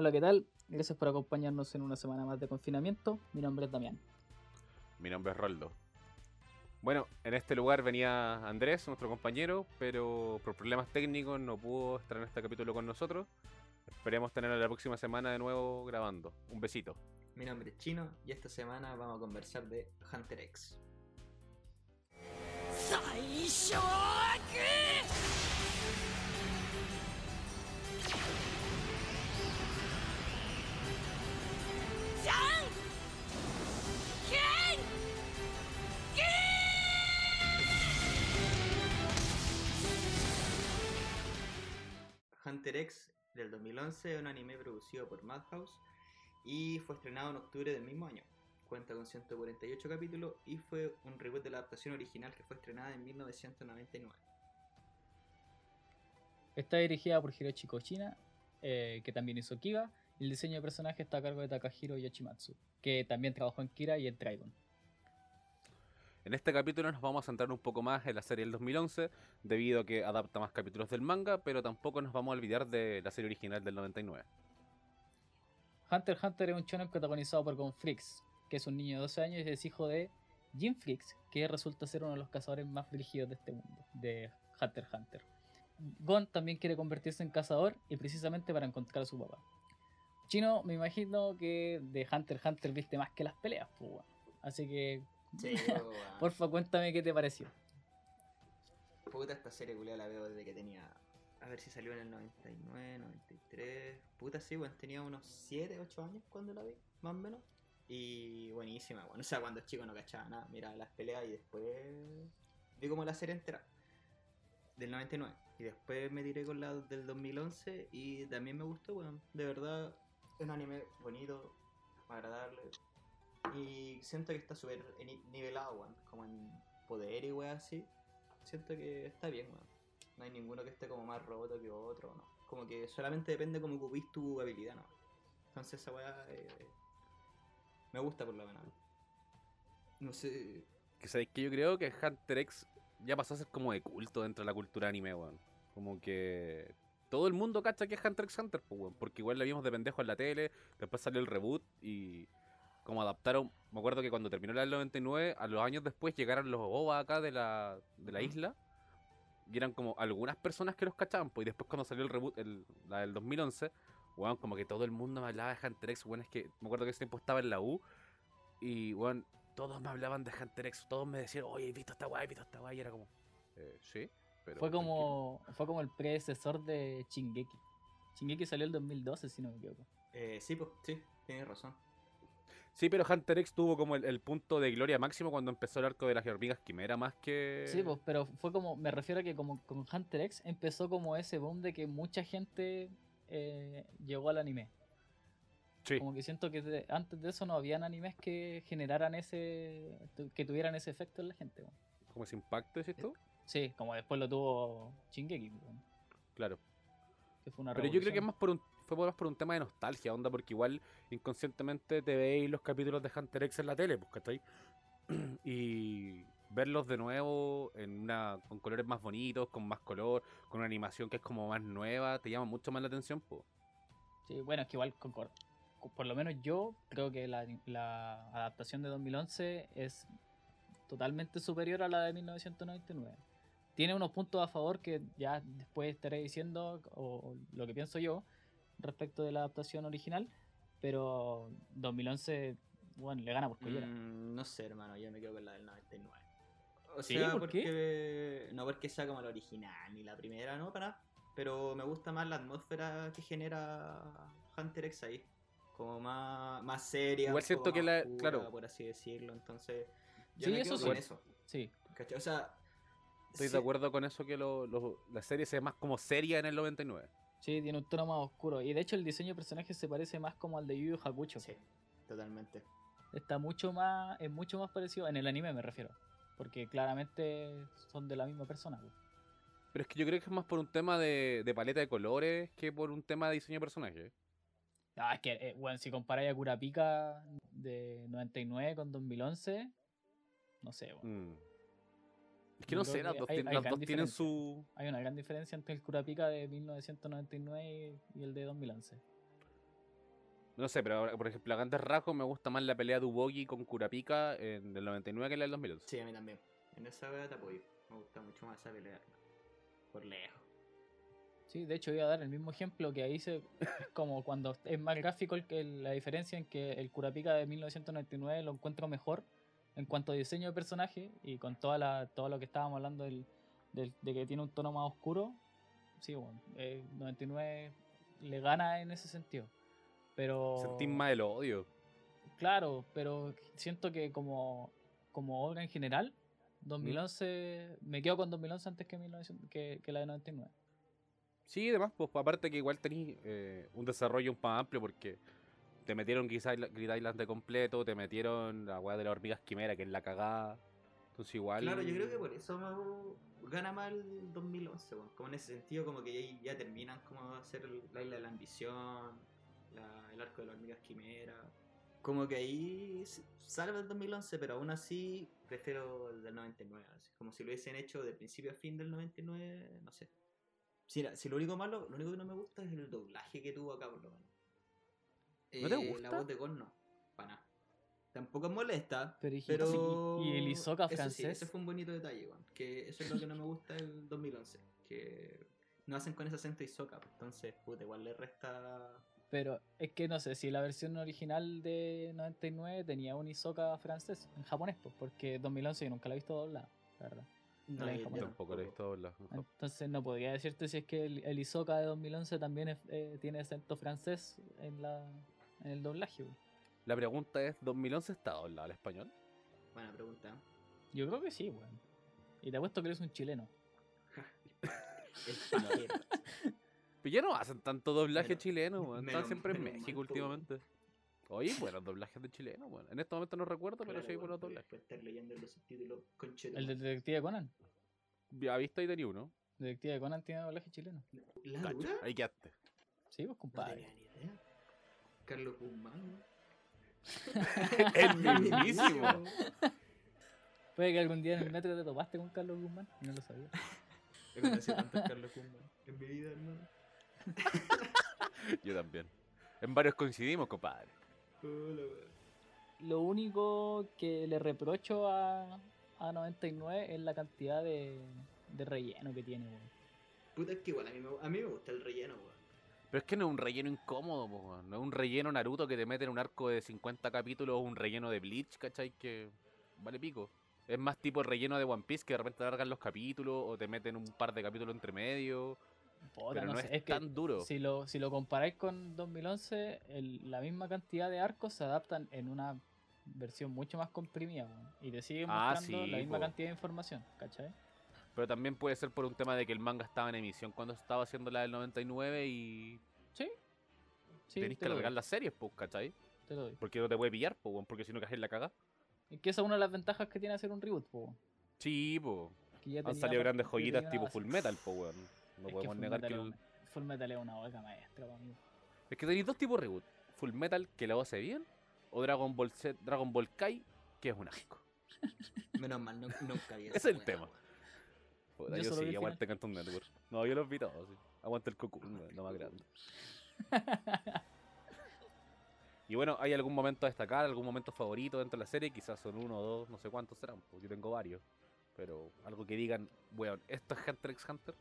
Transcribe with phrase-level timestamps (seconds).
[0.00, 0.46] Hola, ¿qué tal?
[0.68, 3.18] Gracias por acompañarnos en una semana más de confinamiento.
[3.32, 3.98] Mi nombre es Damián.
[5.00, 5.72] Mi nombre es Roldo.
[6.82, 12.16] Bueno, en este lugar venía Andrés, nuestro compañero, pero por problemas técnicos no pudo estar
[12.16, 13.26] en este capítulo con nosotros.
[13.88, 16.32] Esperemos tenerlo la próxima semana de nuevo grabando.
[16.48, 16.94] Un besito.
[17.34, 20.78] Mi nombre es Chino y esta semana vamos a conversar de Hunter X.
[42.48, 45.70] Hunter X del 2011 es un anime producido por Madhouse
[46.44, 48.22] y fue estrenado en octubre del mismo año.
[48.68, 52.94] Cuenta con 148 capítulos y fue un reboot de la adaptación original que fue estrenada
[52.94, 54.14] en 1999.
[56.56, 58.16] Está dirigida por Hiroshi Koshina,
[58.62, 62.56] eh, que también hizo Kiga, el diseño de personaje está a cargo de Takahiro Yoshimatsu,
[62.82, 64.52] que también trabajó en Kira y en Trigon.
[66.24, 69.10] En este capítulo nos vamos a centrar un poco más en la serie del 2011,
[69.44, 73.00] debido a que adapta más capítulos del manga, pero tampoco nos vamos a olvidar de
[73.02, 74.24] la serie original del 99.
[75.90, 79.02] Hunter x Hunter es un shonen protagonizado por Gon Fricks, que es un niño de
[79.02, 80.10] 12 años y es hijo de
[80.56, 84.30] Jim Fricks, que resulta ser uno de los cazadores más brígidos de este mundo, de
[84.60, 85.22] Hunter x Hunter.
[86.00, 89.38] Gon también quiere convertirse en cazador y precisamente para encontrar a su papá.
[90.26, 94.04] Chino, me imagino que de Hunter x Hunter viste más que las peleas, pues,
[94.42, 95.02] Así que
[95.36, 95.54] Sí,
[96.20, 97.46] Porfa, cuéntame qué te pareció.
[99.10, 100.82] Puta, esta serie culia la veo desde que tenía.
[101.40, 103.98] A ver si salió en el 99, 93.
[104.18, 107.40] Puta, sí, bueno, tenía unos 7, 8 años cuando la vi, más o menos.
[107.88, 109.20] Y buenísima, bueno.
[109.20, 111.64] O sea, cuando chico no cachaba nada, miraba las peleas y después
[112.80, 113.62] vi como la serie entera
[114.76, 115.34] del 99.
[115.58, 119.20] Y después me tiré con la del 2011 y también me gustó, bueno.
[119.32, 119.94] De verdad,
[120.38, 121.52] es un anime bonito,
[122.08, 122.58] agradable.
[123.56, 124.82] Y siento que está súper
[125.32, 125.94] nivelado, weón.
[126.10, 126.50] Como en
[126.86, 127.84] poder y weón así.
[128.44, 129.66] Siento que está bien, weón.
[130.16, 132.24] No hay ninguno que esté como más roto que otro, ¿no?
[132.48, 134.84] Como que solamente depende cómo cubís tu habilidad, ¿no?
[135.48, 136.66] Entonces esa weá eh,
[137.92, 138.62] me gusta por lo menos.
[140.00, 140.64] No sé.
[140.98, 142.66] Que sabéis que yo creo que Hunter X
[143.04, 145.38] ya pasó a ser como de culto dentro de la cultura anime, weón.
[145.74, 146.74] Como que
[147.08, 148.94] todo el mundo cacha que es Hunter x Hunter, pues, weón.
[148.94, 152.26] Porque igual la vimos de pendejo en la tele, después salió el reboot y
[152.88, 156.50] como adaptaron, me acuerdo que cuando terminó la del 99, a los años después llegaron
[156.50, 158.54] los OVA acá de la, de la isla.
[159.52, 162.38] Y eran como algunas personas que los cachaban, pues, y después cuando salió el reboot,
[162.38, 163.70] el, la del 2011,
[164.16, 166.68] bueno, como que todo el mundo me hablaba de Hunter X, bueno, es que me
[166.68, 167.78] acuerdo que ese tiempo estaba en la U,
[168.62, 169.22] y bueno,
[169.54, 172.26] todos me hablaban de Hunter X, todos me decían, oye, he visto esta guay, he
[172.26, 173.06] visto esta guay, y era como,
[173.56, 174.10] eh, sí,
[174.46, 174.60] pero...
[174.60, 177.58] Fue como, fue como el predecesor de Chingeki.
[178.14, 179.86] Chingeki salió el 2012, si no me equivoco.
[180.14, 181.74] Eh, sí, pues, sí, tienes razón.
[182.78, 186.06] Sí, pero Hunter X tuvo como el, punto de gloria máximo cuando empezó el arco
[186.06, 187.64] de las hormigas quimera más que...
[187.66, 191.16] Sí, pues, pero fue como, me refiero a que como con Hunter X empezó como
[191.16, 192.88] ese boom de que mucha gente
[193.30, 194.68] eh, llegó al anime.
[195.82, 195.98] Sí.
[195.98, 199.98] Como que siento que antes de eso no habían animes que generaran ese,
[200.32, 201.66] que tuvieran ese efecto en la gente.
[202.12, 203.12] ¿Como ese impacto, decís tú?
[203.44, 205.50] Sí, como después lo tuvo Shingeki.
[206.36, 206.60] Claro.
[207.44, 208.60] Pero yo creo que es más por un
[208.96, 213.02] fue más por un tema de nostalgia, onda, porque igual inconscientemente te veis los capítulos
[213.02, 214.40] de Hunter X en la tele, pues, ¿cachai?
[215.44, 220.66] y verlos de nuevo en una con colores más bonitos, con más color, con una
[220.66, 223.42] animación que es como más nueva, te llama mucho más la atención, pues.
[224.28, 224.94] Sí, bueno, es que igual.
[225.96, 230.08] Por lo menos yo creo que la, la adaptación de 2011 es
[230.88, 233.16] totalmente superior a la de 1999
[233.78, 238.24] tiene unos puntos a favor que ya después estaré diciendo, o, lo que pienso yo,
[238.78, 240.28] respecto de la adaptación original,
[240.80, 242.56] pero 2011,
[242.96, 243.86] bueno, le gana por collera.
[243.86, 246.18] Mm, no sé, hermano, yo me quedo con la del 99.
[246.96, 247.14] O ¿Sí?
[247.14, 250.98] sea, porque no porque sea como la original ni la primera, no, para
[251.38, 254.02] pero me gusta más la atmósfera que genera
[254.56, 255.24] Hunter X ahí.
[255.76, 257.28] Como más, más seria.
[257.28, 258.02] Igual cierto que la.
[258.18, 258.50] claro.
[258.50, 259.32] Por así decirlo.
[259.32, 259.86] Entonces.
[260.36, 261.22] Yo me quedo con eso.
[261.44, 261.70] Sí.
[262.16, 262.52] O sea.
[263.32, 264.66] Estoy de acuerdo con eso que lo,
[265.12, 267.08] la serie sea más como seria en el 99.
[267.40, 268.60] Sí, tiene un tono más oscuro.
[268.60, 271.00] Y de hecho el diseño de personajes se parece más como al de Yu Yu
[271.02, 271.40] Hakucho.
[271.40, 271.52] Sí,
[272.06, 272.62] totalmente.
[273.12, 275.90] Está mucho más, es mucho más parecido, en el anime me refiero.
[276.36, 277.52] Porque claramente
[277.90, 278.80] son de la misma persona.
[279.72, 282.50] Pero es que yo creo que es más por un tema de, paleta de colores
[282.56, 284.12] que por un tema de diseño de personaje.
[284.96, 289.70] Ah, es que, bueno, eh, si comparáis a Kurapika de 99 con 2011,
[290.62, 291.08] no sé, bueno.
[291.08, 291.47] Mm.
[292.58, 293.28] Es que no sé, las dos,
[293.86, 294.64] tienen su.
[294.74, 298.96] Hay una gran diferencia entre el Kurapika de 1999 y el de 2011.
[300.56, 303.06] No sé, pero ahora, por ejemplo, a grandes rasgos me gusta más la pelea de
[303.06, 305.86] Ubogi con Kurapika en del 99 que la del 2011.
[305.86, 306.38] Sí, a mí también.
[306.76, 307.60] En esa wea te apoyo.
[307.90, 309.00] Me gusta mucho más esa pelea.
[309.92, 310.42] Por lejos.
[311.46, 314.54] Sí, de hecho voy a dar el mismo ejemplo que ahí se es como cuando
[314.64, 318.86] es más gráfico el que la diferencia en que el Kurapika de 1999 lo encuentro
[318.88, 319.24] mejor
[319.78, 323.04] en cuanto a diseño de personaje y con toda la, todo lo que estábamos hablando
[323.04, 323.24] del,
[323.72, 325.32] del- de que tiene un tono más oscuro.
[326.00, 327.72] Sí, bueno, eh, 99
[328.20, 329.46] le gana en ese sentido.
[330.16, 331.64] Pero Sentís más el odio.
[332.38, 334.72] Claro, pero siento que como,
[335.12, 336.12] como obra en general,
[336.62, 340.50] 2011 me quedo con 2011 antes que, 1900 que, que la de 99.
[341.46, 345.18] Sí, además, pues aparte que igual tenéis eh, un desarrollo un poco más amplio porque
[345.88, 349.74] te metieron quizás Grid Island de completo, te metieron la weá de las hormigas quimera,
[349.74, 350.58] que es la cagada.
[351.12, 351.62] Entonces igual.
[351.64, 355.08] Claro, yo creo que por eso me- gana más el 2011, weón.
[355.16, 358.28] Como en ese sentido, como que ya, ya terminan como hacer la isla de la
[358.28, 359.18] ambición,
[360.12, 361.42] el arco de las hormigas quimera.
[362.02, 363.02] Como que ahí
[363.46, 366.84] salva el 2011, pero aún así prefiero el del 99.
[366.98, 370.06] así, como si lo hubiesen hecho de principio a fin del 99, no sé.
[370.86, 373.72] Si lo único malo, lo único que no me gusta es el doblaje que tuvo
[373.72, 374.27] acá, por lo menos.
[375.52, 376.10] ¿No te Eh, gusta?
[376.10, 376.72] La voz de Gon no,
[377.16, 377.44] para nada.
[378.12, 380.18] Tampoco es molesta, Pero, pero.
[380.22, 381.24] y el Isoka eso sí, francés.
[381.26, 382.44] ese fue un bonito detalle, weón.
[382.54, 384.60] Que eso es lo que no me gusta del 2011.
[384.84, 385.46] Que
[385.86, 386.98] no hacen con ese acento Isoka.
[386.98, 388.92] pues, Entonces, puta, igual le resta.
[389.30, 394.28] Pero es que no sé si la versión original de 99 tenía un Isoka francés
[394.36, 397.24] en japonés, pues, porque 2011 yo nunca la he visto doblada, la verdad.
[397.66, 398.08] No, la yo.
[398.10, 399.14] Tampoco lo he visto doblado.
[399.30, 403.18] Entonces no podría decirte si es que el, el Isoka de 2011 también es- eh,
[403.20, 405.06] tiene acento francés en, la,
[405.64, 406.24] en el doblaje.
[406.24, 406.36] pues.
[406.84, 409.10] La pregunta es: ¿2011 está doblado al español?
[409.74, 410.34] Buena pregunta.
[410.92, 411.80] Yo creo que sí, weón.
[412.42, 413.48] Y te apuesto que eres un chileno.
[417.02, 419.06] Pero ya no hacen tanto doblaje Menos- chileno, weón.
[419.08, 420.60] Están siempre en México po, últimamente.
[421.28, 422.86] Oye, buenos doblajes de chileno, weón.
[422.90, 424.80] En este momento no recuerdo, pero sí hay buenos doblajes.
[424.80, 426.58] estar leyendo los subtítulos conchetos.
[426.58, 427.50] El de Detective Conan.
[428.30, 429.30] Ya visto ahí tenía uno.
[429.58, 431.02] Detective Conan tiene doblaje chileno.
[431.44, 431.90] ¿La dura?
[432.02, 432.50] ahí quedaste.
[433.10, 433.74] Sí, pues No compadre.
[433.74, 434.07] tenía ni idea.
[435.28, 436.22] Carlos Guzmán.
[437.94, 439.24] El mismísimo.
[440.74, 442.88] Puede que algún día en el metro te topaste con Carlos Guzmán.
[443.02, 443.50] No lo sabía.
[444.34, 446.68] He conocido tanto a Carlos Guzmán en mi vida, hermano.
[448.64, 449.06] Yo también.
[449.60, 450.88] En varios coincidimos, compadre.
[452.80, 455.60] Lo único que le reprocho a,
[455.98, 458.00] a 99 es la cantidad de,
[458.52, 459.70] de relleno que tiene, weón.
[460.34, 462.27] Puta, es que igual a mí, me, a mí me gusta el relleno, weón.
[462.90, 465.76] Pero es que no es un relleno incómodo, po, no es un relleno Naruto que
[465.76, 468.90] te mete en un arco de 50 capítulos o un relleno de Bleach, ¿cachai?
[468.98, 469.30] Que
[469.78, 470.30] vale pico.
[470.66, 473.56] Es más tipo el relleno de One Piece que de repente largan los capítulos o
[473.58, 475.58] te meten un par de capítulos entre medio.
[476.14, 477.40] Puta, Pero no, no es, sé, es que tan duro.
[477.42, 482.08] Si lo, si lo comparáis con 2011, el- la misma cantidad de arcos se adaptan
[482.10, 482.58] en una
[483.04, 484.48] versión mucho más comprimida
[484.80, 486.20] y te siguen Ah, mostrando sí, la misma po.
[486.24, 487.50] cantidad de información, ¿cachai?
[488.18, 490.74] Pero también puede ser por un tema de que el manga estaba en emisión cuando
[490.74, 492.80] estaba haciendo la del 99 y
[493.12, 493.30] Sí.
[494.26, 495.94] Sí, tenés te que lo largar doy, las series, pues, ¿cachai?
[496.26, 496.56] te lo doy.
[496.58, 498.50] Porque no te puede pillar, pues, porque si no caes en la caga.
[499.08, 501.16] Es que esa es una de las ventajas que tiene hacer un reboot, po, weón,
[501.60, 502.28] Sí, pues.
[502.64, 504.24] Han tenía salido grandes joyitas tipo Full.
[504.24, 504.96] Metal, pues, weón.
[505.40, 506.34] No Es podemos Full negar Metal que el...
[506.72, 508.34] Full Metal es una obra maestra mí.
[508.90, 509.84] Es que tenéis dos tipos de reboot.
[510.16, 511.44] Full Metal, que lo hace bien,
[511.92, 513.62] o Dragon Ball Z, Dragon Ball Kai,
[514.00, 514.60] que es un asco.
[515.60, 517.28] Menos mal, no, nunca vi Ese es el tema.
[518.38, 519.86] Puta, Yo yo, solo vi sí, el aguante Cartoon Network.
[520.10, 520.94] No, yo los vi todos, sí.
[521.22, 522.64] Aguante el Cocoon, lo más grande.
[525.90, 528.70] Y bueno, ¿hay algún momento a destacar, algún momento favorito dentro de la serie?
[528.70, 531.22] Quizás son uno o dos, no sé cuántos serán, pues yo tengo varios.
[531.74, 534.54] Pero algo que digan, weón, ¿esto es Hunter x Hunter?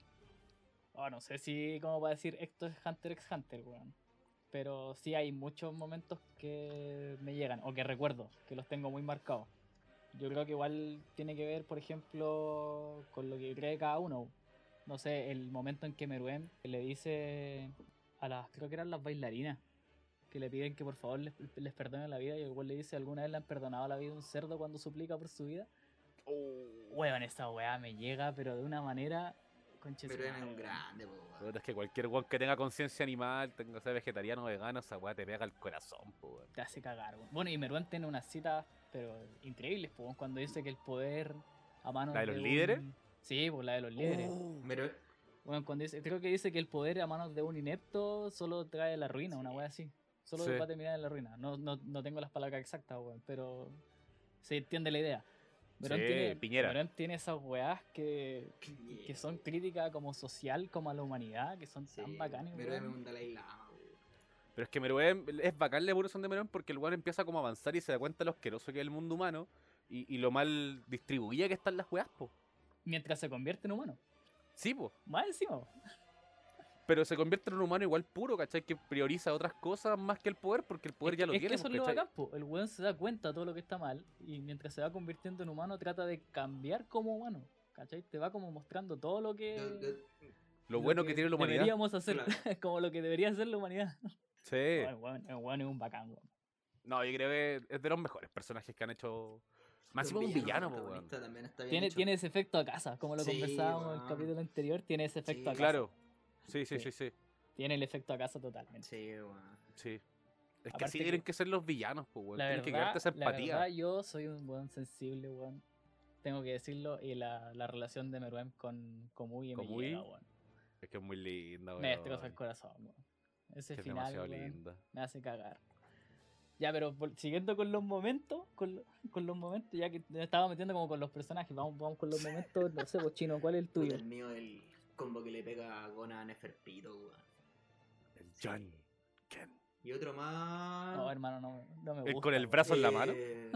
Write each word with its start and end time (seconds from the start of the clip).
Oh, 0.93 1.10
no 1.10 1.19
sé 1.19 1.38
si 1.38 1.79
como 1.81 2.00
para 2.00 2.15
decir 2.15 2.38
esto 2.39 2.65
es 2.65 2.77
Hunter 2.86 3.12
x 3.12 3.27
Hunter, 3.29 3.62
weón. 3.62 3.93
Pero 4.51 4.96
sí 4.96 5.15
hay 5.15 5.34
muchos 5.34 5.74
momentos 5.74 6.22
que 6.38 7.17
me 7.19 7.36
llegan, 7.36 7.60
o 7.63 7.74
que 7.74 7.84
recuerdo, 7.84 8.29
que 8.48 8.55
los 8.55 8.65
tengo 8.69 8.89
muy 8.89 9.03
marcados. 9.03 9.50
Yo 10.13 10.29
creo 10.29 10.45
que 10.45 10.51
igual 10.51 11.01
tiene 11.15 11.35
que 11.35 11.45
ver, 11.45 11.65
por 11.65 11.77
ejemplo, 11.77 13.03
con 13.11 13.29
lo 13.29 13.37
que 13.37 13.53
cree 13.55 13.77
cada 13.77 13.99
uno. 13.99 14.27
No 14.85 14.97
sé, 14.97 15.31
el 15.31 15.51
momento 15.51 15.85
en 15.85 15.93
que 15.93 16.07
Meruem 16.07 16.49
le 16.63 16.79
dice 16.79 17.71
a 18.19 18.27
las, 18.29 18.49
creo 18.49 18.69
que 18.69 18.75
eran 18.75 18.89
las 18.89 19.03
bailarinas, 19.03 19.57
que 20.29 20.39
le 20.39 20.49
piden 20.49 20.75
que 20.75 20.83
por 20.83 20.95
favor 20.95 21.19
les, 21.19 21.33
les 21.55 21.73
perdonen 21.73 22.09
la 22.09 22.17
vida 22.17 22.37
y 22.37 22.41
el 22.41 22.51
güey 22.51 22.67
le 22.67 22.75
dice, 22.75 22.95
¿alguna 22.95 23.23
vez 23.23 23.31
le 23.31 23.37
han 23.37 23.43
perdonado 23.43 23.87
la 23.87 23.97
vida 23.97 24.11
a 24.11 24.15
un 24.15 24.23
cerdo 24.23 24.57
cuando 24.57 24.77
suplica 24.77 25.17
por 25.17 25.27
su 25.27 25.45
vida? 25.45 25.67
Weón, 26.91 27.23
esa 27.23 27.49
weá 27.49 27.77
me 27.77 27.95
llega, 27.95 28.33
pero 28.33 28.57
de 28.57 28.63
una 28.63 28.81
manera... 28.81 29.35
era 29.85 30.31
madre, 30.33 30.43
un 30.43 30.55
grande, 30.55 31.05
weón. 31.05 31.55
Es 31.55 31.63
que 31.63 31.73
cualquier 31.73 32.07
weón 32.07 32.25
que 32.25 32.39
tenga 32.39 32.55
conciencia 32.55 33.03
animal, 33.03 33.53
tenga 33.53 33.79
sea 33.79 33.93
vegetariano 33.93 34.43
o 34.43 34.45
vegano, 34.45 34.79
esa 34.79 34.97
weá 34.97 35.13
te 35.13 35.25
pega 35.25 35.43
al 35.43 35.53
corazón, 35.53 36.13
weón. 36.21 36.47
te 36.53 36.61
hace 36.61 36.81
cagar. 36.81 37.15
weón. 37.15 37.29
Bueno, 37.31 37.49
y 37.49 37.57
Meruán 37.57 37.89
tiene 37.89 38.07
unas 38.07 38.25
citas, 38.25 38.65
pero 38.91 39.27
increíbles, 39.41 39.91
pues, 39.96 40.15
cuando 40.15 40.39
dice 40.39 40.63
que 40.63 40.70
el 40.70 40.77
poder 40.77 41.36
a 41.84 41.91
manos 41.91 42.13
¿La 42.15 42.22
de 42.22 42.27
los 42.27 42.38
un- 42.38 42.44
líderes? 42.44 42.82
Sí, 43.22 43.50
pues 43.51 43.65
la 43.65 43.74
de 43.74 43.82
los 43.82 43.91
líderes. 43.94 44.32
Pero, 44.67 44.89
Bueno, 45.44 45.63
cuando 45.63 45.84
dice, 45.84 46.01
creo 46.01 46.20
que 46.20 46.27
dice 46.27 46.51
que 46.51 46.60
el 46.60 46.67
poder 46.67 47.00
a 47.01 47.08
manos 47.08 47.34
de 47.34 47.41
un 47.41 47.56
inepto 47.56 48.29
solo 48.32 48.65
trae 48.67 48.98
la 48.98 49.08
ruina, 49.08 49.38
una 49.38 49.51
wea 49.51 49.67
así. 49.67 49.89
Solo 50.24 50.44
Sí. 50.44 50.51
va 50.51 50.65
a 50.65 50.67
terminar 50.67 50.96
en 50.96 51.01
la 51.01 51.08
ruina. 51.10 51.38
No, 51.38 51.56
no, 51.58 51.77
no 51.77 52.03
tengo 52.03 52.20
las 52.20 52.29
palabras 52.32 52.60
exactas, 52.60 52.98
weón, 53.00 53.22
pero 53.25 53.72
se 54.41 54.58
entiende 54.58 54.91
la 54.91 55.00
idea. 55.00 55.25
Sí, 55.79 55.88
tiene, 55.88 56.36
Piñera. 56.36 56.88
Tiene 56.96 57.13
esas 57.13 57.38
weas 57.41 57.82
que, 57.94 58.51
que 59.06 59.15
son 59.15 59.38
críticas 59.38 59.89
como 59.91 60.13
social, 60.13 60.70
como 60.70 60.89
a 60.89 60.94
la 60.94 61.03
humanidad, 61.03 61.58
que 61.58 61.65
son 61.67 61.88
Sí, 61.88 62.01
tan 62.01 62.17
bacanes, 62.17 62.53
Pero 62.58 62.72
weón. 62.72 62.84
es 62.84 62.96
un 62.98 63.03
Dalai 63.06 63.34
Lama, 63.34 63.56
weón. 63.58 63.66
Pero 64.57 64.63
es 64.63 64.69
que 64.69 64.79
Meruem, 64.79 65.23
es 65.43 65.55
bacán 65.55 65.85
la 65.85 65.91
evolución 65.91 66.23
de 66.23 66.27
Meruem 66.29 66.47
porque 66.47 66.71
el 66.71 66.79
weón 66.79 66.95
empieza 66.95 67.23
como 67.23 67.37
a 67.37 67.41
avanzar 67.41 67.75
y 67.75 67.79
se 67.81 67.91
da 67.91 67.99
cuenta 67.99 68.17
de 68.19 68.25
lo 68.25 68.31
asqueroso 68.31 68.73
que 68.73 68.79
es 68.79 68.81
el 68.81 68.89
mundo 68.89 69.13
humano 69.13 69.47
y, 69.87 70.11
y 70.11 70.17
lo 70.17 70.31
mal 70.31 70.83
distribuida 70.87 71.47
que 71.47 71.53
están 71.53 71.77
las 71.77 71.85
weas, 71.91 72.07
po. 72.17 72.31
Mientras 72.83 73.19
se 73.19 73.29
convierte 73.29 73.67
en 73.67 73.73
humano. 73.73 73.95
Sí, 74.55 74.73
po. 74.73 74.91
Más 75.05 75.27
encima. 75.27 75.59
po. 75.59 75.67
Pero 76.87 77.05
se 77.05 77.15
convierte 77.15 77.51
en 77.51 77.57
un 77.57 77.61
humano 77.61 77.83
igual 77.83 78.03
puro, 78.03 78.35
¿cachai? 78.35 78.63
Que 78.63 78.75
prioriza 78.75 79.31
otras 79.31 79.53
cosas 79.53 79.95
más 79.99 80.17
que 80.19 80.29
el 80.29 80.35
poder 80.35 80.63
porque 80.63 80.87
el 80.87 80.95
poder 80.95 81.13
Es 81.13 81.19
ya 81.19 81.25
lo 81.27 81.33
es 81.33 81.39
tiene. 81.39 81.49
que 81.49 81.55
eso 81.55 81.67
es 81.67 81.75
lo. 81.75 82.35
El 82.35 82.43
weón 82.43 82.67
se 82.67 82.81
da 82.81 82.97
cuenta 82.97 83.27
de 83.27 83.33
todo 83.35 83.45
lo 83.45 83.53
que 83.53 83.59
está 83.59 83.77
mal 83.77 84.03
y 84.21 84.41
mientras 84.41 84.73
se 84.73 84.81
va 84.81 84.91
convirtiendo 84.91 85.43
en 85.43 85.49
humano 85.49 85.77
trata 85.77 86.03
de 86.07 86.19
cambiar 86.31 86.87
como 86.87 87.15
humano. 87.15 87.43
¿Cachai? 87.73 88.01
Te 88.01 88.17
va 88.17 88.31
como 88.31 88.51
mostrando 88.51 88.97
todo 88.97 89.21
lo 89.21 89.35
que... 89.35 89.55
Yo- 89.79 90.27
Lo 90.69 90.81
bueno 90.81 91.03
que, 91.03 91.13
tiene 91.13 91.29
la 91.29 91.35
humanidad. 91.35 91.57
Deberíamos 91.59 91.93
hacer 91.93 92.15
Claro. 92.23 92.31
como 92.61 92.79
lo 92.79 92.89
que 92.89 93.03
debería 93.03 93.29
hacer 93.29 93.45
la 93.45 93.57
humanidad. 93.57 93.95
Sí. 94.49 94.55
El 94.55 94.95
weón, 94.95 95.61
es 95.61 95.67
un 95.67 95.79
bacán, 95.79 96.09
weón. 96.09 96.21
No, 96.83 97.03
yo 97.03 97.13
creo 97.15 97.29
que 97.29 97.65
es 97.75 97.81
de 97.81 97.89
los 97.89 97.99
mejores 97.99 98.29
personajes 98.29 98.75
que 98.75 98.83
han 98.83 98.91
hecho. 98.91 99.41
Más 99.93 100.11
un 100.11 100.31
villano, 100.33 100.67
weón. 100.69 101.09
Tiene, 101.69 101.89
tiene 101.89 102.13
ese 102.13 102.27
efecto 102.27 102.57
a 102.57 102.65
casa, 102.65 102.97
como 102.97 103.15
lo 103.15 103.23
Sí, 103.23 103.31
conversábamos 103.31 103.95
en 103.95 104.01
el 104.03 104.07
capítulo 104.07 104.39
anterior, 104.39 104.81
tiene 104.81 105.05
ese 105.05 105.19
efecto 105.19 105.41
Sí, 105.43 105.47
a 105.47 105.51
casa. 105.51 105.57
Claro. 105.57 105.89
Sí, 106.47 106.65
sí, 106.65 106.79
Sí. 106.79 106.91
sí, 106.91 107.09
sí. 107.09 107.13
Tiene 107.55 107.75
el 107.75 107.83
efecto 107.83 108.13
a 108.13 108.17
casa 108.17 108.39
totalmente. 108.39 108.87
Sí, 108.87 109.13
weón. 109.19 109.57
sí. 109.75 109.89
Es 109.89 110.01
que 110.63 110.69
Aparte 110.69 110.85
así 110.85 110.99
tienen 110.99 111.21
que 111.21 111.33
ser 111.33 111.47
los 111.47 111.65
villanos, 111.65 112.07
pues, 112.11 112.25
weón. 112.25 112.37
La 112.39 112.47
Tienen 112.47 112.65
que 112.65 112.71
verdad, 112.71 112.91
crearte 112.91 112.97
esa 112.99 113.11
la 113.11 113.25
empatía. 113.25 113.55
verdad, 113.59 113.75
yo 113.75 114.03
soy 114.03 114.27
un 114.27 114.47
weón 114.49 114.69
sensible, 114.69 115.29
weón. 115.31 115.63
Tengo 116.21 116.43
que 116.43 116.51
decirlo, 116.51 116.99
y 117.01 117.15
la, 117.15 117.53
la 117.53 117.67
relación 117.67 118.11
de 118.11 118.19
Meruem 118.19 118.51
con 118.57 119.09
Komui 119.13 119.55
me 119.55 119.65
llega, 119.65 120.01
weón. 120.03 120.21
Es 120.81 120.89
que 120.89 120.97
es 120.97 121.03
muy 121.03 121.15
linda, 121.17 121.71
weón. 121.73 121.81
Me 121.81 121.89
destroza 121.89 122.27
el 122.27 122.33
corazón, 122.33 122.71
weón. 122.79 123.06
Ese 123.55 123.75
Que 123.75 123.81
es 123.81 123.83
final, 123.87 123.97
demasiado 124.13 124.27
weón, 124.27 124.41
linda. 124.53 124.75
me 124.93 125.01
hace 125.01 125.21
cagar. 125.21 125.59
Ya, 126.59 126.71
pero 126.71 126.95
siguiendo 127.17 127.55
con 127.55 127.71
los 127.71 127.83
momentos, 127.83 128.47
con, 128.55 128.83
con 129.11 129.25
los 129.27 129.37
momentos, 129.37 129.71
ya 129.73 129.89
que 129.91 130.03
me 130.09 130.23
estaba 130.23 130.47
metiendo 130.47 130.73
como 130.73 130.87
con 130.87 130.99
los 130.99 131.11
personajes, 131.11 131.55
vamos, 131.55 131.77
vamos 131.77 131.97
con 131.99 132.09
los 132.09 132.21
momentos, 132.23 132.73
no 132.73 132.85
sé, 132.85 132.99
pues 132.99 133.13
chino, 133.13 133.39
¿cuál 133.39 133.55
es 133.55 133.61
el 133.61 133.69
tuyo? 133.69 133.93
el 133.95 134.03
mío 134.05 134.31
el 134.31 134.63
combo 134.95 135.23
que 135.23 135.29
le 135.29 135.43
pega 135.43 135.85
a 135.85 135.89
Gona 135.89 136.21
a 136.21 136.25
Neferpito, 136.25 136.89
weón. 136.97 137.21
El 138.15 138.31
John. 138.41 138.71
Ken. 139.29 139.51
Y 139.83 139.91
otro 139.93 140.13
más. 140.13 140.97
No, 140.97 141.11
hermano, 141.11 141.39
no, 141.39 141.67
no 141.83 141.93
me 141.95 142.01
¿El 142.07 142.13
gusta. 142.13 142.23
con 142.23 142.33
el 142.33 142.47
brazo 142.47 142.73
en 142.73 142.81
la 142.81 142.91
mano? 142.91 143.13
Eh, 143.15 143.51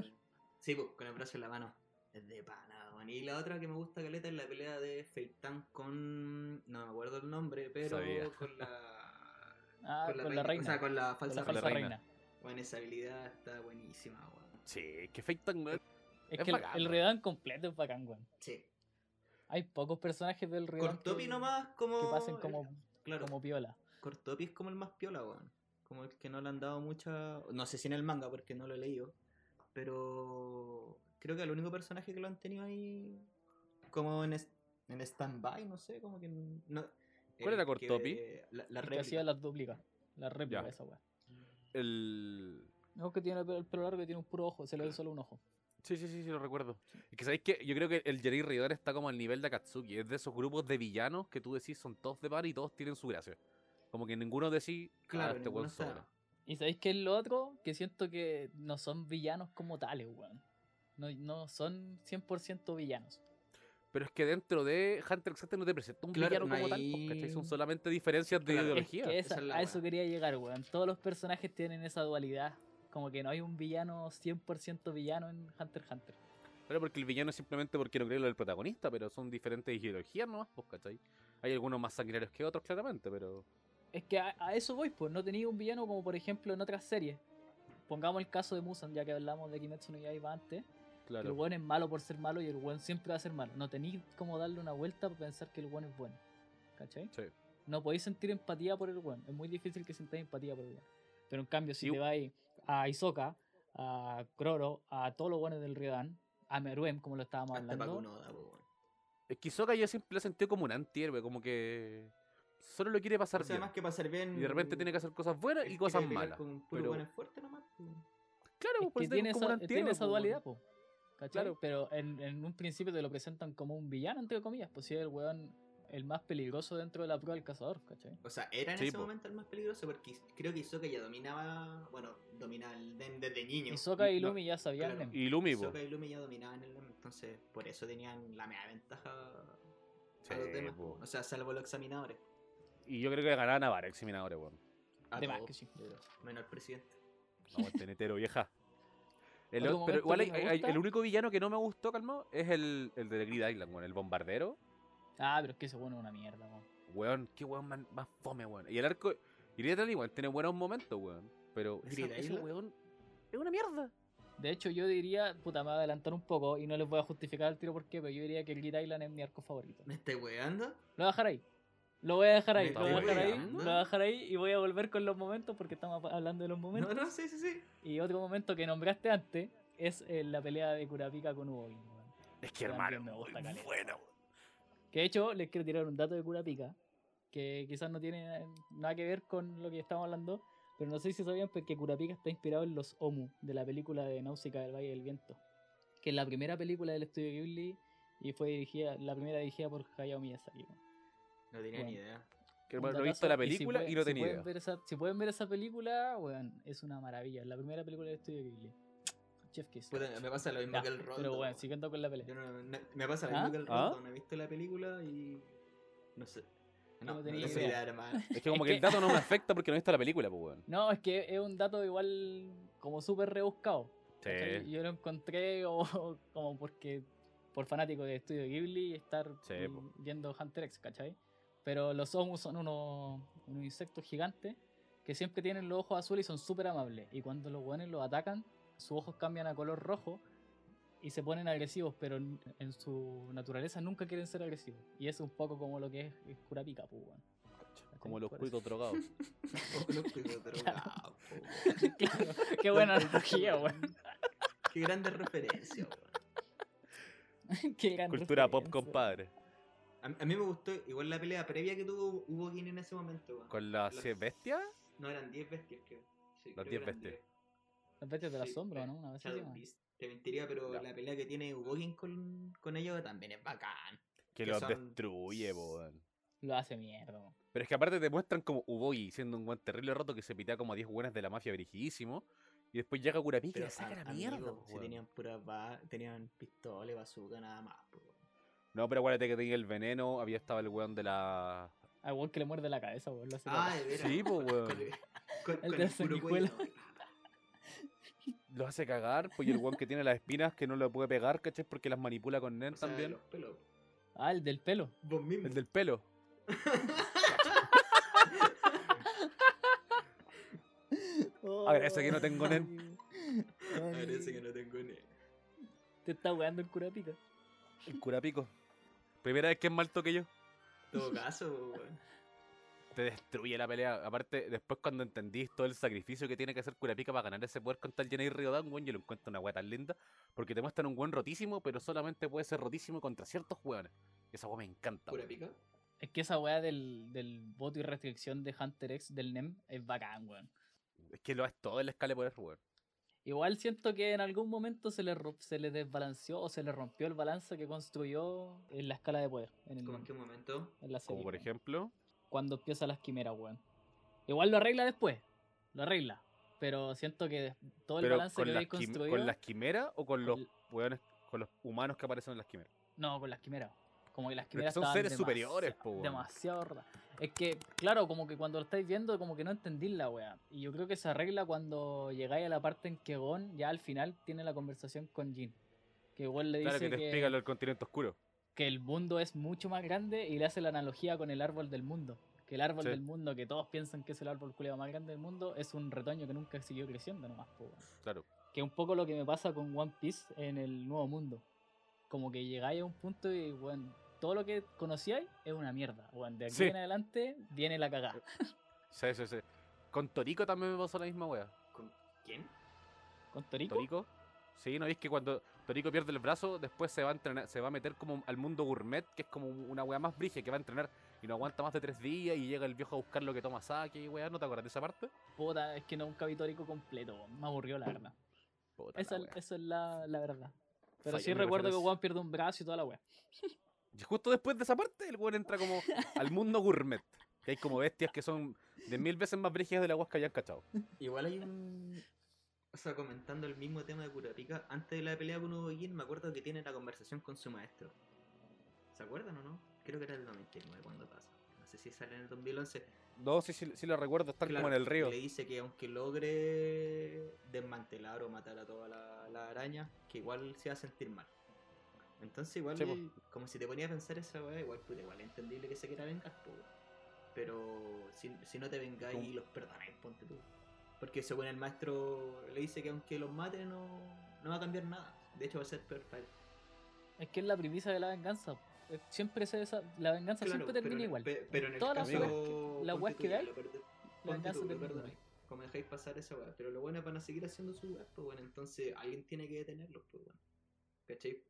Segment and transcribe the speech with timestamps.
[0.60, 1.74] Sí, pues, con el brazo en la mano.
[2.14, 3.10] Es de pana, weón.
[3.10, 6.58] Y la otra que me gusta caleta es la pelea de Feitan con.
[6.68, 8.30] No me acuerdo el nombre, pero Sabía.
[8.38, 8.68] con la.
[9.84, 10.64] Ah, con, la O reina.
[10.64, 12.02] sea, con la falsa la con la falsa reina.
[12.42, 14.46] Bueno, esa habilidad está buenísima, weón.
[14.66, 15.66] Sí, que Feitan.
[15.66, 15.76] weón.
[16.30, 18.26] Es, Es que el- bacán, el completo es bacán, weón.
[18.40, 18.66] Sí.
[19.50, 22.00] Hay pocos personajes del Redan Cortopi que, nomás como.
[22.00, 22.68] que pasen como,
[23.04, 23.26] Claro.
[23.26, 23.76] como piola.
[24.00, 25.52] Cortopi es como el más piola, weón.
[25.88, 27.42] Como el que no le han dado mucha.
[27.52, 29.14] No sé si en el manga, porque no lo he leído.
[29.74, 30.98] Pero.
[31.20, 33.20] Creo que el único personaje que lo han tenido ahí.
[33.92, 36.28] Como en, en stand-by, no sé, como que.
[36.30, 36.86] No,
[37.42, 38.20] ¿Cuál era que- Cortopi?
[38.52, 39.80] La, la que hacía las duplicas.
[40.18, 40.70] La réplica Ya.
[40.70, 41.00] esa weón.
[41.74, 42.68] El.
[42.96, 44.86] No, que tiene el pelo, el pelo largo y tiene un puro ojo, se le
[44.86, 45.40] ve solo un ojo.
[45.84, 46.78] Sí, sí, sí, sí, lo recuerdo.
[47.10, 49.48] Es que sabéis que yo creo que el Jerry Riddler está como al nivel de
[49.48, 49.98] Akatsuki.
[49.98, 52.76] Es de esos grupos de villanos que tú decís son todos de par y todos
[52.76, 53.36] tienen su gracia.
[53.90, 56.08] Como que ninguno decís, claro, Claro, este weón está- sobra.
[56.46, 57.56] ¿Y sabéis qué es lo otro?
[57.64, 60.42] Que siento que no son villanos como tales, weón.
[60.98, 63.20] No, no son 100% villanos.
[63.92, 66.56] Pero es que dentro de Hunter x Hunter no te presenta un Claro, villano no
[66.56, 67.32] como tal, hay- ¿cachai?
[67.32, 69.04] Son solamente diferencias de Claro, ideología.
[69.06, 70.64] Es que esa- esa es la a eso quería llegar, weón.
[70.72, 72.54] Todos los personajes tienen esa dualidad.
[72.90, 76.16] Como que no hay un villano 100% villano en Hunter x Hunter.
[76.68, 79.76] Claro, porque el villano es simplemente porque no cree lo del protagonista, pero son diferentes
[79.76, 80.98] ideologías nomás, pues, ¿cachai?
[81.42, 83.44] Hay algunos más sanguinarios que otros, claramente, pero.
[83.92, 85.12] Es que a, a eso voy, pues.
[85.12, 87.20] No tenía un villano como, por ejemplo, en otras series.
[87.90, 90.64] Pongamos el caso de Musan, ya que hablamos de Kimetsu no Yaiba antes.
[91.22, 93.34] Que El weón es malo por ser malo y el weón siempre va a ser
[93.34, 93.52] malo.
[93.56, 96.16] No tenéis como darle una vuelta para pensar que el weón es bueno.
[96.78, 97.10] ¿Cachai?
[97.16, 97.24] Sí.
[97.68, 99.24] No podéis sentir empatía por el weón.
[99.28, 100.84] Es muy difícil que sintáis empatía por el weón.
[101.30, 102.32] Pero en cambio, si Y- te vais
[102.68, 103.36] a Isoka,
[103.76, 106.18] a Kroro, a todos los buenos del Ryodan,
[106.50, 108.20] a Meruem, como lo estábamos Hasta hablando.
[109.30, 112.06] Es que Hisoka yo siempre lo he sentido como un antihéroe, como que.
[112.60, 113.62] Solo lo quiere pasar O sea, bien.
[113.62, 114.36] más que pasar bien.
[114.38, 116.38] Y de repente tiene que hacer cosas buenas y cosas malas.
[116.38, 117.64] Con puro pero- fuerte nomás.
[118.60, 120.58] Claro, Es pues que tiene como un esa, antihéroe, tiene esa pues, dualidad, po.
[121.22, 121.44] ¿Cachai?
[121.44, 121.58] Claro.
[121.62, 124.70] Pero en, en un principio te lo presentan como un villano, entre comillas.
[124.74, 125.54] Pues si es el weón
[125.92, 128.18] el más peligroso dentro de la prueba del cazador, ¿cachai?
[128.24, 129.02] O sea, era en Sí, ese po.
[129.04, 131.88] momento el más peligroso porque creo que Hisoka ya dominaba.
[131.92, 133.74] Bueno, dominaba el Den desde niño.
[133.74, 134.96] Hisoka y no, Lumi ya sabían.
[134.96, 135.12] claro.
[135.12, 135.16] Nen.
[135.16, 139.44] Y Lumi, y ya dominaban el NEM, entonces por eso tenían la media ventaja a
[139.44, 139.60] los
[140.24, 140.74] Sí, demás.
[140.76, 140.96] po.
[140.96, 141.04] po.
[141.04, 142.18] O sea, salvo los examinadores.
[142.88, 144.58] Y yo creo que ganaban a varios examinadores, weón.
[145.12, 145.68] A De más todos, que sí.
[146.24, 146.88] Menos presidente.
[147.58, 148.50] No, el tenetero, vieja.
[149.52, 152.50] El pero momento igual hay- hay- el único villano que no me gustó, calmado, es
[152.50, 153.84] el, el de Grid Island, weón.
[153.84, 154.58] El bombardero.
[155.20, 156.64] Ah, pero es que ese weón es una mierda, weón.
[156.94, 158.66] Weón, qué weón más, más fome, weón.
[158.70, 159.12] Y el arco.
[159.58, 161.30] Y Grid Island igual tiene buenos momentos, weón.
[161.54, 162.44] Pero esa- ¿Grid ese Island?
[162.46, 162.74] weón
[163.32, 163.90] es una mierda.
[164.38, 167.00] De hecho, yo diría, puta, me voy a adelantar un poco y no les voy
[167.00, 169.42] a justificar el tiro por qué, pero yo diría que Grid Island es mi arco
[169.44, 169.84] favorito.
[169.86, 170.66] ¿Me estáis weando?
[170.68, 171.42] Lo voy a dejar ahí.
[172.02, 174.02] Lo voy a dejar ahí, ¿Me lo voy a dejar ahí, lo voy a dejar
[174.02, 176.96] ahí y voy a volver con los momentos porque estamos hablando de los momentos.
[176.96, 177.62] No, no, sí, sí, sí.
[177.84, 181.78] Y otro momento que nombraste antes es eh, la pelea de Kurapika con weón.
[182.42, 184.00] Es que También hermano, me gusta muy bueno.
[184.92, 186.74] Que de hecho les quiero tirar un dato de Kurapika,
[187.30, 190.42] que quizás no tiene eh, nada que ver con lo que estamos hablando,
[190.80, 194.04] pero no sé si sabían que Kurapika está inspirado en los Omu de la película
[194.06, 195.38] de Náusica del Valle del Viento,
[196.02, 197.78] que es la primera película del estudio Ghibli
[198.22, 200.64] y fue dirigida, la primera dirigida por Hayao Miyazaki.
[200.64, 200.91] weón.
[201.52, 202.00] No tenía ni Bueno.
[202.00, 202.26] idea.
[202.70, 204.44] Que hermano, no he visto la y si película y, no si tenía pueden idea.
[204.44, 208.08] ver esa- si pueden ver esa película, weón, es una maravilla, es la primera película
[208.10, 208.72] del estudio Ghibli.
[209.52, 209.90] Chef Kiss.
[209.90, 211.16] Puta, me pasa lo mismo Ya, que el Rondo.
[211.18, 212.26] pero bueno, siguiendo con la pelea.
[212.26, 213.40] Yo no- no- me pasa lo ¿Ah?
[213.42, 213.90] mismo que el ¿Ah?
[213.90, 214.02] Rondo.
[214.02, 215.42] No he visto la película y.
[216.16, 216.44] No sé.
[217.02, 217.84] No, no tenía idea.
[218.30, 219.98] Es que como Es que el dato no me afecta porque no he visto la
[219.98, 220.64] película, pues, weón.
[220.68, 223.92] No, es que es un dato igual como súper rebuscado.
[224.22, 224.70] Sí.
[224.72, 225.84] Yo lo encontré como,
[226.34, 227.04] como porque
[227.54, 229.56] por fanático de Estudio Ghibli y estar Sí,
[229.98, 231.14] viendo Hunter X, ¿cachai?
[231.64, 234.56] Pero los Omus son unos, unos insectos gigantes
[235.06, 237.08] que siempre tienen los ojos azules y son súper amables.
[237.12, 238.44] Y cuando los buenos los atacan,
[238.78, 240.20] sus ojos cambian a color rojo
[241.02, 244.82] y se ponen agresivos, pero en, en su naturaleza nunca quieren ser agresivos.
[245.00, 247.22] Y eso es un poco como lo que es, es Kurapika, pues, weón.
[248.00, 248.98] Como los Por cuitos drogados.
[249.54, 251.14] Oh, los cuidos drogados.
[251.98, 253.96] Claro, qué buena analogía, weón.
[254.74, 256.12] Qué grande referencia, weón.
[257.78, 258.72] Qué gran Cultura pop, referencia.
[258.72, 259.30] compadre.
[260.02, 262.96] A, a mí me gustó igual la pelea previa que tuvo Hugo King en ese
[262.96, 263.48] momento.
[263.48, 264.62] Con las Las- siete bestias.
[265.00, 266.02] No, eran 10 bestias, creo.
[266.44, 267.14] Sí, Las creo 10 que eran bestias.
[267.14, 268.00] 10.
[268.00, 268.94] Las bestias de la Sí, sombra, eh, ¿no?
[268.98, 269.76] Una vez así.
[269.98, 274.00] Te mentiría, pero la pelea que tiene Hugo King con, con ellos también es bacán.
[274.34, 276.02] Que Que los son- destruye, weón.
[276.42, 277.32] Lo hace mierda.
[277.52, 280.34] Pero es que aparte te muestran como Ubogi siendo un buen terrible roto que se
[280.34, 282.24] pitea como a 10 buenas de la mafia brigidísimo.
[282.74, 285.80] Y después llega Kurapika y le saca a- la mierda, amigo, po, si tenían pura
[285.90, 288.11] tenían pistola y bazooka nada más, po.
[288.74, 291.70] No, pero acuérdate que tenía el veneno, había estado el weón de la...
[292.04, 293.30] Al weón que le muerde la cabeza, weón.
[293.30, 293.80] Lo hace Ah, cagar.
[293.80, 294.12] de veras.
[294.12, 294.68] Sí, con- weón.
[294.68, 294.78] Con,
[295.46, 296.50] con- El con de sanguijuela.
[296.50, 296.72] cuello.
[298.54, 301.08] Lo hace cagar, pues y el weón que tiene las espinas que no lo puede
[301.08, 301.64] pegar, ¿cachai?
[301.66, 303.12] Porque las manipula con Nen O sea, también.
[303.12, 303.56] los pelos.
[304.16, 304.90] Ah, el del pelo.
[305.04, 305.48] Vos mismo.
[305.48, 306.02] El del pelo.
[311.68, 312.98] Agradece que no tengo nen.
[313.80, 314.94] Parece que no tengo ni.
[316.06, 317.12] Te está weando el curapica.
[317.88, 318.48] El curapico.
[319.22, 320.22] Primera vez que es malto que yo.
[320.22, 322.00] En todo caso, weón.
[322.96, 324.06] Te destruye la pelea.
[324.06, 327.62] Aparte, después cuando entendís todo el sacrificio que tiene que hacer Curapica para ganar ese
[327.62, 329.96] poder contra el Jenny Ryodan, weón, yo lo encuentro una weá tan linda.
[330.34, 333.92] Porque te muestran un buen rotísimo, pero solamente puede ser rotísimo contra ciertos weones.
[334.32, 335.12] Esa weá me encanta.
[335.12, 335.28] Pura weón.
[335.30, 335.50] pica.
[336.00, 339.86] Es que esa weá del, del voto y restricción de Hunter X del NEM es
[339.86, 340.50] bacán, weón.
[341.12, 342.60] Es que lo es todo el escala de poder, weón.
[343.24, 347.06] Igual siento que en algún momento se le, se le desbalanceó o se le rompió
[347.06, 349.50] el balance que construyó en la escala de poder.
[349.68, 350.72] En, el, Como en qué momento.
[350.82, 351.42] en la serie, Como por weón.
[351.42, 351.92] ejemplo.
[352.30, 353.60] Cuando empieza las quimeras, weón.
[354.28, 355.20] Igual lo arregla después.
[355.74, 356.22] Lo arregla.
[356.60, 357.56] Pero siento que
[357.86, 359.10] todo el Pero balance con que habéis construido.
[359.10, 362.48] con las quimeras o con los con- weones, con los humanos que aparecen en las
[362.48, 362.72] quimeras.
[362.98, 363.72] No, con las quimeras.
[364.14, 366.02] Como que las Pero es que quimeras son seres demasiado- superiores, po, weón.
[366.04, 366.86] Demasiado rara.
[367.20, 370.38] Es que, claro, como que cuando lo estáis viendo, como que no entendís la wea.
[370.50, 373.70] Y yo creo que se arregla cuando llegáis a la parte en que Gon ya
[373.70, 375.54] al final tiene la conversación con Jin.
[376.18, 378.16] Que igual le Claro dice que te que, explica del continente oscuro.
[378.56, 381.70] que el mundo es mucho más grande y le hace la analogía con el árbol
[381.70, 382.18] del mundo.
[382.48, 382.90] Que el árbol Sí.
[382.90, 385.74] del mundo, que todos piensan que es el árbol culeado más grande del mundo, es
[385.74, 387.48] un retoño que nunca siguió creciendo nomás.
[387.58, 387.66] po.
[388.04, 388.26] Claro.
[388.54, 391.40] Que es un poco lo que me pasa con One Piece en el nuevo mundo.
[392.10, 393.84] Como que llegáis a un punto y, bueno,
[394.22, 396.08] todo lo que conocíais es una mierda.
[396.14, 396.64] Bueno, de aquí Sí.
[396.66, 398.22] en adelante viene la cagada.
[398.94, 399.38] Sí, sí, sí.
[399.90, 401.48] Con Torico también me pasó la misma wea.
[401.72, 401.90] ¿Con
[402.26, 402.46] quién?
[403.32, 403.76] ¿Con Torico?
[403.76, 404.06] ¿Torico?
[404.58, 407.62] Sí, ¿no veis que cuando Torico pierde el brazo, después se va a entrenar, se
[407.62, 410.52] va a meter como al mundo gourmet, que es como una wea más brigia, que
[410.52, 410.90] va a entrenar
[411.22, 413.42] y no aguanta más de tres días y llega el viejo a buscar lo que
[413.42, 415.10] toma saque y wea, ¿no te acuerdas de esa parte?
[415.38, 417.28] Puta, es que nunca vi Torico completo.
[417.30, 418.14] Me aburrió, la verdad.
[418.76, 419.30] Puta la Esa, wea.
[419.36, 420.52] es la, la verdad.
[421.02, 421.76] Pero Falla sí recuerdo que.
[421.78, 423.00] Juan pierde un brazo y toda la wea.
[423.98, 425.82] Y justo después de esa parte, el weón entra como
[426.16, 427.02] al mundo gourmet.
[427.44, 428.56] Que hay como bestias que son
[428.88, 430.64] de mil veces más brígidas de la que hayan cachado.
[431.00, 432.04] Igual hay un.
[432.74, 436.04] O sea, comentando el mismo tema de Kurapika, antes de la pelea con Hugo me
[436.04, 437.92] acuerdo que tiene la conversación con su maestro.
[438.96, 439.60] ¿Se acuerdan o no?
[439.84, 441.28] Creo que era el 99 cuando pasa.
[441.60, 442.86] No sé si sale en el 2011.
[443.18, 445.10] No, sí, sí, sí lo recuerdo, están Claro, como en el río.
[445.10, 450.56] Le dice que aunque logre desmantelar o matar a toda la, la araña, que igual
[450.56, 451.28] se va a sentir mal.
[452.22, 455.28] Entonces igual, Sí, como si te ponía a pensar esa weá, igual, puta, igual es
[455.28, 456.52] entendible que se quiera vengar, po.
[457.34, 460.38] Pero si, si no te vengáis y los perdonáis, ponte tú.
[461.00, 463.88] Porque según el maestro le dice que aunque los mate no,
[464.44, 465.16] no va a cambiar nada.
[465.36, 466.30] De hecho va a ser perfecto.
[467.18, 468.56] Es que es la premisa de la venganza.
[469.10, 471.24] Siempre se desa- la venganza siempre termina pero, igual.
[471.24, 473.82] pe- pero en el Todas las caso, weas que- las weas que lo perde-
[474.26, 475.18] la venganza tú, termina igual.
[475.48, 476.54] Como dejáis pasar esa weá.
[476.58, 479.48] Pero lo bueno es van a seguir haciendo su weá, pues bueno, entonces alguien tiene
[479.48, 480.40] que detenerlos, pues bueno.
[481.08, 481.42] ¿Cachai?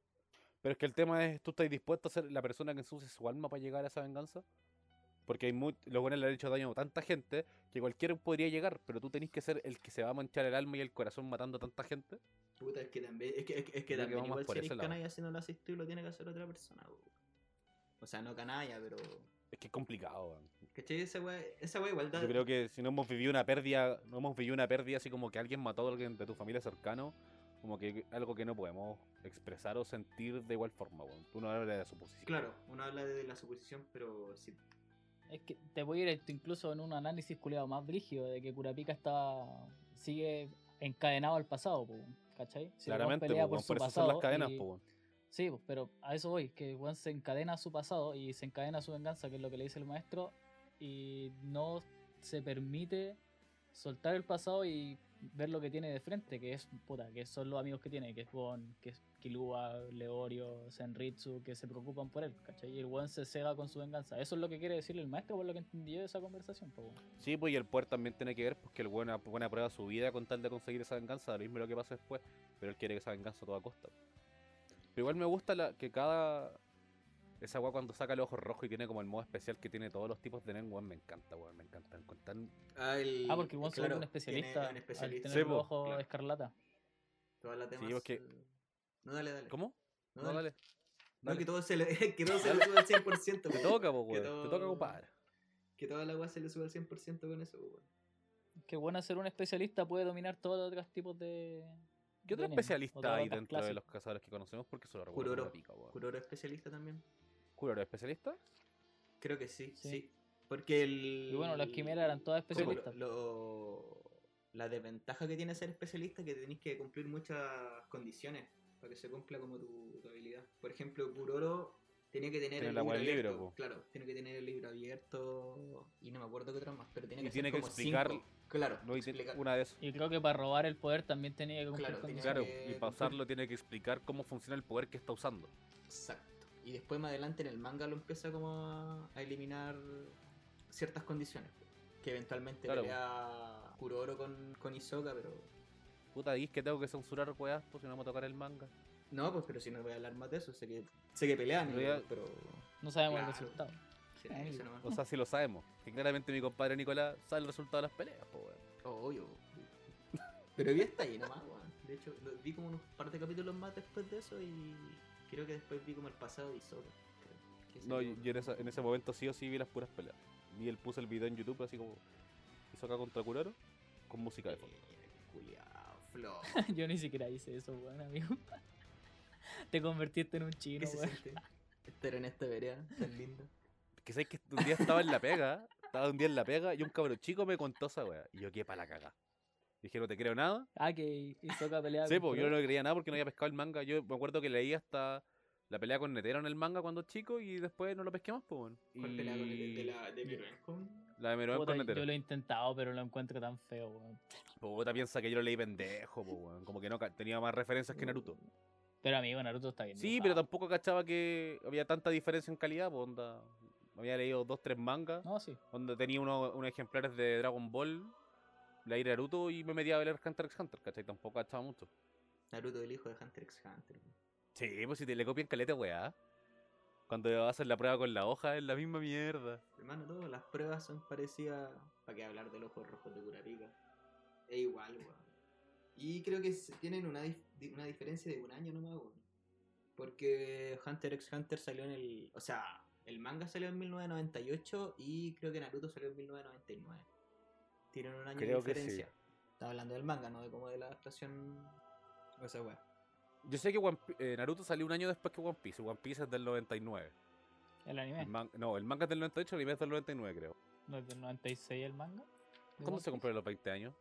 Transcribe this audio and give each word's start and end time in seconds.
Pero 0.61 0.73
es 0.73 0.77
que 0.77 0.85
el 0.85 0.93
tema 0.93 1.25
es, 1.25 1.41
¿tú 1.41 1.51
estás 1.51 1.69
dispuesto 1.69 2.07
a 2.07 2.11
ser 2.11 2.31
la 2.31 2.41
persona 2.41 2.73
que 2.73 2.79
ensucie 2.79 3.09
su 3.09 3.27
alma 3.27 3.49
para 3.49 3.61
llegar 3.61 3.83
a 3.83 3.87
esa 3.87 4.01
venganza? 4.01 4.43
Porque 5.25 5.47
hay 5.47 5.53
muy, 5.53 5.75
los 5.85 6.01
buenos 6.01 6.19
le 6.19 6.27
han 6.27 6.33
hecho 6.33 6.49
daño 6.49 6.71
a 6.71 6.73
tanta 6.73 7.01
gente 7.01 7.45
que 7.71 7.79
cualquiera 7.79 8.15
podría 8.15 8.49
llegar, 8.49 8.79
pero 8.85 8.99
tú 8.99 9.09
tenés 9.09 9.29
que 9.29 9.41
ser 9.41 9.61
el 9.63 9.79
que 9.79 9.91
se 9.91 10.03
va 10.03 10.09
a 10.09 10.13
manchar 10.13 10.45
el 10.45 10.53
alma 10.53 10.77
y 10.77 10.81
el 10.81 10.91
corazón 10.91 11.29
matando 11.29 11.57
a 11.57 11.59
tanta 11.59 11.83
gente. 11.83 12.17
Puta, 12.57 12.81
es 12.81 12.89
que 12.89 13.01
también, 13.01 13.33
es 13.37 13.45
que, 13.45 13.59
es 13.59 13.65
que, 13.65 13.79
es 13.79 13.85
que 13.85 13.97
también 13.97 14.25
igual 14.25 14.45
si 14.45 14.57
eres 14.57 14.69
canalla 14.69 15.09
si 15.09 15.21
no 15.21 15.31
lo 15.31 15.39
haces 15.39 15.57
tú 15.63 15.75
lo 15.75 15.85
tiene 15.85 16.01
que 16.01 16.09
hacer 16.09 16.27
otra 16.27 16.45
persona, 16.45 16.83
weón. 16.87 17.01
O 17.99 18.05
sea, 18.05 18.21
no 18.21 18.35
canalla, 18.35 18.79
pero. 18.79 18.97
Es 19.51 19.59
que 19.59 19.67
es 19.67 19.71
complicado, 19.71 20.31
weón. 20.31 20.49
¿Cachai? 20.73 21.01
Esa 21.01 21.19
weá, 21.19 21.41
esa 21.59 21.79
weá 21.79 21.91
igual 21.91 22.11
da. 22.11 22.21
Yo 22.21 22.27
creo 22.27 22.45
que 22.45 22.69
si 22.69 22.81
no 22.81 22.89
hemos 22.89 23.07
vivido 23.07 23.29
una 23.29 23.45
pérdida, 23.45 24.01
no 24.05 24.17
hemos 24.17 24.35
vivido 24.35 24.53
una 24.53 24.67
pérdida 24.67 24.97
así 24.97 25.09
como 25.09 25.31
que 25.31 25.39
alguien 25.39 25.59
mató 25.59 25.87
a 25.87 25.91
alguien 25.91 26.17
de 26.17 26.25
tu 26.25 26.33
familia 26.33 26.61
cercano, 26.61 27.13
como 27.61 27.77
que 27.77 28.05
algo 28.11 28.33
que 28.35 28.43
no 28.45 28.55
podemos 28.55 28.97
expresar 29.23 29.77
o 29.77 29.85
sentir 29.85 30.43
de 30.43 30.53
igual 30.53 30.71
forma, 30.71 31.03
weón. 31.03 31.23
Tú 31.31 31.39
no 31.39 31.49
hablas 31.49 31.67
de 31.67 31.77
la 31.77 31.85
suposición. 31.85 32.25
Claro, 32.25 32.53
uno 32.69 32.83
habla 32.83 33.05
de 33.05 33.23
la 33.23 33.35
suposición, 33.35 33.85
pero 33.93 34.35
si 34.35 34.53
Es 35.29 35.41
que 35.41 35.55
te 35.73 35.83
voy 35.83 36.01
a 36.01 36.11
ir 36.11 36.21
incluso 36.27 36.73
en 36.73 36.79
un 36.79 36.91
análisis 36.93 37.37
culiado 37.37 37.67
más 37.67 37.85
brígido 37.85 38.27
de 38.29 38.41
que 38.41 38.53
Kurapika 38.53 38.91
está 38.91 39.45
sigue 39.95 40.49
encadenado 40.79 41.35
al 41.35 41.45
pasado, 41.45 41.85
po, 41.85 42.03
¿cachai? 42.37 42.71
Si 42.75 42.85
Claramente, 42.85 43.27
pelea 43.27 43.43
po, 43.43 43.49
por 43.49 43.57
weón, 43.57 43.63
su 43.63 43.67
por 43.67 43.77
eso 43.77 43.85
pasado 43.85 44.07
son 44.07 44.15
las 44.15 44.21
cadenas, 44.21 44.49
y- 44.49 44.57
po. 44.57 44.79
Sí, 45.29 45.49
pues, 45.49 45.61
pero 45.65 45.89
a 46.01 46.13
eso 46.15 46.29
voy, 46.29 46.49
que 46.49 46.75
Juan 46.75 46.95
se 46.95 47.09
encadena 47.09 47.53
a 47.53 47.57
su 47.57 47.71
pasado 47.71 48.15
y 48.15 48.33
se 48.33 48.45
encadena 48.45 48.79
a 48.79 48.81
su 48.81 48.91
venganza, 48.91 49.29
que 49.29 49.37
es 49.37 49.41
lo 49.41 49.49
que 49.49 49.57
le 49.57 49.63
dice 49.63 49.79
el 49.79 49.85
maestro, 49.85 50.33
y 50.77 51.31
no 51.43 51.83
se 52.19 52.41
permite 52.41 53.15
soltar 53.71 54.15
el 54.15 54.25
pasado 54.25 54.65
y 54.65 54.97
ver 55.21 55.49
lo 55.49 55.61
que 55.61 55.69
tiene 55.69 55.89
de 55.89 55.99
frente, 55.99 56.39
que 56.39 56.53
es 56.53 56.67
puta, 56.85 57.11
que 57.11 57.25
son 57.25 57.49
los 57.49 57.59
amigos 57.59 57.79
que 57.79 57.89
tiene, 57.89 58.13
que 58.13 58.21
es 58.21 58.31
Gon, 58.31 58.75
que 58.81 58.89
es 58.89 59.01
Killua, 59.19 59.77
Leorio, 59.91 60.69
Senritsu, 60.71 61.41
que 61.43 61.55
se 61.55 61.67
preocupan 61.67 62.09
por 62.09 62.23
él, 62.23 62.33
¿cachai? 62.43 62.71
Y 62.71 62.79
el 62.79 62.85
Juan 62.85 63.07
se 63.07 63.25
cega 63.25 63.55
con 63.55 63.69
su 63.69 63.79
venganza. 63.79 64.19
Eso 64.19 64.35
es 64.35 64.41
lo 64.41 64.49
que 64.49 64.59
quiere 64.59 64.75
decirle 64.75 65.01
el 65.01 65.07
maestro, 65.07 65.37
por 65.37 65.45
lo 65.45 65.53
que 65.53 65.59
entendí 65.59 65.93
yo 65.93 65.99
de 65.99 66.05
esa 66.05 66.19
conversación, 66.19 66.71
pues, 66.71 66.87
weón. 66.87 67.03
Sí, 67.19 67.37
pues 67.37 67.53
y 67.53 67.55
el 67.55 67.65
poder 67.65 67.85
también 67.85 68.15
tiene 68.15 68.35
que 68.35 68.43
ver 68.43 68.55
porque 68.55 68.81
el 68.81 68.87
buena 68.87 69.17
buena 69.17 69.49
prueba 69.49 69.69
su 69.69 69.85
vida 69.85 70.11
con 70.11 70.25
tal 70.25 70.41
de 70.41 70.49
conseguir 70.49 70.81
esa 70.81 70.95
venganza, 70.95 71.33
lo 71.33 71.39
mismo 71.39 71.59
lo 71.59 71.67
que 71.67 71.75
pasa 71.75 71.95
después, 71.95 72.21
pero 72.59 72.71
él 72.71 72.77
quiere 72.77 72.95
que 72.95 72.99
esa 72.99 73.11
venganza 73.11 73.43
a 73.43 73.45
toda 73.45 73.61
costa. 73.61 73.89
Pero 74.93 75.03
igual 75.03 75.15
me 75.15 75.25
gusta 75.25 75.55
la, 75.55 75.73
que 75.73 75.91
cada 75.91 76.51
esa 77.41 77.59
weá 77.59 77.71
cuando 77.71 77.93
saca 77.93 78.13
el 78.13 78.19
ojo 78.21 78.37
rojo 78.37 78.65
y 78.65 78.69
tiene 78.69 78.87
como 78.87 79.01
el 79.01 79.07
modo 79.07 79.23
especial 79.23 79.57
que 79.57 79.69
tiene 79.69 79.89
todos 79.89 80.07
los 80.07 80.21
tipos 80.21 80.43
de 80.45 80.53
Nen, 80.53 80.71
weón, 80.71 80.87
me 80.87 80.95
encanta, 80.95 81.35
weón, 81.35 81.57
me 81.57 81.63
encanta. 81.63 81.99
Ah, 82.77 82.97
el- 82.97 83.27
Ah, 83.29 83.35
porque 83.35 83.55
el 83.55 83.59
Juan 83.59 83.71
se 83.71 83.81
vuelve 83.81 83.87
claro, 83.89 83.97
un 83.97 84.03
especialista, 84.03 84.51
tiene 84.53 84.65
un 84.65 84.69
al 84.69 84.77
especialista. 84.77 85.29
tener 85.29 85.43
Sí, 85.43 85.49
los 85.49 85.59
ojos 85.59 85.85
claro. 85.87 86.01
escarlata. 86.01 86.53
Todas 87.41 87.57
las 87.57 87.69
temas. 87.69 87.87
Sí, 87.87 87.93
porque- 87.93 88.13
eh, 88.13 88.45
No, 89.03 89.13
dale, 89.13 89.31
dale. 89.31 89.49
¿Cómo? 89.49 89.73
No, 90.13 90.21
No, 90.21 90.27
dale. 90.33 90.51
dale. 90.51 90.55
No, 91.21 91.29
dale. 91.31 91.39
que 91.39 91.45
todo 91.45 91.61
se 91.61 91.75
le, 91.75 91.85
que 92.15 92.25
todo 92.25 92.37
se 92.39 92.53
le 92.53 92.63
sube 92.63 92.77
al 92.77 92.85
100%. 92.85 93.49
Te 93.49 93.59
toca, 93.59 93.89
Que 93.91 93.97
weón. 93.97 94.13
Te 94.13 94.21
todo- 94.21 94.49
toca, 94.49 94.65
compadre. 94.65 95.07
Que 95.75 95.87
toda 95.87 96.05
la 96.05 96.13
agua 96.13 96.29
se 96.29 96.39
le 96.39 96.49
sube 96.49 96.65
al 96.65 96.69
100% 96.71 97.27
con 97.27 97.41
eso, 97.41 97.57
weón. 97.57 97.81
Que 98.67 98.75
bueno 98.75 99.01
ser 99.01 99.17
un 99.17 99.25
especialista 99.25 99.87
puede 99.87 100.05
dominar 100.05 100.35
todos 100.35 100.57
los 100.59 100.67
otros 100.67 100.91
tipos 100.93 101.17
de. 101.17 101.65
¿Qué 102.27 102.35
otro 102.35 102.45
especialista 102.45 103.15
hay 103.15 103.27
dentro 103.29 103.63
de 103.65 103.73
los 103.73 103.83
cazadores 103.85 104.21
que 104.21 104.29
conocemos? 104.29 104.67
Porque 104.67 104.87
solo 104.87 105.05
recuerdo 105.05 105.31
Kuroro. 105.31 105.45
la 105.45 105.51
pica. 105.51 105.73
Kuroro 105.91 106.17
especialista 106.19 106.69
también. 106.69 107.01
¿Kuroro 107.61 107.79
es 107.79 107.85
especialista? 107.85 108.35
Creo 109.19 109.37
que 109.37 109.47
sí, 109.47 109.71
Sí. 109.77 109.89
sí. 109.89 110.11
Porque 110.47 110.81
el. 110.81 111.29
Y 111.31 111.35
bueno, 111.35 111.55
las 111.55 111.67
quimeras 111.69 112.05
eran 112.05 112.19
todas 112.21 112.43
Sí, 112.43 112.55
lo- 112.55 112.59
especialistas. 112.61 112.95
lo- 112.95 114.01
la 114.53 114.67
desventaja 114.67 115.27
que 115.27 115.35
tiene 115.37 115.53
ser 115.53 115.69
especialista 115.69 116.23
es 116.23 116.25
que 116.25 116.33
tenéis 116.33 116.59
que 116.59 116.75
cumplir 116.75 117.07
muchas 117.07 117.39
condiciones 117.89 118.49
para 118.79 118.89
que 118.89 118.97
se 118.97 119.09
cumpla 119.11 119.37
como 119.39 119.59
tu, 119.59 119.99
tu 120.01 120.09
habilidad. 120.09 120.43
Por 120.59 120.71
ejemplo, 120.71 121.13
Kuroro 121.13 121.75
tenía 122.09 122.31
que 122.31 122.39
tener 122.39 122.61
Tiene 122.63 122.79
el 122.79 123.05
libro 123.05 123.29
abierto. 123.29 123.37
po. 123.37 123.53
Claro, 123.53 123.83
tiene 123.91 124.07
que 124.07 124.15
tener 124.15 124.35
el 124.37 124.45
libro 124.47 124.69
abierto 124.69 125.87
y 126.01 126.09
no 126.09 126.19
me 126.19 126.25
acuerdo 126.25 126.51
qué 126.51 126.57
otra 126.57 126.71
más, 126.73 126.87
pero 126.95 127.07
tiene 127.07 127.21
Y 127.21 127.25
que 127.25 127.31
tiene 127.31 127.49
ser 127.49 127.53
que 127.57 127.61
como 127.61 127.67
explicar- 127.71 128.09
cinco. 128.09 128.25
Claro, 128.47 128.79
No, 128.85 128.97
y 128.97 129.01
tiene 129.01 129.19
explicar. 129.19 129.39
una 129.39 129.55
de 129.55 129.61
esas. 129.61 129.77
Y 129.79 129.93
creo 129.93 130.09
que 130.09 130.19
para 130.19 130.35
robar 130.37 130.65
el 130.65 130.75
poder 130.77 131.03
también 131.03 131.35
tenía 131.35 131.59
que 131.61 131.67
cumplir 131.67 131.85
Claro, 131.85 132.01
con 132.01 132.07
tiene 132.09 132.21
Claro, 132.23 132.43
que 132.43 132.71
y 132.71 132.73
para 132.73 132.91
usarlo 132.91 133.27
tiene 133.27 133.47
que 133.47 133.53
explicar 133.53 134.01
cómo 134.01 134.23
funciona 134.23 134.55
el 134.55 134.63
poder 134.63 134.87
que 134.89 134.97
está 134.97 135.13
usando. 135.13 135.47
Exacto. 135.85 136.40
Y 136.63 136.73
después 136.73 136.99
más 136.99 137.09
adelante 137.09 137.41
en 137.41 137.47
el 137.49 137.57
manga 137.57 137.87
lo 137.87 137.95
empieza 137.95 138.31
como 138.31 138.49
a, 138.49 139.09
a 139.15 139.21
eliminar 139.21 139.75
ciertas 140.69 141.03
condiciones. 141.03 141.49
Que 142.03 142.11
eventualmente 142.11 142.67
Claro. 142.67 142.81
pelea 142.81 143.73
Kuroro 143.79 144.17
con, 144.17 144.53
con 144.59 144.75
Hisoka, 144.75 145.13
pero. 145.13 145.31
Puta, 146.13 146.37
¿y 146.37 146.45
es 146.45 146.49
que 146.51 146.61
tengo 146.61 146.79
que 146.79 146.87
censurar 146.87 147.33
weas? 147.37 147.63
Pues 147.71 147.81
si 147.81 147.87
no 147.87 147.93
vamos 147.93 148.05
a 148.05 148.09
tocar 148.09 148.23
el 148.25 148.33
manga. 148.33 148.67
No, 149.11 149.31
pues 149.33 149.43
pero 149.47 149.59
si 149.59 149.71
no 149.71 149.81
voy 149.83 149.91
a 149.91 149.95
hablar 149.95 150.13
más 150.15 150.29
de 150.31 150.37
eso, 150.37 150.53
sé 150.53 150.67
que, 150.67 150.83
sé 151.13 151.27
que 151.27 151.35
pelean, 151.35 151.69
Pero 151.73 151.81
ya- 151.81 152.03
pero. 152.07 152.23
No 152.81 152.91
sabemos 152.91 153.19
Claro. 153.19 153.27
el 153.27 153.33
resultado. 153.33 153.69
sí, 154.21 154.29
nomás. 154.63 154.85
O 154.85 154.91
sea, 154.93 155.05
sí 155.05 155.15
lo 155.17 155.25
sabemos. 155.25 155.63
Que 155.83 155.91
claramente 155.91 156.31
mi 156.31 156.41
compadre 156.41 156.75
Nicolás 156.75 157.17
sabe 157.27 157.41
el 157.41 157.47
resultado 157.47 157.77
de 157.77 157.87
las 157.89 157.97
peleas, 157.97 158.25
pues 158.31 158.43
weón. 158.43 158.95
Obvio. 159.05 159.25
Pero 160.55 160.73
vi 160.73 160.81
hasta 160.81 161.03
ahí 161.03 161.17
nomás, 161.17 161.39
weón. 161.43 161.61
De 161.87 161.93
hecho, 161.95 162.15
vi 162.43 162.53
como 162.53 162.67
unos 162.67 162.81
par 162.97 163.11
de 163.11 163.19
capítulos 163.19 163.53
más 163.55 163.75
después 163.75 164.09
de 164.09 164.17
eso 164.19 164.39
y 164.41 164.73
creo 165.31 165.45
que 165.47 165.53
después 165.53 165.83
vi 165.85 165.93
como 165.93 166.07
el 166.07 166.13
pasado 166.13 166.53
de 166.53 166.59
que 166.59 167.87
No, 167.87 168.01
yo 168.01 168.31
en, 168.31 168.37
esa- 168.37 168.55
en 168.57 168.67
ese 168.67 168.81
momento 168.81 169.13
sí 169.13 169.27
o 169.27 169.33
sí 169.33 169.49
vi 169.49 169.57
las 169.57 169.67
puras 169.67 169.89
peleas. 169.89 170.15
Y 170.59 170.67
él 170.67 170.77
puso 170.77 170.99
el 170.99 171.07
video 171.07 171.27
en 171.27 171.35
YouTube 171.37 171.63
así 171.63 171.77
como 171.77 171.95
hizo 172.73 172.85
acá 172.85 172.97
contra 172.97 173.23
Kuroro 173.23 173.53
con 174.07 174.19
música 174.19 174.49
de 174.49 174.57
fondo. 174.57 174.75
Eh. 174.75 174.91
Yo 176.75 176.87
ni 176.87 176.97
siquiera 176.97 177.29
hice 177.29 177.55
eso, 177.55 177.73
weón, 177.75 178.01
amigo. 178.01 178.35
Te 179.69 179.81
convertiste 179.81 180.37
en 180.37 180.43
un 180.43 180.51
chino, 180.51 180.81
¿Qué 180.81 180.87
se 180.87 180.97
weón. 180.97 181.09
Estar 181.85 182.15
en 182.15 182.25
esta 182.25 182.45
vereda 182.45 182.77
tan 182.99 183.17
linda. 183.17 183.43
Que 184.03 184.13
sabes 184.13 184.27
que 184.27 184.39
un 184.51 184.63
día 184.65 184.75
estaba 184.75 185.01
en 185.01 185.07
la 185.07 185.19
pega, 185.19 185.65
estaba 185.83 186.09
un 186.09 186.17
día 186.17 186.27
en 186.27 186.35
la 186.35 186.43
pega 186.43 186.73
y 186.75 186.83
un 186.83 186.89
cabrón 186.89 187.17
chico 187.19 187.45
me 187.45 187.57
contó 187.57 187.85
esa 187.85 188.03
wea. 188.03 188.25
Y 188.33 188.39
yo 188.39 188.51
qué 188.51 188.65
para 188.65 188.83
la 188.83 188.87
caga. 188.87 189.13
Dije, 189.81 189.99
no 189.99 190.07
te 190.07 190.15
creo 190.15 190.35
nada. 190.35 190.67
Ah, 190.75 190.93
que 190.93 191.35
Hisoka 191.41 191.81
peleaba 191.81 192.07
Sí, 192.07 192.15
con 192.15 192.21
pues 192.29 192.39
yo 192.41 192.49
no 192.49 192.57
le 192.57 192.63
creía 192.63 192.83
nada 192.83 192.93
porque 192.93 193.09
no 193.09 193.15
había 193.15 193.25
pescado 193.25 193.47
el 193.47 193.53
manga. 193.53 193.81
Yo 193.83 194.03
me 194.03 194.15
acuerdo 194.15 194.39
que 194.39 194.49
leí 194.49 194.73
hasta 194.73 195.23
la 195.69 195.79
pelea 195.79 195.97
con 195.97 196.13
Netero 196.13 196.39
en 196.39 196.45
el 196.45 196.55
manga 196.55 196.81
cuando 196.81 197.01
chico 197.01 197.39
y 197.39 197.59
después 197.59 197.95
no 197.97 198.03
lo 198.03 198.11
pesqué 198.11 198.31
más, 198.31 198.43
pues. 198.47 198.59
weón. 198.61 198.77
¿Cuál 198.93 199.13
Y- 199.13 199.17
pelea 199.17 199.33
con 199.37 199.49
el 199.49 199.75
de 199.75 199.83
la 199.85 200.11
de 200.11 200.25
Miruem 200.25 200.55
con? 200.61 200.89
La 201.19 201.29
de 201.31 201.37
Meruem 201.37 201.65
con 201.65 201.77
Netero. 201.77 201.99
yo 202.01 202.05
lo 202.05 202.11
he 202.11 202.15
intentado, 202.15 202.75
pero 202.75 202.93
lo 202.93 203.01
encuentro 203.01 203.39
tan 203.39 203.57
feo, 203.57 203.89
weón. 203.89 204.19
Puta, 204.59 204.93
piensa 204.93 205.19
que 205.21 205.29
yo 205.31 205.37
lo 205.37 205.41
leí 205.43 205.57
pendejo, 205.57 206.23
pues, 206.23 206.37
weón. 206.39 206.65
Como 206.65 206.79
que 206.79 206.89
no 206.89 206.99
tenía 206.99 207.39
más 207.39 207.53
referencias 207.55 207.97
que 207.97 208.05
Naruto. 208.05 208.37
Pero 209.01 209.17
amigo, 209.17 209.41
Naruto 209.41 209.69
está 209.69 209.85
bien. 209.85 209.97
Sí, 209.97 210.17
pero 210.21 210.35
dibujado. 210.35 210.43
tampoco 210.43 210.67
cachaba 210.69 211.03
que 211.03 211.57
había 211.65 211.85
tanta 211.85 212.11
diferencia 212.11 212.51
en 212.51 212.57
calidad, 212.57 212.91
pues, 212.91 213.01
onda. 213.01 213.41
Había 213.97 214.15
leído 214.17 214.43
dos, 214.45 214.61
tres 214.61 214.77
mangas, 214.77 215.23
No, 215.25 215.39
sí. 215.39 215.53
donde 215.71 215.95
tenía 215.95 216.21
uno- 216.21 216.51
unos 216.53 216.69
ejemplares 216.69 217.15
de 217.15 217.39
Dragon 217.39 217.71
Ball, 217.71 218.03
leí 218.85 219.03
Naruto 219.03 219.49
y 219.49 219.63
me 219.63 219.73
metía 219.73 219.95
a 219.95 219.99
ver 219.99 220.19
Hunter 220.23 220.45
x 220.45 220.59
Hunter, 220.59 220.79
¿cachai? 220.81 221.03
Tampoco 221.03 221.39
cachaba 221.39 221.63
mucho. 221.63 221.87
Naruto, 222.51 222.81
el 222.81 222.91
hijo 222.91 223.09
de 223.09 223.15
Hunter 223.23 223.43
x 223.43 223.61
Hunter. 223.63 223.97
Sí, 224.53 224.85
pues 224.85 224.99
si 224.99 225.05
te 225.05 225.15
le 225.15 225.25
copian 225.25 225.47
caleta, 225.47 225.73
weá. 225.73 226.13
Cuando 227.07 227.47
hacen 227.47 227.67
la 227.67 227.75
prueba 227.77 227.97
con 227.97 228.13
la 228.13 228.25
hoja, 228.25 228.57
es 228.57 228.63
la 228.63 228.75
misma 228.75 228.99
mierda. 228.99 229.61
Hermano, 229.77 230.05
todas 230.05 230.29
las 230.29 230.43
pruebas 230.43 230.85
son 230.85 231.01
parecidas. 231.09 231.69
¿Para 232.05 232.15
qué 232.15 232.23
hablar 232.25 232.49
del 232.51 232.63
ojo 232.63 232.83
rojo 232.83 233.09
de 233.09 233.21
Kurapika? 233.21 233.65
Es 234.47 234.57
igual, 234.59 234.95
weón. 234.95 235.15
Y 235.97 236.23
creo 236.23 236.41
que 236.41 236.55
tienen 236.79 237.05
una, 237.05 237.23
dif- 237.25 237.73
una 237.73 237.83
diferencia 237.85 238.31
de 238.31 238.41
un 238.41 238.51
año 238.51 238.71
nomás, 238.73 238.95
weón. 238.95 239.21
Porque 239.95 240.79
Hunter 240.85 241.13
x 241.13 241.31
Hunter 241.33 241.59
salió 241.59 241.83
en 241.83 241.91
el. 241.91 242.31
O 242.33 242.39
sea, 242.39 242.63
el 243.05 243.19
manga 243.19 243.47
salió 243.47 243.67
en 243.67 243.77
1998 243.77 244.95
y 244.97 245.33
creo 245.35 245.51
que 245.51 245.59
Naruto 245.59 245.89
salió 245.89 246.09
en 246.09 246.15
1999. 246.15 247.01
Tienen 247.91 248.13
un 248.15 248.27
año 248.27 248.37
Creo 248.39 248.61
de 248.61 248.73
que 248.73 248.79
sí. 248.79 248.85
diferencia. 248.87 249.13
Estaba 249.53 249.71
hablando 249.71 249.93
del 249.93 250.03
manga, 250.03 250.29
no 250.29 250.41
de 250.41 250.49
como 250.49 250.67
de 250.69 250.77
la 250.77 250.87
adaptación. 250.87 251.57
O 252.43 252.47
sea, 252.47 252.61
weón. 252.61 252.77
Yo 253.49 253.57
sé 253.57 253.71
que 253.71 253.77
One 253.77 253.97
eh, 254.19 254.35
Naruto 254.37 254.63
salió 254.63 254.85
un 254.85 254.91
año 254.91 255.07
después 255.07 255.33
que 255.33 255.41
One 255.41 255.57
Piece. 255.61 255.81
One 255.81 255.99
Piece 256.01 256.23
es 256.23 256.29
del 256.29 256.43
99. 256.45 257.11
El 257.85 257.99
anime. 257.99 258.21
El 258.21 258.27
man- 258.27 258.49
no, 258.57 258.77
el 258.77 258.83
manga 258.83 259.05
es 259.05 259.09
del 259.09 259.19
98, 259.19 259.55
el 259.55 259.59
anime 259.59 259.73
es 259.73 259.79
del 259.79 259.89
99, 259.89 260.39
creo. 260.39 260.55
¿No 260.87 260.97
es 260.97 261.07
del 261.07 261.19
96 261.19 261.85
el 261.85 261.93
manga? 261.93 262.21
¿De 262.23 262.23
¿Cuándo 262.77 262.91
One 262.91 262.99
se 262.99 263.03
Piece? 263.05 263.11
compró 263.11 263.29
en 263.29 263.35
los 263.35 263.43
20 263.43 263.71
años? 263.71 263.93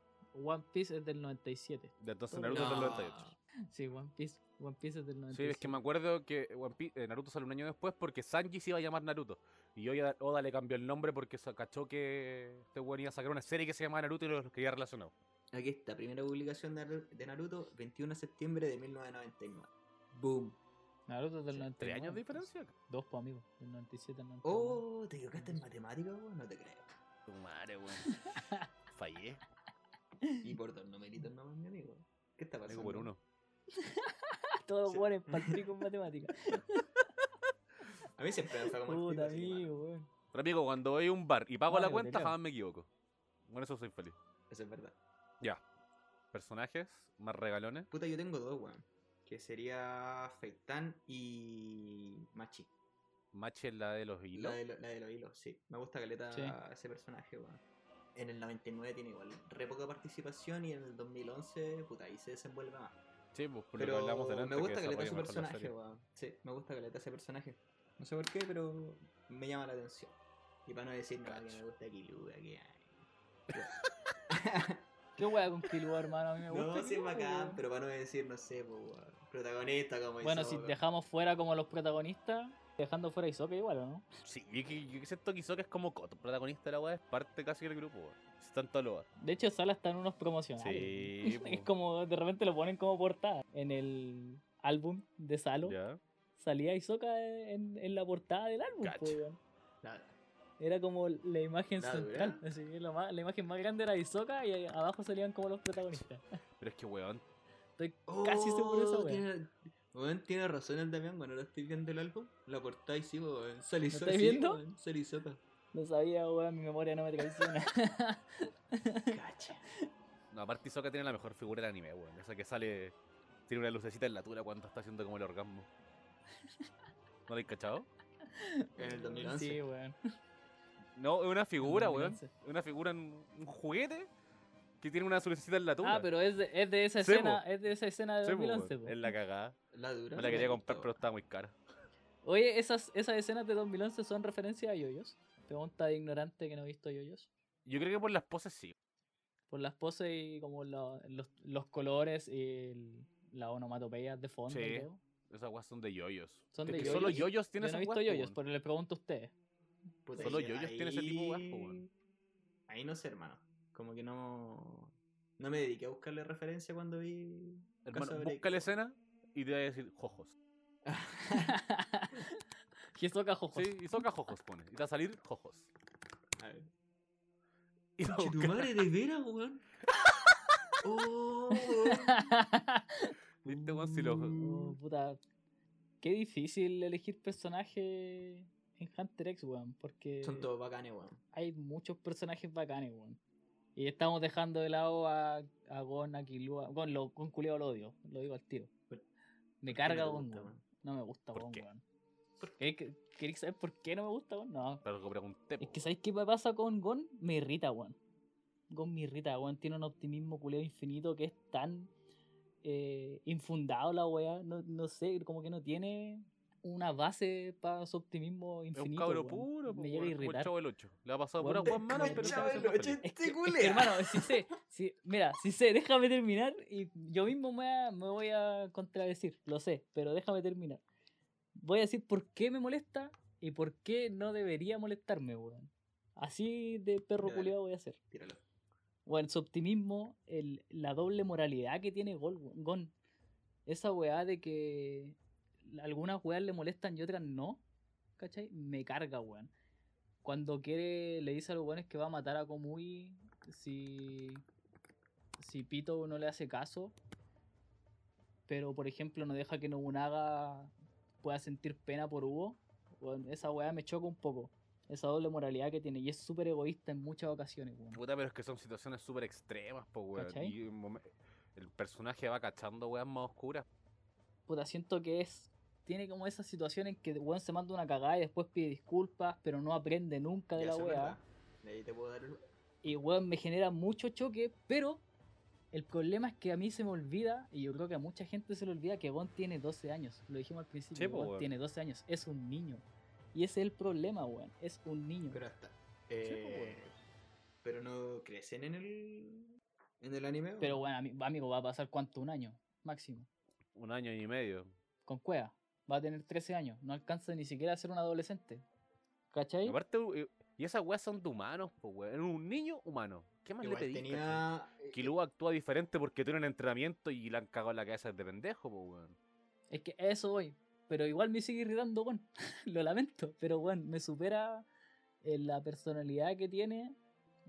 One 0.45 0.63
Piece 0.73 0.97
es 0.99 1.05
del 1.05 1.21
97. 1.21 1.91
De 2.01 2.13
entonces 2.13 2.39
No. 2.39 2.43
Naruto 2.43 2.63
es 2.65 2.71
del 2.71 2.81
No. 2.81 2.87
98. 2.91 3.37
Sí, 3.73 3.87
One 3.89 4.11
Piece, 4.17 4.37
One 4.61 4.77
Piece 4.81 5.01
es 5.01 5.07
del 5.07 5.15
Sí, 5.17 5.21
97. 5.21 5.51
es 5.53 5.59
que 5.59 5.69
me 5.69 5.79
acuerdo 5.79 6.25
que 6.25 6.49
One 6.57 6.75
Pi- 6.75 6.93
eh, 6.95 7.07
Naruto 7.09 7.31
salió 7.31 7.47
un 7.47 7.53
año 7.53 7.67
después 7.67 7.93
porque 7.99 8.23
Sanji 8.23 8.61
se 8.61 8.71
iba 8.71 8.79
a 8.79 8.83
llamar 8.83 9.03
Naruto. 9.03 9.39
Y 9.75 9.89
Oda, 9.89 10.17
Oda 10.19 10.43
le 10.43 10.51
cambió 10.53 10.77
el 10.77 10.87
nombre 10.87 11.13
porque 11.13 11.39
se 11.39 11.55
cachó 11.55 11.87
que 11.87 12.61
este 12.63 12.81
weón 12.81 13.01
iba 13.01 13.09
a 13.09 13.13
sacar 13.13 13.31
una 13.31 13.41
serie 13.43 13.67
que 13.67 13.73
se 13.73 13.85
llamaba 13.85 14.03
Naruto 14.03 14.25
y 14.25 14.29
los 14.29 14.51
quería 14.51 14.71
relacionado. 14.73 15.13
Aquí 15.53 15.69
está, 15.71 15.97
primera 15.97 16.23
publicación 16.23 16.75
de 16.75 16.87
Naru- 16.87 17.09
de 17.11 17.27
Naruto, 17.27 17.71
21 17.77 18.15
de 18.15 18.21
septiembre 18.21 18.67
de 18.69 18.77
1999. 18.79 19.63
Boom. 20.21 20.53
Naruto 21.07 21.41
es 21.41 21.47
del 21.47 21.59
99. 21.59 21.77
¿Tres 21.79 21.95
años 21.95 22.15
de 22.15 22.25
pues. 22.25 22.45
diferencia? 22.45 22.75
Dos, 22.89 23.05
pues, 23.11 23.21
amigo. 23.21 23.43
Del 23.59 23.71
97 23.73 24.21
al 24.23 24.29
99. 24.29 24.43
Oh, 24.45 25.07
¿te 25.09 25.17
equivocaste 25.17 25.51
en 25.53 25.61
matemáticas, 25.61 26.15
weón? 26.15 26.39
No 26.39 26.47
te 26.47 26.57
creo. 26.57 26.75
Tu 27.27 27.33
madre, 27.33 27.77
weón. 27.77 27.91
Fallé. 28.97 29.37
Y 30.21 30.55
por 30.55 30.75
dos 30.75 30.87
numeritos 30.87 31.33
nomás, 31.33 31.57
mi 31.57 31.67
amigo. 31.67 31.97
¿Qué 32.37 32.45
está 32.45 32.59
pasando? 32.59 32.73
Digo 32.81 32.83
por 32.85 32.97
uno. 32.97 33.17
Todos 34.67 34.93
Sí. 34.93 34.99
buenos 34.99 35.23
palpico 35.25 35.73
en 35.73 35.79
matemáticas. 35.81 36.37
A 38.21 38.25
mí 38.25 38.33
siempre 38.33 38.63
me 38.65 38.71
fue 38.71 38.81
como 38.85 39.11
el 39.11 39.17
pico, 39.17 39.23
Puta, 39.23 39.29
que, 39.29 39.35
amigo, 39.35 39.83
weón. 39.83 40.07
Pero 40.33 40.41
amigo, 40.41 40.65
cuando 40.65 40.91
voy 40.93 41.07
a 41.07 41.13
un 41.13 41.27
bar 41.27 41.47
y 41.49 41.59
pago 41.59 41.75
Vale, 41.75 41.87
la 41.87 41.93
cuenta, 41.93 42.19
jamás 42.21 42.39
me 42.39 42.51
equivoco. 42.51 42.85
Con 43.53 43.63
eso 43.63 43.77
soy 43.77 43.91
feliz. 43.91 44.15
Eso 44.51 44.63
es 44.63 44.69
verdad. 44.69 44.93
Ya. 45.41 45.59
Personajes 46.31 46.87
más 47.19 47.35
regalones. 47.35 47.87
Puta, 47.87 48.07
yo 48.07 48.17
tengo 48.17 48.39
dos, 48.39 48.61
weón. 48.61 48.85
Que 49.25 49.39
sería 49.39 50.31
Feitan 50.41 50.95
y 51.07 52.27
Machi. 52.35 52.65
Machi 53.33 53.69
es 53.69 53.75
la 53.75 53.93
de 53.95 54.05
los 54.05 54.23
hilos. 54.25 54.53
La 54.53 54.59
de, 54.59 54.65
lo- 54.67 54.79
la 54.81 54.89
de 54.89 55.01
los 55.01 55.11
hilos, 55.11 55.33
sí. 55.37 55.57
Me 55.69 55.79
gusta 55.79 55.99
caleta 56.01 56.31
Sí. 56.33 56.43
ese 56.71 56.89
personaje, 56.89 57.39
weón. 57.39 57.59
En 58.17 58.29
el 58.29 58.39
99 58.39 58.93
tiene 58.93 59.11
igual 59.11 59.29
re 59.51 59.67
poca 59.67 59.87
participación 59.87 60.65
y 60.65 60.73
en 60.73 60.83
el 60.83 60.97
2011, 60.97 61.85
puta, 61.89 62.05
ahí 62.05 62.19
se 62.19 62.33
desenvuelve 62.33 62.73
más. 62.73 62.91
Sí, 63.33 63.47
pues 63.49 63.65
por 63.65 63.79
lo 63.81 63.87
Pero 63.87 63.93
que 63.97 64.01
hablamos 64.01 64.29
delante. 64.29 64.55
me 64.55 64.61
gusta 64.61 64.81
que 64.81 64.83
caleta 64.89 65.05
la 65.05 65.13
personaje, 65.23 65.71
weón. 65.71 65.99
Sí, 66.13 66.35
me 66.43 66.53
gusta 66.53 66.75
caleta 66.75 66.99
ese 66.99 67.11
personaje. 67.11 67.55
No 68.01 68.07
sé 68.07 68.17
por 68.17 68.25
qué, 68.25 68.41
pero 68.47 68.97
me 69.29 69.47
llama 69.47 69.67
la 69.67 69.75
atención. 69.75 70.11
Y 70.67 70.73
para 70.73 70.87
no 70.87 70.93
decir 70.93 71.21
nada 71.21 71.39
que 71.43 71.55
me 71.55 71.65
gusta 71.65 71.85
Killua, 71.91 72.33
que 72.33 72.59
hay. 72.59 73.49
¿Qué 75.17 75.27
wea 75.27 75.51
con 75.51 75.61
Killua, 75.61 75.99
hermano? 75.99 76.31
A 76.31 76.35
mí 76.35 76.41
me 76.41 76.51
gusta. 76.51 76.77
No, 76.77 76.83
sí 76.83 76.95
es 76.95 77.03
bacán, 77.03 77.53
pero 77.55 77.69
para 77.69 77.83
no 77.83 77.87
decir, 77.89 78.27
no 78.27 78.39
sé, 78.39 78.65
pues. 78.65 78.81
Protagonista 79.31 80.01
como 80.01 80.21
Bueno, 80.23 80.45
si 80.45 80.57
dejamos 80.57 81.05
fuera 81.07 81.37
como 81.37 81.55
los 81.55 81.67
protagonistas, 81.67 82.51
dejando 82.79 83.11
fuera 83.13 83.27
a 83.27 83.29
Hisoka 83.29 83.55
igual, 83.55 83.79
¿o 83.79 83.87
no? 83.87 84.03
Sí, 84.25 84.45
yo, 84.51 84.67
que- 84.67 84.87
yo 84.89 85.05
siento 85.05 85.35
que 85.35 85.41
Hisoka 85.41 85.61
es 85.61 85.69
como 85.69 85.93
Koto, 85.93 86.17
protagonista 86.17 86.65
de 86.65 86.73
la 86.73 86.81
weá, 86.81 86.95
es 86.95 87.01
parte 87.03 87.45
casi 87.45 87.67
del 87.69 87.77
grupo, 87.77 87.99
weón. 87.99 88.15
Están 88.41 88.67
todos 88.67 88.85
los 88.85 89.07
De 89.23 89.33
hecho, 89.33 89.49
Sala 89.51 89.73
está 89.73 89.91
en 89.91 89.97
unos 89.97 90.15
promocionales. 90.15 90.73
Sí, 90.73 91.39
es 91.45 91.61
como, 91.61 92.07
de 92.07 92.17
repente 92.17 92.45
lo 92.47 92.55
ponen 92.55 92.77
como 92.79 92.97
portada. 92.97 93.43
En 93.53 93.71
el 93.71 94.41
álbum 94.63 95.03
de 95.19 95.37
Salo, 95.39 95.71
¿Ya? 95.71 95.99
Salía 96.41 96.75
Hisoka 96.75 97.07
en, 97.51 97.79
en 97.79 97.95
la 97.95 98.05
portada 98.05 98.47
del 98.49 98.61
álbum, 98.63 98.87
po, 98.99 99.05
weón. 99.07 99.39
La- 99.83 100.03
Era 100.59 100.81
como 100.81 101.09
la 101.09 101.41
imagen 101.41 101.81
¿La 101.81 101.93
central. 101.93 102.41
así, 102.45 102.81
la, 102.81 102.93
ma- 102.93 103.13
la 103.13 103.21
imagen 103.21 103.47
más 103.47 103.59
grande 103.59 103.85
era 103.85 103.97
Hisoka 103.97 104.45
y 104.45 104.67
abajo 104.67 105.03
salían 105.05 105.33
como 105.33 105.49
los 105.49 105.61
protagonistas. 105.61 106.19
Pero 106.59 106.69
es 106.71 106.75
que, 106.75 106.87
weón, 106.87 107.21
Estoy 107.73 107.95
casi 108.27 108.51
seguro 108.51 108.79
de 108.81 108.85
esa 108.85 108.99
Oh, 108.99 109.05
tiene- 109.07 109.49
Weón, 109.95 110.23
tiene 110.23 110.47
razón 110.47 110.79
el 110.79 110.91
Damián 110.91 111.17
cuando 111.17 111.35
lo 111.35 111.43
estoy 111.43 111.65
viendo 111.65 111.91
el 111.91 111.99
álbum. 111.99 112.27
La 112.47 112.61
portada 112.61 112.97
y 112.99 113.03
sí, 113.03 113.19
weón. 113.19 113.61
Sale 113.63 113.81
¿Lo 113.83 113.87
Hisoka. 113.89 114.05
estáis 114.07 114.21
sí, 114.21 114.29
viendo? 114.29 114.55
weón, 114.55 114.77
Sale 114.79 114.99
Hisoka. 114.99 115.31
Lo 115.73 115.85
sabía, 115.87 116.31
weón, 116.31 116.55
mi 116.57 116.63
memoria 116.63 116.95
no 116.95 117.05
me 117.05 117.13
traiciona. 117.13 117.65
Cacha. 118.71 119.55
no, 120.33 120.43
aparte 120.43 120.69
Hisoka 120.69 120.91
tiene 120.91 121.05
la 121.05 121.13
mejor 121.13 121.35
figura 121.35 121.63
del 121.63 121.71
anime, 121.71 121.95
weón. 121.95 122.19
Esa 122.19 122.37
que 122.37 122.45
sale, 122.45 122.93
tiene 123.49 123.61
una 123.63 123.71
lucecita 123.71 124.07
en 124.07 124.15
la 124.15 124.23
tula 124.23 124.43
cuando 124.43 124.67
está 124.67 124.81
haciendo 124.81 125.05
como 125.05 125.17
el 125.17 125.23
orgasmo. 125.25 125.63
¿No 127.29 127.35
lo 127.35 127.41
has 127.41 127.47
cachado? 127.47 127.85
En 128.79 128.93
el 128.93 129.03
2011. 129.03 129.39
Sí, 129.49 129.63
weón. 129.63 129.95
No, 130.97 131.23
es 131.23 131.29
una 131.29 131.45
figura, 131.45 131.91
weón. 131.91 132.13
2011. 132.13 132.31
Una 132.51 132.63
figura 132.63 132.91
en 132.91 133.13
un 133.39 133.47
juguete 133.47 134.07
que 134.81 134.91
tiene 134.91 135.07
una 135.07 135.17
lucecita 135.17 135.57
en 135.57 135.67
la 135.67 135.77
tula. 135.77 135.97
Ah, 135.97 136.01
pero 136.03 136.21
es 136.21 136.37
de, 136.37 136.51
es 136.53 136.71
de 136.71 136.85
esa 136.87 137.05
Sí, 137.05 137.13
escena, 137.13 137.41
es 137.47 137.61
de 137.61 137.73
esa 137.73 137.87
escena 137.87 138.19
de 138.19 138.25
Sí, 138.27 138.33
po, 138.33 138.39
2011, 138.39 138.75
weón, 138.77 138.85
po. 138.87 138.93
Es 138.93 138.97
la 138.99 139.13
cagada. 139.13 139.55
La 139.75 139.93
dura. 139.93 140.17
Me 140.17 140.23
la 140.23 140.31
quería 140.31 140.49
comprar, 140.49 140.79
pero 140.81 140.91
estaba 140.91 141.13
muy 141.13 141.23
cara. 141.23 141.51
Oye, 142.25 142.59
esas, 142.59 142.91
esas 142.95 143.17
escenas 143.17 143.47
de 143.47 143.55
2011 143.55 144.03
son 144.05 144.23
referencia 144.23 144.71
a 144.71 144.75
yoyos. 144.75 145.17
Pregunta 145.47 145.87
de 145.87 145.97
ignorante 145.97 146.49
que 146.49 146.57
no 146.57 146.63
ha 146.63 146.67
visto 146.67 146.91
yoyos. 146.91 147.29
Yo 147.65 147.79
creo 147.79 147.91
que 147.93 148.01
por 148.01 148.11
las 148.11 148.23
poses 148.23 148.53
sí. 148.55 148.77
Por 149.49 149.61
las 149.61 149.75
poses 149.75 150.09
y 150.13 150.39
como 150.41 150.65
los, 150.65 151.01
los 151.45 151.67
colores 151.67 152.29
y 152.29 152.71
el- 152.71 153.05
la 153.33 153.51
onomatopeya 153.51 154.17
de 154.17 154.29
fondo. 154.29 154.59
y 154.61 154.65
Sí. 154.75 154.81
todo. 154.81 154.97
Esas 155.33 155.51
weas 155.51 155.67
son 155.67 155.81
de 155.81 155.93
yoyos. 155.93 156.31
Son 156.53 156.67
Es 156.69 156.73
de 156.73 156.79
que 156.81 156.87
solo 156.87 157.09
yoyos. 157.11 157.19
yoyos 157.19 157.51
Yo 157.53 157.61
no 157.61 157.67
he 157.69 157.79
visto 157.81 158.01
yoyos, 158.01 158.31
pero 158.33 158.49
le 158.51 158.61
pregunto 158.61 158.95
a 158.95 158.99
ustedes. 158.99 159.31
Puta, 160.05 160.23
Solo 160.25 160.41
yo 160.41 160.49
yoyos 160.57 160.71
tiene 160.71 160.91
ese 160.91 161.01
tipo 161.01 161.23
de 161.23 161.29
weas, 161.31 161.43
po, 161.51 161.57
ahí- 161.57 161.63
weón. 161.63 161.91
Ahí 162.69 162.85
no 162.85 162.95
sé, 162.95 163.09
hermano. 163.09 163.39
Como 163.73 163.95
que 163.95 164.03
no. 164.03 164.91
No 165.39 165.51
me 165.51 165.59
dediqué 165.61 165.87
a 165.87 165.89
buscarle 165.89 166.23
referencia 166.25 166.75
cuando 166.75 166.99
vi. 166.99 167.57
Hermano, 167.85 168.19
Break. 168.19 168.35
busca 168.35 168.51
la 168.51 168.57
escena 168.59 168.93
y 169.35 169.45
te 169.45 169.51
va 169.53 169.57
a 169.57 169.61
decir 169.61 169.91
jojos. 169.97 170.29
Hisoka 173.01 173.35
Jojo. 173.35 173.63
Sí, 173.63 173.79
y 173.81 173.89
soca 173.89 174.11
jojos 174.11 174.43
pone. 174.43 174.63
Y 174.65 174.75
te 174.75 174.77
va 174.77 174.85
a 174.85 174.89
salir 174.89 175.17
jojos. 175.21 175.55
A 176.43 176.49
ver. 176.49 176.63
Y 177.97 178.05
tu 178.05 178.47
madre, 178.47 178.75
de 178.75 178.89
veras, 178.91 179.23
weón. 179.25 179.61
Oh. 180.83 181.51
¿Viste, 183.45 183.73
weón? 183.73 183.95
Si 183.95 184.03
lo- 184.03 184.15
Oh, 184.15 184.75
puta. 184.81 185.17
Qué 186.01 186.11
difícil 186.13 186.83
elegir 186.83 187.21
personaje 187.21 188.37
en 188.79 188.91
Hunter 188.97 189.29
X, 189.29 189.45
weón. 189.45 189.75
Porque 189.81 190.23
Son 190.25 190.41
todos 190.41 190.59
bacanes, 190.59 190.93
weón. 190.93 191.11
hay 191.33 191.53
muchos 191.53 191.97
personajes 191.99 192.53
bacanes, 192.53 192.93
weón. 192.95 193.19
Y 193.77 193.87
estamos 193.87 194.21
dejando 194.21 194.61
de 194.61 194.69
lado 194.69 195.07
a, 195.07 195.43
a 195.69 195.81
Gon, 195.83 196.15
a 196.17 196.25
Killua. 196.25 196.69
Gon, 196.71 196.93
lo, 196.93 197.09
Gon 197.11 197.31
culiao 197.31 197.57
lo 197.59 197.69
odio, 197.69 197.95
lo 198.13 198.21
digo 198.21 198.35
al 198.35 198.41
tiro. 198.43 198.67
¿Por- 198.89 198.99
Me 198.99 199.03
¿Por 199.61 199.67
qué 199.67 199.75
carga 199.75 200.05
no 200.05 200.13
Gon, 200.13 200.33
weón. 200.33 200.61
No 200.83 200.97
me 200.97 201.03
gusta 201.03 201.33
¿Por 201.33 201.43
Gon, 201.43 201.53
qué? 201.53 201.63
weón. 201.63 201.83
¿Queréis 202.59 202.77
que- 202.77 202.95
¿Queréis 203.19 203.39
saber 203.39 203.55
por 203.55 203.73
qué 203.83 203.95
no 203.95 204.05
me 204.05 204.09
gusta 204.11 204.37
Gon? 204.37 204.53
No. 204.53 204.81
Pero 204.83 204.97
algo 204.97 205.11
pregunté. 205.11 205.59
Es 205.61 205.69
que 205.69 205.81
¿sabéis 205.81 205.99
qué 206.01 206.13
me 206.13 206.25
pasa 206.25 206.55
con 206.55 206.81
Gon? 206.81 207.07
Me 207.21 207.37
irrita, 207.37 207.71
weón. 207.71 207.95
Gon 208.71 208.93
me 208.95 209.03
irrita, 209.03 209.39
weón. 209.39 209.57
Tiene 209.59 209.77
un 209.77 209.83
optimismo 209.83 210.39
culiao 210.41 210.63
infinito 210.63 211.15
que 211.17 211.25
es 211.25 211.33
tan 211.51 211.87
eh, 212.63 213.21
infundado 213.25 213.93
la 213.93 214.07
weá. 214.07 214.43
No, 214.43 214.63
no 214.63 214.89
sé, 214.89 215.21
como 215.25 215.43
que 215.43 215.51
no 215.51 215.63
tiene 215.63 216.23
una 216.63 216.93
base 216.93 217.55
para 217.61 217.87
su 217.87 217.97
optimismo 217.97 218.63
Es 218.63 218.69
infinito. 218.69 218.91
un 218.93 218.97
cabro 218.99 219.27
puro, 219.27 219.73
Me 219.73 219.89
llega 219.91 220.03
a 220.03 220.07
el 220.07 220.11
irritar. 220.13 220.45
chavo 220.45 220.57
del 220.57 220.67
8. 220.67 220.91
Le 221.05 221.13
ha 221.15 221.17
pasado 221.19 221.43
Weón, 221.45 221.59
pura 221.65 221.71
weas 221.73 221.83
malas, 221.83 222.09
me 222.11 222.15
pero 222.15 222.29
siempre 222.29 222.53
el 222.55 222.61
feliz. 222.61 222.81
ocho. 222.81 222.91
Es 222.91 222.97
que, 222.97 223.01
Te 223.03 223.09
es 223.09 223.15
que, 223.29 223.33
culea. 223.33 223.67
hermano, 223.71 223.93
si 224.05 224.19
sé, 224.21 224.47
si, 224.69 224.95
mira, 225.05 225.33
si 225.43 225.53
sé, 225.53 225.73
déjame 225.73 226.09
terminar 226.11 226.55
y 226.71 226.91
yo 227.13 227.25
mismo 227.25 227.51
me, 227.53 227.65
voy 227.65 227.67
a- 227.67 227.91
me 227.93 228.09
voy 228.11 228.29
a 228.29 228.69
contradecir, 228.73 229.39
lo 229.47 229.59
sé, 229.59 229.85
pero 229.95 230.13
déjame 230.13 230.43
terminar. 230.43 230.81
Voy 231.55 231.79
a 231.79 231.83
decir 231.83 232.07
por 232.07 232.27
qué 232.27 232.51
me 232.51 232.61
molesta 232.61 233.11
y 233.41 233.53
por 233.53 233.73
qué 233.77 234.11
no 234.11 234.35
debería 234.35 234.79
molestarme, 234.79 235.35
weón. 235.37 235.71
Así 236.15 236.77
de 236.77 237.01
perro 237.01 237.33
culiado 237.35 237.63
voy 237.63 237.73
a 237.73 237.77
hacer. 237.77 237.97
Tíralo. 238.11 238.35
Bueno, 239.11 239.29
su 239.29 239.41
optimismo, 239.41 240.15
el, 240.29 240.63
la 240.69 240.95
doble 240.95 241.25
moralidad 241.25 241.81
que 241.81 241.91
tiene 241.91 242.15
Gon. 242.15 242.93
Esa 243.67 243.91
weá 243.91 244.25
de 244.25 244.39
que 244.41 245.05
algunas 245.83 246.25
weas 246.25 246.41
le 246.43 246.53
molestan 246.53 246.97
y 246.97 247.03
otras 247.03 247.21
no. 247.21 247.59
¿Cachai? 248.19 248.49
Me 248.51 248.85
carga, 248.85 249.19
weón. 249.19 249.51
Cuando 250.23 250.63
quiere, 250.63 251.23
le 251.23 251.33
dice 251.33 251.51
a 251.51 251.57
los 251.57 251.67
weones 251.67 251.87
que 251.87 251.99
va 251.99 252.07
a 252.07 252.09
matar 252.09 252.37
a 252.37 252.47
Komui 252.47 253.09
si, 253.49 254.29
si 255.41 255.65
Pito 255.65 256.07
no 256.07 256.17
le 256.17 256.29
hace 256.29 256.47
caso. 256.47 256.93
Pero, 258.47 258.75
por 258.75 258.87
ejemplo, 258.87 259.27
no 259.27 259.35
deja 259.35 259.59
que 259.59 259.69
Nobunaga 259.69 260.71
pueda 261.21 261.41
sentir 261.41 261.75
pena 261.75 262.07
por 262.07 262.25
Hugo. 262.25 262.55
Esa 263.29 263.51
weá 263.51 263.73
me 263.73 263.83
choca 263.83 264.07
un 264.07 264.15
poco. 264.15 264.53
Esa 264.91 265.07
doble 265.07 265.29
moralidad 265.29 265.71
que 265.71 265.81
tiene. 265.81 266.01
Y 266.01 266.09
es 266.09 266.19
súper 266.19 266.49
egoísta 266.49 266.93
en 266.93 267.03
muchas 267.03 267.31
ocasiones, 267.31 267.79
weón. 267.79 267.93
Puta, 267.93 268.17
pero 268.17 268.29
es 268.29 268.35
que 268.35 268.43
son 268.43 268.59
situaciones 268.59 269.01
súper 269.03 269.25
extremas, 269.25 269.87
po, 269.87 270.01
weón. 270.01 271.01
El 271.57 271.69
personaje 271.71 272.29
va 272.29 272.41
cachando 272.41 272.89
weas 272.89 273.07
más 273.07 273.25
oscuras. 273.25 273.67
puta, 274.47 274.67
siento 274.67 275.03
que 275.03 275.21
es. 275.21 275.47
Tiene 275.85 276.09
como 276.09 276.27
esa 276.27 276.43
situación 276.43 276.87
en 276.87 276.95
que 276.97 277.13
weón 277.13 277.41
se 277.41 277.53
manda 277.53 277.75
una 277.75 277.87
cagada 277.87 278.17
y 278.17 278.21
después 278.21 278.47
pide 278.53 278.69
disculpas, 278.69 279.37
pero 279.43 279.61
no 279.61 279.75
aprende 279.75 280.21
nunca 280.21 280.57
de 280.57 280.67
Ya, 280.67 280.77
la 280.77 281.19
ahí 281.65 281.83
te 281.83 281.93
puedo 281.93 282.11
dar 282.11 282.23
el. 282.23 282.37
Y 282.83 282.97
weón 282.97 283.29
me 283.29 283.37
genera 283.37 283.71
mucho 283.71 284.09
choque, 284.09 284.53
pero 284.67 284.99
el 285.73 285.85
problema 285.85 286.29
es 286.29 286.35
que 286.35 286.53
a 286.53 286.57
mí 286.57 286.71
se 286.71 286.83
me 286.83 286.91
olvida, 286.91 287.49
y 287.53 287.63
yo 287.63 287.73
creo 287.73 287.87
que 287.87 287.95
a 287.95 287.99
mucha 287.99 288.25
gente 288.25 288.57
se 288.57 288.67
le 288.67 288.73
olvida 288.73 288.99
que 288.99 289.11
Gon 289.11 289.29
tiene 289.29 289.59
12 289.59 289.93
años. 289.93 290.25
Lo 290.29 290.39
dijimos 290.39 290.65
al 290.65 290.67
principio, 290.67 291.11
Gon 291.11 291.29
weón. 291.29 291.39
tiene 291.39 291.59
12 291.59 291.81
años, 291.81 292.05
es 292.09 292.27
un 292.27 292.49
niño. 292.49 292.79
Y 293.35 293.45
ese 293.45 293.61
es 293.61 293.67
el 293.67 293.73
problema, 293.73 294.25
weón, 294.27 294.53
es 294.61 294.81
un 294.85 295.07
niño. 295.07 295.31
Pero 295.33 295.47
hasta. 295.47 295.69
pues, 296.09 296.29
Eh, 296.29 296.77
pero 297.63 297.83
no 297.83 298.23
crecen 298.25 298.65
en 298.65 298.75
el. 298.75 299.47
En 300.01 300.15
el 300.15 300.25
anime. 300.25 300.55
Pero 300.59 300.79
bueno, 300.79 300.97
ami- 300.99 301.25
amigo, 301.25 301.49
va 301.49 301.59
a 301.59 301.63
pasar 301.63 301.89
cuánto, 301.89 302.21
un 302.21 302.31
año, 302.31 302.53
máximo. 302.85 303.25
Un 303.75 303.93
año 303.93 304.13
y 304.13 304.27
medio. 304.27 304.65
Con 305.05 305.19
Cueva, 305.19 305.53
va 305.91 305.97
a 305.97 306.01
tener 306.01 306.23
13 306.23 306.55
años, 306.55 306.79
no 306.83 306.93
alcanza 306.93 307.35
ni 307.35 307.45
siquiera 307.45 307.73
a 307.75 307.77
ser 307.77 307.91
un 307.91 307.99
adolescente. 307.99 308.61
¿Cachai? 309.33 309.69
Aparte, 309.69 309.99
eh, 310.17 310.29
y 310.57 310.65
esas 310.65 310.83
weas 310.83 311.01
son 311.03 311.23
de 311.23 311.29
humanos, 311.29 311.71
po, 311.81 311.89
weón. 311.89 312.13
Era 312.15 312.23
un 312.23 312.49
niño 312.49 312.81
humano. 312.85 313.23
¿Qué 313.45 313.55
más 313.55 313.65
Igual 313.65 313.81
le 313.81 313.87
pedí? 313.87 313.95
tenía. 313.95 314.69
eh, 314.81 314.91
Killua 314.91 315.25
actúa 315.25 315.53
diferente 315.53 315.99
porque 315.99 316.25
tiene 316.25 316.39
un 316.39 316.45
entrenamiento 316.45 317.11
y 317.11 317.29
le 317.31 317.39
han 317.39 317.47
cagado 317.47 317.71
en 317.71 317.77
la 317.77 317.85
cabeza 317.87 318.11
de 318.13 318.25
pendejo, 318.25 318.71
po, 318.71 318.81
weón. 318.83 319.17
Es 319.71 319.81
que 319.83 319.95
eso 319.99 320.31
voy. 320.31 320.55
Pero 320.91 321.07
igual 321.07 321.31
me 321.31 321.41
sigue 321.41 321.61
irritando, 321.61 322.03
Gon. 322.03 322.21
Lo 322.67 322.83
lamento. 322.83 323.33
Pero, 323.39 323.59
Gon, 323.61 323.89
me 323.89 324.01
supera 324.01 324.65
eh, 325.23 325.39
la 325.39 325.63
personalidad 325.63 326.37
que 326.37 326.49
tiene. 326.49 326.97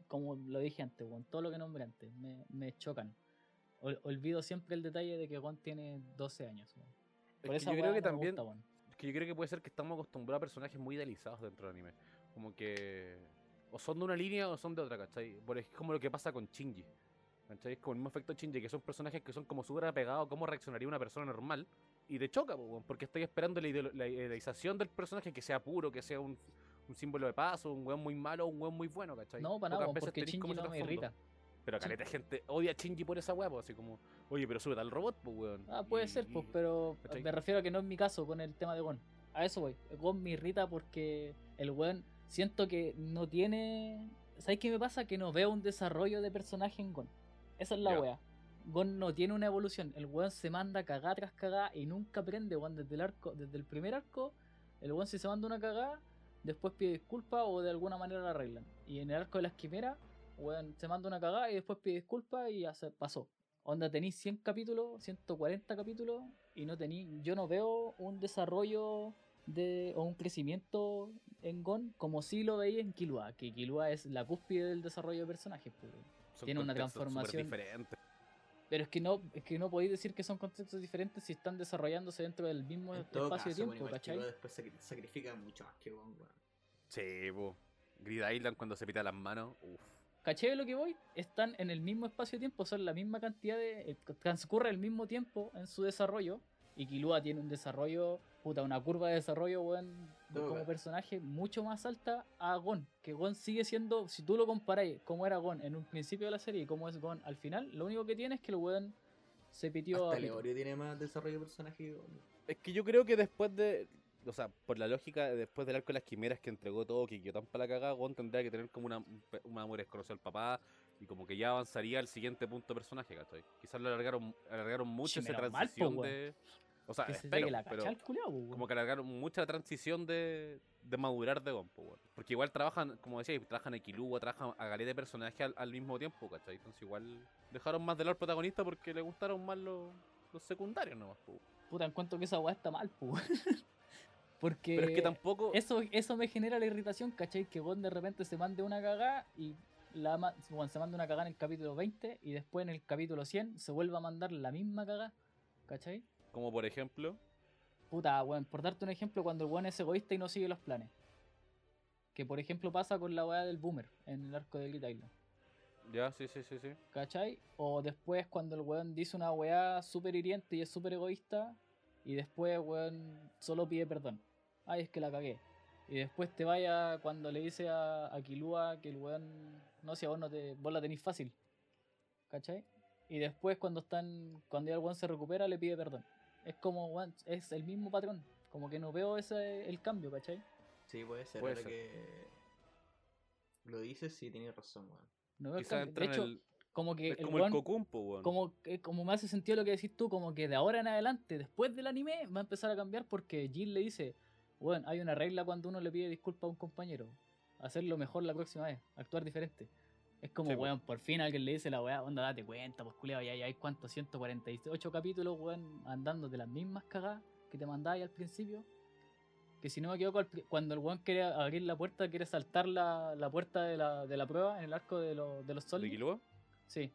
Como 0.08 0.36
lo 0.36 0.60
dije 0.60 0.84
antes, 0.84 1.08
Gon. 1.10 1.24
Todo 1.24 1.42
lo 1.42 1.50
que 1.50 1.58
nombré 1.58 1.84
antes. 1.86 2.14
Me, 2.14 2.46
me 2.50 2.78
chocan. 2.78 3.16
Ol- 3.80 4.00
olvido 4.04 4.44
siempre 4.44 4.76
el 4.76 4.84
detalle 4.84 5.18
de 5.18 5.28
que 5.28 5.40
Gon 5.40 5.58
tiene 5.58 6.00
12 6.18 6.48
años. 6.48 6.72
weón. 6.78 6.88
Es 6.90 7.42
Por 7.42 7.50
que 7.50 7.56
esa 7.58 7.72
yo 7.74 7.80
creo 7.82 7.94
que 7.94 8.02
no 8.02 8.08
también. 8.10 8.36
gusta. 8.36 8.54
Es 8.92 8.96
que 8.96 9.08
yo 9.08 9.14
creo 9.14 9.26
que 9.26 9.34
puede 9.34 9.48
ser 9.48 9.62
que 9.64 9.70
estamos 9.70 9.96
acostumbrados 9.96 10.38
a 10.38 10.42
personajes 10.42 10.80
muy 10.80 10.94
idealizados 10.98 11.42
dentro 11.42 11.66
del 11.68 11.78
anime. 11.78 11.94
Como 12.36 12.54
que. 12.56 13.18
O 13.72 13.80
son 13.80 13.98
de 13.98 14.06
una 14.06 14.16
línea 14.16 14.50
o 14.50 14.56
son 14.58 14.76
de 14.76 14.84
otra, 14.84 15.00
¿cachai? 15.00 15.40
Por 15.42 15.58
es 15.58 15.66
como 15.70 15.94
lo 15.94 16.00
que 16.00 16.12
pasa 16.12 16.32
con 16.32 16.46
Shinji. 16.46 16.86
¿Cachai? 17.48 17.74
Es 17.74 17.80
como 17.80 17.94
el 17.94 17.98
mismo 18.00 18.10
efecto 18.10 18.34
Shinji, 18.34 18.62
que 18.62 18.70
son 18.70 18.82
personajes 18.82 19.24
que 19.24 19.34
son 19.34 19.46
como 19.46 19.64
súper 19.64 19.86
apegados 19.86 20.28
a 20.28 20.30
cómo 20.30 20.46
reaccionaría 20.46 20.88
una 20.88 21.00
persona 21.00 21.26
normal. 21.26 21.66
Y 22.12 22.20
te 22.20 22.30
choca, 22.30 22.58
po, 22.58 22.84
porque 22.86 23.06
estoy 23.06 23.24
esperando 23.24 23.62
la, 23.62 23.70
la 23.94 24.06
idealización 24.06 24.78
del 24.78 24.90
personaje 24.90 25.32
que 25.32 25.42
sea 25.42 25.64
puro, 25.64 25.90
que 25.90 26.02
sea 26.02 26.20
un, 26.20 26.38
un 26.90 26.96
símbolo 26.96 27.26
de 27.26 27.32
paso, 27.32 27.72
un 27.72 27.88
weón 27.88 28.02
muy 28.04 28.16
malo 28.16 28.44
o 28.46 28.48
un 28.50 28.62
weón 28.62 28.74
muy 28.76 28.90
bueno, 28.90 29.16
¿cachai? 29.16 29.42
No, 29.42 29.58
para 29.62 29.76
nada, 29.78 29.88
porque 29.94 30.26
Shinji 30.26 30.54
no 30.54 30.70
me 30.70 30.80
irrita. 30.80 31.14
Pero 31.64 31.80
caleta 31.80 32.04
gente 32.06 32.44
odia 32.48 32.72
a 32.72 32.74
Shinji 32.74 33.06
por 33.06 33.18
esa 33.18 33.34
weá, 33.34 33.50
así 33.58 33.74
como, 33.74 33.98
oye, 34.30 34.46
pero 34.46 34.60
súbete 34.60 34.82
al 34.82 34.92
robot, 34.92 35.16
pues, 35.24 35.38
weón. 35.38 35.66
Ah, 35.70 35.84
puede 35.88 36.04
Y- 36.04 36.08
ser, 36.10 36.28
pues, 36.34 36.46
pero 36.52 36.98
¿cachai? 37.02 37.24
me 37.24 37.32
refiero 37.32 37.62
a 37.62 37.64
que 37.64 37.72
no 37.72 37.80
es 37.80 37.86
mi 37.86 37.96
caso 37.96 38.28
con 38.28 38.42
el 38.42 38.54
tema 38.56 38.76
de 38.76 38.82
Gon. 38.82 39.00
A 39.34 39.46
eso 39.46 39.62
voy. 39.62 39.78
Gon 39.98 40.22
me 40.22 40.32
irrita 40.32 40.68
porque 40.68 41.34
el 41.58 41.72
weón 41.72 42.04
siento 42.28 42.68
que 42.68 42.94
no 42.98 43.30
tiene. 43.30 44.06
¿Sabes 44.38 44.60
qué 44.60 44.70
me 44.70 44.80
pasa? 44.80 45.06
Que 45.06 45.18
no 45.18 45.32
veo 45.32 45.50
un 45.50 45.62
desarrollo 45.62 46.22
de 46.22 46.30
personaje 46.30 46.82
en 46.82 46.92
Gon. 46.92 47.08
Esa 47.58 47.76
es 47.76 47.80
la 47.82 47.92
Ya. 47.92 48.00
wea. 48.02 48.20
Gon 48.66 49.00
no 49.00 49.14
tiene 49.14 49.34
una 49.34 49.48
evolución. 49.48 49.94
El 49.96 50.06
weón 50.06 50.32
se 50.32 50.50
manda 50.50 50.84
cagada 50.84 51.16
tras 51.16 51.32
cagada 51.32 51.72
y 51.74 51.86
nunca 51.86 52.22
aprende, 52.22 52.56
weón. 52.56 52.76
Desde 52.76 52.96
el 52.96 53.02
arco, 53.02 53.34
desde 53.34 53.58
el 53.58 53.66
primer 53.66 53.94
arco, 53.94 54.34
el 54.82 54.92
weón 54.92 55.08
si 55.08 55.20
se 55.20 55.28
manda 55.28 55.48
una 55.48 55.60
cagada, 55.60 56.00
después 56.44 56.74
pide 56.74 56.92
disculpas 56.92 57.44
o 57.46 57.62
de 57.62 57.70
alguna 57.70 57.98
manera 57.98 58.22
la 58.22 58.32
arreglan. 58.32 58.66
Y 58.88 59.00
en 59.00 59.10
el 59.12 59.18
arco 59.18 59.38
de 59.38 59.44
las 59.44 59.54
quimeras, 59.54 59.98
weón, 60.38 60.76
se 60.78 60.88
manda 60.88 61.08
una 61.08 61.20
cagada 61.20 61.50
y 61.52 61.56
después 61.56 61.80
pide 61.80 61.96
disculpas 61.96 62.50
y 62.50 62.62
ya 62.62 62.74
se 62.74 62.92
pasó. 62.92 63.28
Onda, 63.64 63.90
tenéis 63.90 64.16
100 64.16 64.38
capítulos, 64.38 65.04
140 65.04 65.76
capítulos 65.76 66.24
y 66.56 66.66
no 66.66 66.78
tenéis. 66.78 67.08
Yo 67.22 67.36
no 67.36 67.48
veo 67.48 67.94
un 67.98 68.20
desarrollo 68.20 69.14
de, 69.46 69.94
o 69.96 70.04
un 70.04 70.16
crecimiento 70.16 71.12
en 71.44 71.64
Gon 71.64 71.94
como 71.98 72.22
si 72.22 72.44
lo 72.44 72.58
veía 72.58 72.82
en 72.82 72.92
Killua, 72.92 73.34
que 73.34 73.54
Killua 73.54 73.92
es 73.92 74.06
la 74.08 74.26
cúspide 74.26 74.66
del 74.66 74.82
desarrollo 74.82 75.22
de 75.22 75.28
personajes. 75.28 75.74
pues, 75.80 75.92
Tiene 76.44 76.60
una 76.60 76.74
transformación. 76.74 77.48
Pero 78.72 78.84
es 78.86 78.90
que 78.90 79.02
no, 79.02 79.22
es 79.34 79.44
que 79.44 79.60
no 79.60 79.70
podéis 79.70 79.92
decir 79.92 80.14
que 80.14 80.24
son 80.24 80.38
contextos 80.38 80.80
diferentes 80.80 81.26
si 81.26 81.34
están 81.34 81.58
desarrollándose 81.58 82.24
dentro 82.24 82.48
del 82.48 82.64
mismo 82.64 82.96
En 82.96 83.04
todo 83.04 83.26
espacio 83.26 83.52
caso, 83.52 83.58
de 83.60 83.66
bueno, 83.66 83.72
tiempo, 83.74 83.76
igual 83.88 83.92
¿cachai? 83.92 84.18
Después 84.18 84.58
sacri- 84.58 84.80
sacrifica 84.80 85.36
mucho 85.36 85.66
más 85.66 85.76
que 85.76 85.92
weón. 85.92 86.16
Sí, 86.88 87.30
po. 87.34 87.58
Grid 88.00 88.24
Island 88.32 88.56
cuando 88.56 88.78
se 88.78 88.88
pita 88.88 89.04
las 89.04 89.14
manos. 89.14 89.56
Uf. 89.62 89.82
¿Cachai 90.22 90.56
lo 90.56 90.66
que 90.66 90.76
voy? 90.76 90.96
Están 91.16 91.54
en 91.58 91.70
el 91.70 91.82
mismo 91.82 92.06
espacio 92.06 92.38
de 92.38 92.44
tiempo, 92.44 92.66
son 92.66 92.86
la 92.86 92.94
misma 92.94 93.20
cantidad 93.20 93.58
de. 93.58 93.92
eh, 93.92 93.98
transcurre 94.20 94.70
el 94.70 94.78
mismo 94.78 95.06
tiempo 95.06 95.52
en 95.54 95.68
su 95.68 95.84
desarrollo. 95.84 96.40
Y 96.78 96.86
Killua 96.88 97.22
tiene 97.22 97.42
un 97.42 97.50
desarrollo, 97.50 98.22
puta, 98.42 98.62
una 98.64 98.80
curva 98.82 99.10
de 99.10 99.16
desarrollo, 99.16 99.62
weón, 99.64 99.94
de- 100.40 100.48
como 100.48 100.66
personaje 100.66 101.20
mucho 101.20 101.64
más 101.64 101.86
alta 101.86 102.26
a 102.40 102.56
Gon. 102.58 102.88
Que 103.02 103.14
Gon 103.14 103.36
sigue 103.36 103.64
siendo, 103.66 104.08
si 104.08 104.24
tú 104.24 104.38
lo 104.38 104.46
comparáis 104.46 105.02
cómo 105.04 105.26
era 105.28 105.38
Gon 105.38 105.62
en 105.64 105.76
un 105.76 105.84
principio 105.86 106.28
de 106.28 106.32
la 106.32 106.40
serie 106.40 106.62
y 106.62 106.66
cómo 106.66 106.88
es 106.88 106.98
Gon 107.00 107.22
al 107.26 107.36
final, 107.36 107.70
lo 107.74 107.86
único 107.86 108.06
que 108.06 108.16
tiene 108.16 108.36
es 108.36 108.42
que 108.42 108.52
el 108.52 108.58
weón 108.58 108.94
se 109.52 109.70
pitió 109.72 110.10
Hasta. 110.12 110.20
Leorio 110.22 110.54
tiene 110.56 110.76
más 110.76 110.98
desarrollo 110.98 111.40
de 111.40 111.46
personaje 111.46 111.78
que 111.84 111.94
Gon. 111.94 112.22
Es 112.48 112.58
que 112.58 112.72
yo 112.74 112.84
creo 112.84 113.06
que 113.06 113.16
después 113.16 113.56
de. 113.56 113.88
O 114.26 114.32
sea, 114.34 114.50
por 114.68 114.78
la 114.78 114.88
lógica, 114.88 115.32
después 115.32 115.66
del 115.66 115.78
arco 115.78 115.88
de 115.88 115.94
las 115.94 116.04
quimeras 116.04 116.40
que 116.40 116.52
entregó 116.52 116.86
todo, 116.86 117.08
que 117.08 117.20
quedó 117.22 117.34
tan 117.42 117.48
para 117.48 117.64
la 117.66 117.68
cagada, 117.68 117.94
Gon 117.94 118.14
tendría 118.14 118.44
que 118.44 118.52
tener 118.52 118.70
como 118.70 118.86
una, 118.86 119.00
un 119.00 119.22
pe- 119.32 119.42
un 119.46 119.58
amor 119.58 119.80
desconocido 119.80 120.14
al 120.14 120.20
papá 120.20 120.60
y 121.00 121.08
como 121.08 121.26
que 121.26 121.36
ya 121.36 121.50
avanzaría 121.50 121.98
al 121.98 122.08
siguiente 122.08 122.48
punto 122.48 122.68
de 122.68 122.76
personaje, 122.76 123.16
¿cachai? 123.16 123.44
Quizás 123.60 123.82
lo 123.82 123.88
alargaron, 123.88 124.36
alargaron 124.52 124.88
mucho 124.88 125.14
Sí, 125.14 125.20
esa 125.22 125.30
menos 125.30 125.52
mal, 125.52 125.68
po, 125.70 125.76
transición 125.76 125.98
weón. 125.98 126.36
O 126.92 126.94
sea, 126.94 127.06
que 127.06 127.14
se 127.14 127.28
espero, 127.28 127.32
pegue 127.48 127.52
la 127.52 127.64
pero 127.64 127.84
weón. 127.84 128.50
como 128.50 128.68
que 128.68 128.74
alargaron 128.74 129.06
mucho 129.06 129.42
la 129.42 129.48
transición 129.48 130.06
de, 130.06 130.60
de 130.84 130.98
madurar 130.98 131.42
de 131.42 131.52
Gon. 131.52 131.70
Porque 132.16 132.34
igual 132.34 132.52
trabajan, 132.52 132.98
como 133.02 133.20
decía, 133.20 133.40
trabajan 133.48 133.74
a 133.74 133.80
Kilua, 133.80 134.20
trabajan 134.20 134.54
a 134.58 134.68
galeta 134.68 134.88
de 134.90 134.96
personajes 134.96 135.42
al, 135.42 135.54
al 135.58 135.72
mismo 135.72 135.98
tiempo, 135.98 136.30
¿cachai? 136.30 136.56
Entonces 136.56 136.82
igual 136.84 137.04
dejaron 137.52 137.84
más 137.84 137.98
de 137.98 138.04
lado 138.04 138.12
al 138.12 138.18
protagonista 138.18 138.64
porque 138.64 138.94
le 138.94 139.02
gustaron 139.02 139.46
más 139.46 139.58
los, 139.58 139.92
los 140.34 140.44
secundarios 140.44 140.98
nomás, 140.98 141.18
po. 141.26 141.34
Puta, 141.70 141.86
encuentro 141.86 142.20
que 142.20 142.26
esa 142.26 142.40
weá 142.40 142.54
está 142.54 142.70
mal, 142.72 142.90
po. 142.90 143.14
Porque 144.40 144.76
Pero 144.76 144.88
es 144.88 144.96
que 144.96 145.02
tampoco. 145.04 145.52
eso, 145.54 145.82
eso 145.92 146.18
me 146.18 146.28
genera 146.28 146.58
la 146.58 146.66
irritación, 146.66 147.12
¿cachai? 147.12 147.46
Que 147.46 147.60
Gon 147.60 147.82
de 147.82 147.92
repente 147.92 148.26
se 148.26 148.38
mande 148.38 148.64
una 148.64 148.82
cagada 148.82 149.28
y 149.38 149.56
la 149.94 150.18
ma- 150.18 150.34
bueno, 150.50 150.68
se 150.72 150.80
manda 150.80 150.96
una 150.96 151.06
cagada 151.06 151.24
en 151.24 151.34
el 151.34 151.38
capítulo 151.38 151.76
20 151.76 152.18
y 152.24 152.32
después 152.32 152.64
en 152.64 152.70
el 152.70 152.84
capítulo 152.84 153.24
100 153.24 153.60
se 153.60 153.72
vuelve 153.72 153.96
a 153.96 154.00
mandar 154.00 154.32
la 154.32 154.52
misma 154.52 154.84
cagada, 154.86 155.14
¿cachai? 155.68 156.02
Como 156.32 156.52
por 156.52 156.66
ejemplo. 156.66 157.16
Puta, 157.90 158.24
weón, 158.24 158.46
por 158.46 158.62
darte 158.62 158.86
un 158.86 158.92
ejemplo, 158.92 159.24
cuando 159.24 159.46
el 159.46 159.52
weón 159.52 159.66
es 159.66 159.80
egoísta 159.80 160.16
y 160.16 160.18
no 160.18 160.30
sigue 160.30 160.48
los 160.48 160.60
planes. 160.60 160.90
Que 162.14 162.26
por 162.26 162.40
ejemplo 162.40 162.72
pasa 162.72 162.98
con 162.98 163.16
la 163.16 163.26
weá 163.26 163.46
del 163.46 163.58
boomer 163.58 163.88
en 164.06 164.28
el 164.28 164.36
arco 164.36 164.58
de 164.58 164.70
Grid 164.70 164.84
Island. 164.84 165.12
Ya, 165.92 166.12
sí, 166.12 166.28
sí, 166.28 166.42
sí, 166.44 166.58
sí. 166.60 166.70
¿Cachai? 166.92 167.38
O 167.58 167.82
después 167.82 168.26
cuando 168.28 168.56
el 168.56 168.62
weón 168.62 168.96
dice 168.96 169.18
una 169.18 169.32
weá 169.32 169.82
súper 169.82 170.16
hiriente 170.16 170.56
y 170.56 170.62
es 170.62 170.70
súper 170.70 170.94
egoísta 170.94 171.54
y 172.06 172.16
después 172.16 172.60
weón 172.60 173.20
solo 173.40 173.68
pide 173.68 173.86
perdón. 173.86 174.22
Ay, 174.66 174.84
es 174.84 174.90
que 174.90 175.02
la 175.02 175.12
cagué. 175.12 175.38
Y 175.90 175.96
después 175.96 176.34
te 176.34 176.46
vaya 176.46 177.00
cuando 177.00 177.30
le 177.32 177.42
dice 177.42 177.68
a, 177.68 178.14
a 178.14 178.22
Kilua 178.22 178.80
que 178.82 178.90
el 178.90 178.98
weón, 178.98 179.24
no 179.84 179.96
sé, 179.96 180.06
a 180.06 180.10
vos, 180.10 180.20
no 180.20 180.30
te, 180.30 180.54
vos 180.54 180.72
la 180.72 180.80
tenéis 180.80 181.02
fácil. 181.02 181.30
¿Cachai? 182.30 182.64
Y 183.10 183.20
después 183.20 183.58
cuando 183.58 183.82
están, 183.82 184.42
cuando 184.48 184.70
ya 184.70 184.76
el 184.76 184.82
weón 184.82 184.96
se 184.96 185.08
recupera 185.08 185.46
le 185.50 185.60
pide 185.60 185.76
perdón. 185.76 186.06
Es 186.46 186.56
como, 186.56 187.02
es 187.26 187.52
el 187.52 187.64
mismo 187.64 187.92
patrón. 187.92 188.24
Como 188.52 188.70
que 188.70 188.80
no 188.80 188.92
veo 188.92 189.18
ese 189.18 189.68
el 189.70 189.82
cambio, 189.82 190.12
¿cachai? 190.12 190.42
Sí, 190.88 191.06
puede 191.06 191.26
ser. 191.26 191.40
Puede 191.42 191.54
ahora 191.56 191.64
ser. 191.64 191.72
que 191.72 192.28
lo 193.66 193.80
dices, 193.80 194.14
sí, 194.16 194.30
tienes 194.32 194.56
razón, 194.56 194.86
weón. 194.88 195.02
No 195.40 195.50
veo 195.52 195.60
el 195.60 195.68
cambio. 195.68 195.94
De 195.94 196.06
hecho, 196.06 196.24
el. 196.24 196.42
como 196.74 196.96
que 196.96 197.10
Es 197.12 197.20
el 197.20 197.26
como 197.26 197.46
el 197.46 197.52
cocumpo, 197.52 198.00
weón. 198.00 198.24
como, 198.24 198.54
que- 198.62 198.82
como 198.82 199.06
me 199.06 199.14
hace 199.14 199.28
sentido 199.28 199.56
lo 199.56 199.64
que 199.66 199.72
decís 199.72 199.96
tú, 199.96 200.10
como 200.10 200.34
que 200.34 200.48
de 200.48 200.56
ahora 200.56 200.80
en 200.82 200.88
adelante, 200.88 201.38
después 201.38 201.76
del 201.76 201.88
anime, 201.88 202.28
va 202.28 202.42
a 202.42 202.44
empezar 202.44 202.70
a 202.72 202.76
cambiar 202.76 203.06
porque 203.06 203.50
Jin 203.54 203.74
le 203.74 203.80
dice, 203.82 204.16
bueno, 204.60 204.88
hay 204.88 205.00
una 205.00 205.16
regla 205.16 205.46
cuando 205.46 205.70
uno 205.70 205.80
le 205.80 205.92
pide 205.92 206.10
disculpas 206.10 206.44
a 206.44 206.48
un 206.48 206.56
compañero, 206.56 207.08
hacerlo 207.60 207.98
mejor 207.98 208.24
la 208.24 208.34
próxima 208.34 208.66
vez, 208.66 208.80
actuar 208.96 209.24
diferente. 209.24 209.70
Es 210.22 210.32
como, 210.32 210.52
Sí, 210.52 210.56
weón, 210.56 210.80
por 210.80 211.00
fin 211.00 211.20
alguien 211.20 211.46
le 211.46 211.54
dice 211.54 211.70
la 211.72 211.82
weá, 211.82 212.04
onda, 212.04 212.22
date 212.22 212.46
cuenta, 212.46 212.84
pues 212.84 212.96
culiao, 212.98 213.22
ya, 213.22 213.34
ya 213.36 213.46
hay 213.46 213.56
cuántos, 213.56 213.92
148 213.92 214.92
capítulos, 214.92 215.40
weón, 215.40 215.82
andando 215.86 216.30
de 216.30 216.38
las 216.38 216.48
mismas 216.48 216.84
cagadas 216.84 217.24
que 217.50 217.58
te 217.58 217.66
mandáis 217.66 218.04
al 218.04 218.12
principio. 218.12 218.64
Que 219.62 219.70
si 219.70 219.82
no 219.82 219.90
me 219.90 219.96
equivoco, 219.96 220.24
cuando 220.48 220.74
el 220.74 220.80
weón 220.80 221.00
quiere 221.00 221.24
abrir 221.24 221.64
la 221.64 221.76
puerta, 221.76 222.10
quiere 222.10 222.26
saltar 222.26 222.68
la, 222.68 223.16
la 223.16 223.30
puerta 223.30 223.64
de 223.64 223.78
la, 223.78 224.08
de 224.08 224.18
la 224.18 224.28
prueba 224.28 224.60
en 224.60 224.66
el 224.66 224.74
arco 224.74 225.00
de, 225.00 225.16
los 225.16 225.46
de 225.46 225.54
los 225.54 225.66
¿De 225.66 225.70
Soldiers. 225.70 225.92
Killua? 225.92 226.20
Sí. 226.68 226.94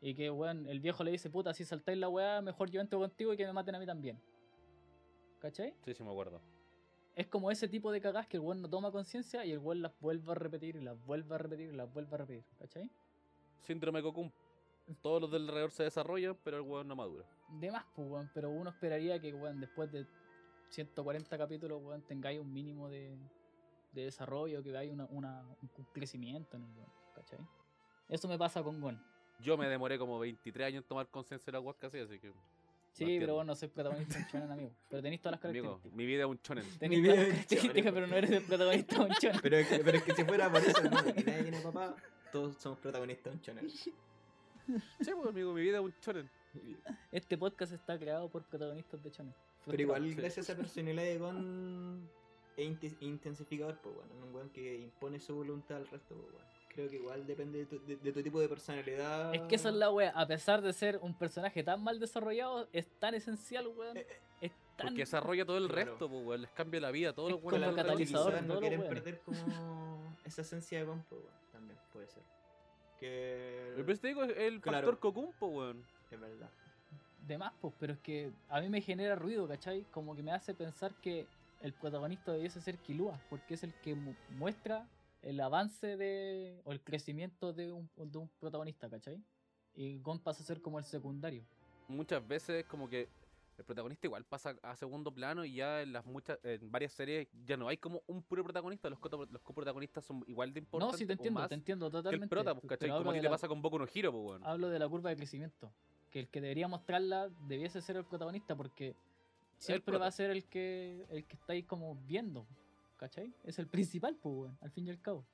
Y 0.00 0.14
que, 0.14 0.30
weón, 0.30 0.66
el 0.66 0.80
viejo 0.80 1.02
le 1.02 1.10
dice, 1.10 1.30
puta, 1.30 1.54
si 1.54 1.64
saltáis 1.64 1.98
la 1.98 2.08
weá, 2.08 2.42
mejor 2.42 2.70
yo 2.70 2.80
entro 2.80 2.98
contigo 2.98 3.32
y 3.32 3.36
que 3.36 3.46
me 3.46 3.52
maten 3.52 3.74
a 3.74 3.78
mí 3.78 3.86
también. 3.86 4.20
¿Cachai? 5.40 5.74
Sí, 5.84 5.94
sí, 5.94 6.02
me 6.02 6.10
acuerdo. 6.10 6.40
Es 7.16 7.26
como 7.26 7.50
ese 7.50 7.66
tipo 7.66 7.90
de 7.90 8.00
cagás 8.00 8.26
que 8.26 8.36
el 8.36 8.42
weón 8.42 8.60
no 8.60 8.68
toma 8.68 8.92
conciencia 8.92 9.44
y 9.44 9.50
el 9.50 9.58
weón 9.58 9.80
las 9.80 9.98
vuelve 10.00 10.32
a 10.32 10.34
repetir 10.34 10.76
y 10.76 10.82
las 10.82 11.02
vuelve 11.06 11.34
a 11.34 11.38
repetir 11.38 11.70
y 11.70 11.76
las 11.76 11.92
vuelve 11.92 12.14
a 12.14 12.18
repetir. 12.18 12.44
¿Cachai? 12.58 12.90
Síndrome 13.62 14.02
Cocum. 14.02 14.30
Todos 15.02 15.22
los 15.22 15.30
del 15.30 15.48
alrededor 15.48 15.72
se 15.72 15.82
desarrollan, 15.84 16.36
pero 16.44 16.58
el 16.58 16.62
weón 16.62 16.86
no 16.86 16.94
madura. 16.94 17.24
De 17.58 17.72
más, 17.72 17.84
pues, 17.94 18.06
weón, 18.06 18.30
pero 18.34 18.50
uno 18.50 18.70
esperaría 18.70 19.18
que, 19.18 19.32
weón, 19.32 19.60
después 19.60 19.90
de 19.90 20.06
140 20.68 21.38
capítulos, 21.38 21.82
weón, 21.82 22.02
tengáis 22.02 22.38
un 22.38 22.52
mínimo 22.52 22.88
de, 22.88 23.16
de 23.92 24.04
desarrollo, 24.04 24.62
que 24.62 24.70
veáis 24.70 24.92
una, 24.92 25.06
una, 25.06 25.42
un 25.62 25.84
crecimiento 25.94 26.58
en 26.58 26.64
el 26.64 26.70
weón. 26.76 26.92
¿Cachai? 27.14 27.40
Eso 28.10 28.28
me 28.28 28.38
pasa 28.38 28.62
con 28.62 28.80
Gon. 28.80 29.02
Yo 29.40 29.56
me 29.56 29.68
demoré 29.68 29.98
como 29.98 30.18
23 30.18 30.68
años 30.68 30.82
en 30.82 30.88
tomar 30.88 31.08
conciencia 31.08 31.52
de 31.52 31.60
la 31.60 31.72
que 31.72 31.86
hacía, 31.86 32.04
así 32.04 32.18
que. 32.18 32.32
Sí, 32.96 33.16
pero 33.20 33.34
bueno, 33.34 33.48
no 33.52 33.56
soy 33.56 33.68
protagonista 33.68 34.14
de 34.18 34.20
un 34.24 34.28
shonen, 34.30 34.50
amigo. 34.52 34.70
Pero 34.88 35.02
tenéis 35.02 35.20
todas 35.20 35.38
las 35.38 35.44
Amigo, 35.50 35.64
características. 35.66 35.96
mi 35.98 36.06
vida 36.06 36.20
es 36.22 36.26
un 36.28 36.40
chonen. 36.42 36.64
Tenéis 36.78 37.02
todas 37.02 37.16
las 37.18 37.26
características, 37.28 37.74
shonen, 37.74 37.94
pero 37.94 38.06
no 38.06 38.16
eres 38.16 38.30
el 38.30 38.42
protagonista 38.44 38.94
de 38.96 39.00
un 39.02 39.08
shonen. 39.10 39.40
Pero 39.42 39.56
es 39.58 39.68
que, 39.68 39.78
pero 39.80 39.98
es 39.98 40.02
que 40.04 40.14
si 40.14 40.24
fuera 40.24 40.50
por 40.52 40.60
eso, 40.62 40.78
hermano, 40.82 41.14
que 41.14 41.24
nadie 41.24 41.42
tiene 41.42 41.60
papá, 41.60 41.94
todos 42.32 42.56
somos 42.56 42.78
protagonistas 42.78 43.32
de 43.32 43.36
un 43.36 43.42
channel. 43.42 43.70
Sí, 43.70 43.92
pues, 45.00 45.26
amigo, 45.28 45.52
mi 45.52 45.60
vida 45.62 45.78
es 45.78 45.84
un 45.84 45.94
chonen. 46.00 46.30
Este 47.12 47.36
podcast 47.36 47.72
está 47.72 47.98
creado 47.98 48.28
por 48.30 48.42
protagonistas 48.44 49.02
de 49.02 49.10
shonen. 49.10 49.34
Pero 49.66 49.82
igual, 49.82 50.02
Sí. 50.08 50.14
gracias 50.14 50.48
a 50.48 50.52
esa 50.52 50.60
personalidad 50.60 51.02
de 51.02 51.18
Gon, 51.18 52.08
es 52.56 52.64
inte- 52.66 52.96
intensificador, 53.00 53.76
pues 53.82 53.94
bueno, 53.94 54.10
un 54.26 54.34
weón 54.34 54.48
que 54.50 54.74
impone 54.78 55.20
su 55.20 55.34
voluntad 55.34 55.76
al 55.78 55.86
resto, 55.88 56.14
pues 56.14 56.32
bueno. 56.32 56.55
Creo 56.76 56.88
que 56.90 56.96
igual 56.96 57.26
depende 57.26 57.58
de 57.60 57.66
tu, 57.66 57.80
de, 57.84 57.96
de 57.96 58.12
tu 58.12 58.22
tipo 58.22 58.38
de 58.38 58.48
personalidad. 58.48 59.34
Es 59.34 59.40
que 59.42 59.54
esa 59.56 59.70
es 59.70 59.74
la 59.74 59.90
wea. 59.90 60.10
A 60.14 60.26
pesar 60.26 60.62
de 60.62 60.72
ser 60.72 60.98
un 61.02 61.14
personaje 61.14 61.64
tan 61.64 61.82
mal 61.82 61.98
desarrollado, 61.98 62.68
es 62.72 62.86
tan 63.00 63.14
esencial, 63.14 63.66
weón. 63.68 63.96
Eh, 63.96 64.06
eh, 64.08 64.20
Es 64.42 64.52
tan. 64.76 64.88
Porque 64.88 65.00
desarrolla 65.02 65.44
todo 65.46 65.56
el 65.56 65.68
Claro. 65.68 65.90
resto, 65.92 66.08
pues, 66.08 66.24
weón. 66.24 66.42
Les 66.42 66.50
cambia 66.52 66.80
la 66.80 66.90
vida 66.90 67.10
a 67.10 67.12
todos 67.14 67.32
Es 67.32 67.42
los 67.42 67.52
el 67.54 67.64
alrededor. 67.64 67.86
catalizador 67.86 68.42
no 68.42 68.60
quieren 68.60 68.80
perder 68.82 69.20
como 69.20 70.14
esa 70.24 70.42
esencia 70.42 70.78
de 70.80 70.84
pues 70.84 70.98
bueno, 71.10 71.36
también 71.50 71.78
puede 71.92 72.06
ser. 72.08 72.22
Que. 73.00 73.72
Pero 73.76 73.98
te 73.98 74.06
digo, 74.08 74.24
es 74.24 74.36
el 74.36 74.60
Claro. 74.60 74.78
factor 74.86 74.98
Cocumpo, 75.00 75.46
weón. 75.46 75.84
Es 76.10 76.20
verdad. 76.20 76.50
De 77.26 77.38
más, 77.38 77.52
pues, 77.60 77.74
pero 77.80 77.92
es 77.94 77.98
que 78.00 78.30
a 78.48 78.60
mí 78.60 78.68
me 78.68 78.80
genera 78.80 79.16
ruido, 79.16 79.48
¿cachai? 79.48 79.84
Como 79.90 80.14
que 80.14 80.22
me 80.22 80.30
hace 80.32 80.54
pensar 80.54 80.94
que 81.02 81.26
el 81.62 81.72
protagonista 81.72 82.32
debiese 82.32 82.60
ser 82.60 82.78
Kilua, 82.78 83.18
porque 83.28 83.54
es 83.54 83.64
el 83.64 83.72
que 83.80 83.94
mu- 83.94 84.14
muestra 84.38 84.86
el 85.22 85.40
avance 85.40 85.96
de 85.96 86.60
o 86.64 86.72
el 86.72 86.80
crecimiento 86.82 87.52
de 87.52 87.72
un, 87.72 87.90
de 87.96 88.18
un 88.18 88.28
protagonista, 88.40 88.88
¿cachai? 88.88 89.22
Y 89.74 89.98
Gon 89.98 90.18
pasa 90.18 90.42
a 90.42 90.46
ser 90.46 90.60
como 90.60 90.78
el 90.78 90.84
secundario. 90.84 91.44
Muchas 91.88 92.26
veces, 92.26 92.64
como 92.66 92.88
que 92.88 93.08
el 93.58 93.64
protagonista 93.64 94.06
igual 94.06 94.24
pasa 94.24 94.54
a 94.62 94.76
segundo 94.76 95.10
plano 95.12 95.44
y 95.44 95.54
ya 95.54 95.80
en 95.82 95.92
las 95.92 96.04
muchas 96.04 96.38
en 96.42 96.70
varias 96.70 96.92
series 96.92 97.26
ya 97.46 97.56
no 97.56 97.68
hay 97.68 97.76
como 97.78 98.02
un 98.06 98.22
puro 98.22 98.44
protagonista. 98.44 98.90
Los, 98.90 98.98
los 99.30 99.42
coprotagonistas 99.42 100.04
son 100.04 100.22
igual 100.26 100.52
de 100.52 100.60
No, 100.60 100.64
importantes. 100.64 100.98
sí 100.98 101.06
te 101.06 101.12
entiendo, 101.14 101.48
te 101.48 101.54
entiendo 101.54 101.90
totalmente. 101.90 102.24
el 102.24 102.28
prota, 102.28 102.54
pues, 102.54 102.66
¿cachai? 102.68 102.90
Como 102.90 103.10
a 103.10 103.14
ti 103.14 103.20
la- 103.20 103.30
pasa 103.30 103.48
con 103.48 103.62
Boku 103.62 103.78
no 103.78 103.86
Hero, 103.92 104.12
pues, 104.12 104.24
weón. 104.28 104.44
hablo 104.46 104.68
de 104.68 104.78
la 104.78 104.88
curva 104.88 105.10
de 105.10 105.16
crecimiento. 105.16 105.72
Que 106.10 106.20
el 106.20 106.28
que 106.28 106.40
debería 106.40 106.68
mostrarla 106.68 107.28
debiese 107.48 107.80
ser 107.80 107.96
el 107.96 108.04
protagonista 108.04 108.54
porque 108.56 108.94
siempre 109.58 109.96
va 109.98 110.06
a 110.06 110.12
ser 110.12 110.30
el 110.30 110.44
que 110.44 111.04
el 111.10 111.24
que 111.26 111.34
estáis 111.36 111.64
como 111.66 111.94
viendo. 112.06 112.46
¿Cachai? 112.96 113.32
Es 113.44 113.58
el 113.58 113.66
principal, 113.68 114.16
pues, 114.16 114.34
weón, 114.34 114.58
al 114.60 114.70
fin 114.70 114.86
y 114.86 114.90
al 114.90 115.00
cabo. 115.00 115.24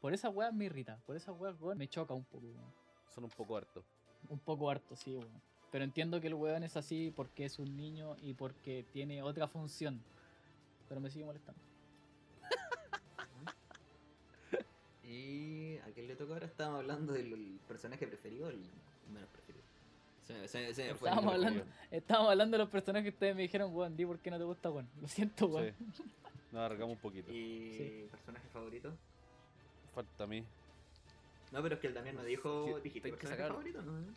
Por 0.00 0.14
esa 0.14 0.28
weá 0.28 0.52
me 0.52 0.66
irrita, 0.66 0.98
por 1.06 1.16
esa 1.16 1.32
weá, 1.32 1.52
weón, 1.52 1.78
me 1.78 1.88
choca 1.88 2.14
un 2.14 2.24
poco, 2.24 2.46
weón. 2.46 2.72
Son 3.14 3.24
un 3.24 3.30
poco 3.30 3.56
hartos. 3.56 3.84
Un 4.28 4.38
poco 4.38 4.70
harto, 4.70 4.94
sí, 4.96 5.14
weón. 5.14 5.42
Pero 5.70 5.84
entiendo 5.84 6.20
que 6.20 6.28
el 6.28 6.34
weón 6.34 6.62
es 6.62 6.76
así 6.76 7.12
porque 7.14 7.44
es 7.44 7.58
un 7.58 7.76
niño 7.76 8.16
y 8.22 8.34
porque 8.34 8.86
tiene 8.92 9.22
otra 9.22 9.48
función. 9.48 10.00
Pero 10.88 11.00
me 11.00 11.10
sigue 11.10 11.24
molestando. 11.24 11.60
Y 15.04 15.78
a 15.78 15.90
quién 15.94 16.06
le 16.06 16.16
toca 16.16 16.34
ahora 16.34 16.44
estábamos 16.44 16.80
hablando 16.80 17.14
del 17.14 17.58
personaje 17.66 18.06
preferido 18.06 18.48
o 18.48 18.50
el 18.50 18.58
menos 19.10 19.30
preferido. 19.30 19.64
Se 20.26 20.34
me, 20.34 20.46
se 20.46 20.74
se 20.74 20.88
me 20.88 20.94
fue 20.94 21.08
Estábamos 21.08 21.32
hablando-. 21.34 21.64
Estábamos 21.90 22.30
hablando 22.30 22.56
de 22.58 22.64
los 22.64 22.68
personajes 22.70 23.04
que 23.04 23.14
ustedes 23.14 23.34
me 23.34 23.40
dijeron, 23.42 23.74
weón, 23.74 23.96
di 23.96 24.04
por 24.04 24.18
qué 24.18 24.30
no 24.30 24.36
te 24.36 24.44
gusta, 24.44 24.70
weón. 24.70 24.86
Lo 25.00 25.08
siento, 25.08 25.46
weón. 25.46 25.74
Sí. 25.94 26.02
Nos 26.52 26.60
alargamos 26.60 26.94
un 26.96 27.00
poquito. 27.00 27.30
Y 27.32 27.72
Sí. 27.74 28.08
personaje 28.10 28.48
favorito. 28.48 28.92
Falta 29.94 30.24
a 30.24 30.26
mí. 30.26 30.44
No, 31.52 31.62
pero 31.62 31.74
es 31.76 31.80
que 31.80 31.86
el 31.88 31.94
Damián 31.94 32.16
no 32.16 32.24
dijo. 32.24 32.78
¿Dijiste 32.80 33.10
que 33.10 33.16
personaje 33.16 33.36
sacar- 33.42 33.52
favorito? 33.52 33.82
No, 33.82 34.14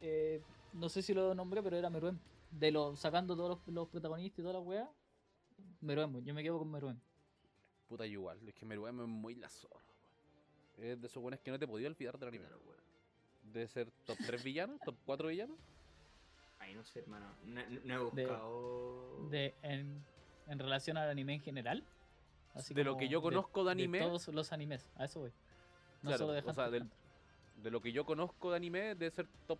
Eh, 0.00 0.40
no 0.74 0.88
sé 0.88 1.02
si 1.02 1.12
lo 1.12 1.34
nombré, 1.34 1.62
pero 1.62 1.76
era 1.76 1.90
Meruem. 1.90 2.18
De 2.50 2.70
los, 2.70 2.98
sacando 2.98 3.34
todos 3.36 3.58
los, 3.66 3.74
los 3.74 3.88
protagonistas 3.88 4.38
y 4.38 4.42
toda 4.42 4.54
la 4.54 4.60
weá. 4.60 4.88
Meruem, 5.80 6.24
yo 6.24 6.32
me 6.34 6.42
quedo 6.42 6.58
con 6.58 6.70
Meruem. 6.70 6.98
Puta, 7.88 8.06
yo 8.06 8.12
igual. 8.12 8.38
Es 8.46 8.54
que 8.54 8.64
Meruem 8.64 9.00
es 9.00 9.06
muy 9.08 9.34
la 9.34 9.48
zorra, 9.48 9.74
weón. 10.78 10.90
Es 10.92 11.00
de 11.00 11.06
esos 11.06 11.22
buenos 11.22 11.40
que 11.40 11.50
no 11.50 11.58
te 11.58 11.66
podía 11.66 11.88
olvidar 11.88 12.18
del 12.18 12.28
anime. 12.28 12.44
Claro, 12.46 12.60
weón. 12.66 12.78
De 13.52 13.66
ser 13.66 13.90
top 14.06 14.16
3 14.26 14.42
villanos, 14.44 14.80
top 14.84 14.94
4 15.04 15.28
villanos. 15.28 15.58
Ay, 16.60 16.74
no 16.74 16.84
sé, 16.84 17.00
hermano. 17.00 17.26
No, 17.44 17.60
no 17.84 18.10
he 18.10 18.14
De- 18.14 18.26
buscado. 18.26 19.28
De, 19.30 19.54
en, 19.62 20.04
en 20.48 20.58
relación 20.58 20.96
al 20.96 21.08
anime 21.10 21.34
en 21.34 21.40
general. 21.40 21.84
Así 22.54 22.74
De 22.74 22.82
lo 22.84 22.96
que 22.96 23.08
yo 23.08 23.22
conozco 23.22 23.64
de 23.64 23.72
anime. 23.72 24.00
todos 24.00 24.28
los 24.28 24.52
animes, 24.52 24.88
a 24.96 25.04
eso 25.04 25.20
voy. 25.20 25.30
No 26.02 26.10
Claro, 26.10 26.18
solo 26.18 26.32
de 26.32 26.40
o 26.40 26.54
sea, 26.54 26.70
del-. 26.70 26.88
De 27.56 27.70
lo 27.70 27.80
que 27.80 27.92
yo 27.92 28.04
conozco 28.04 28.50
de 28.50 28.56
anime, 28.56 28.94
debe 28.94 29.10
ser 29.10 29.28
top 29.46 29.58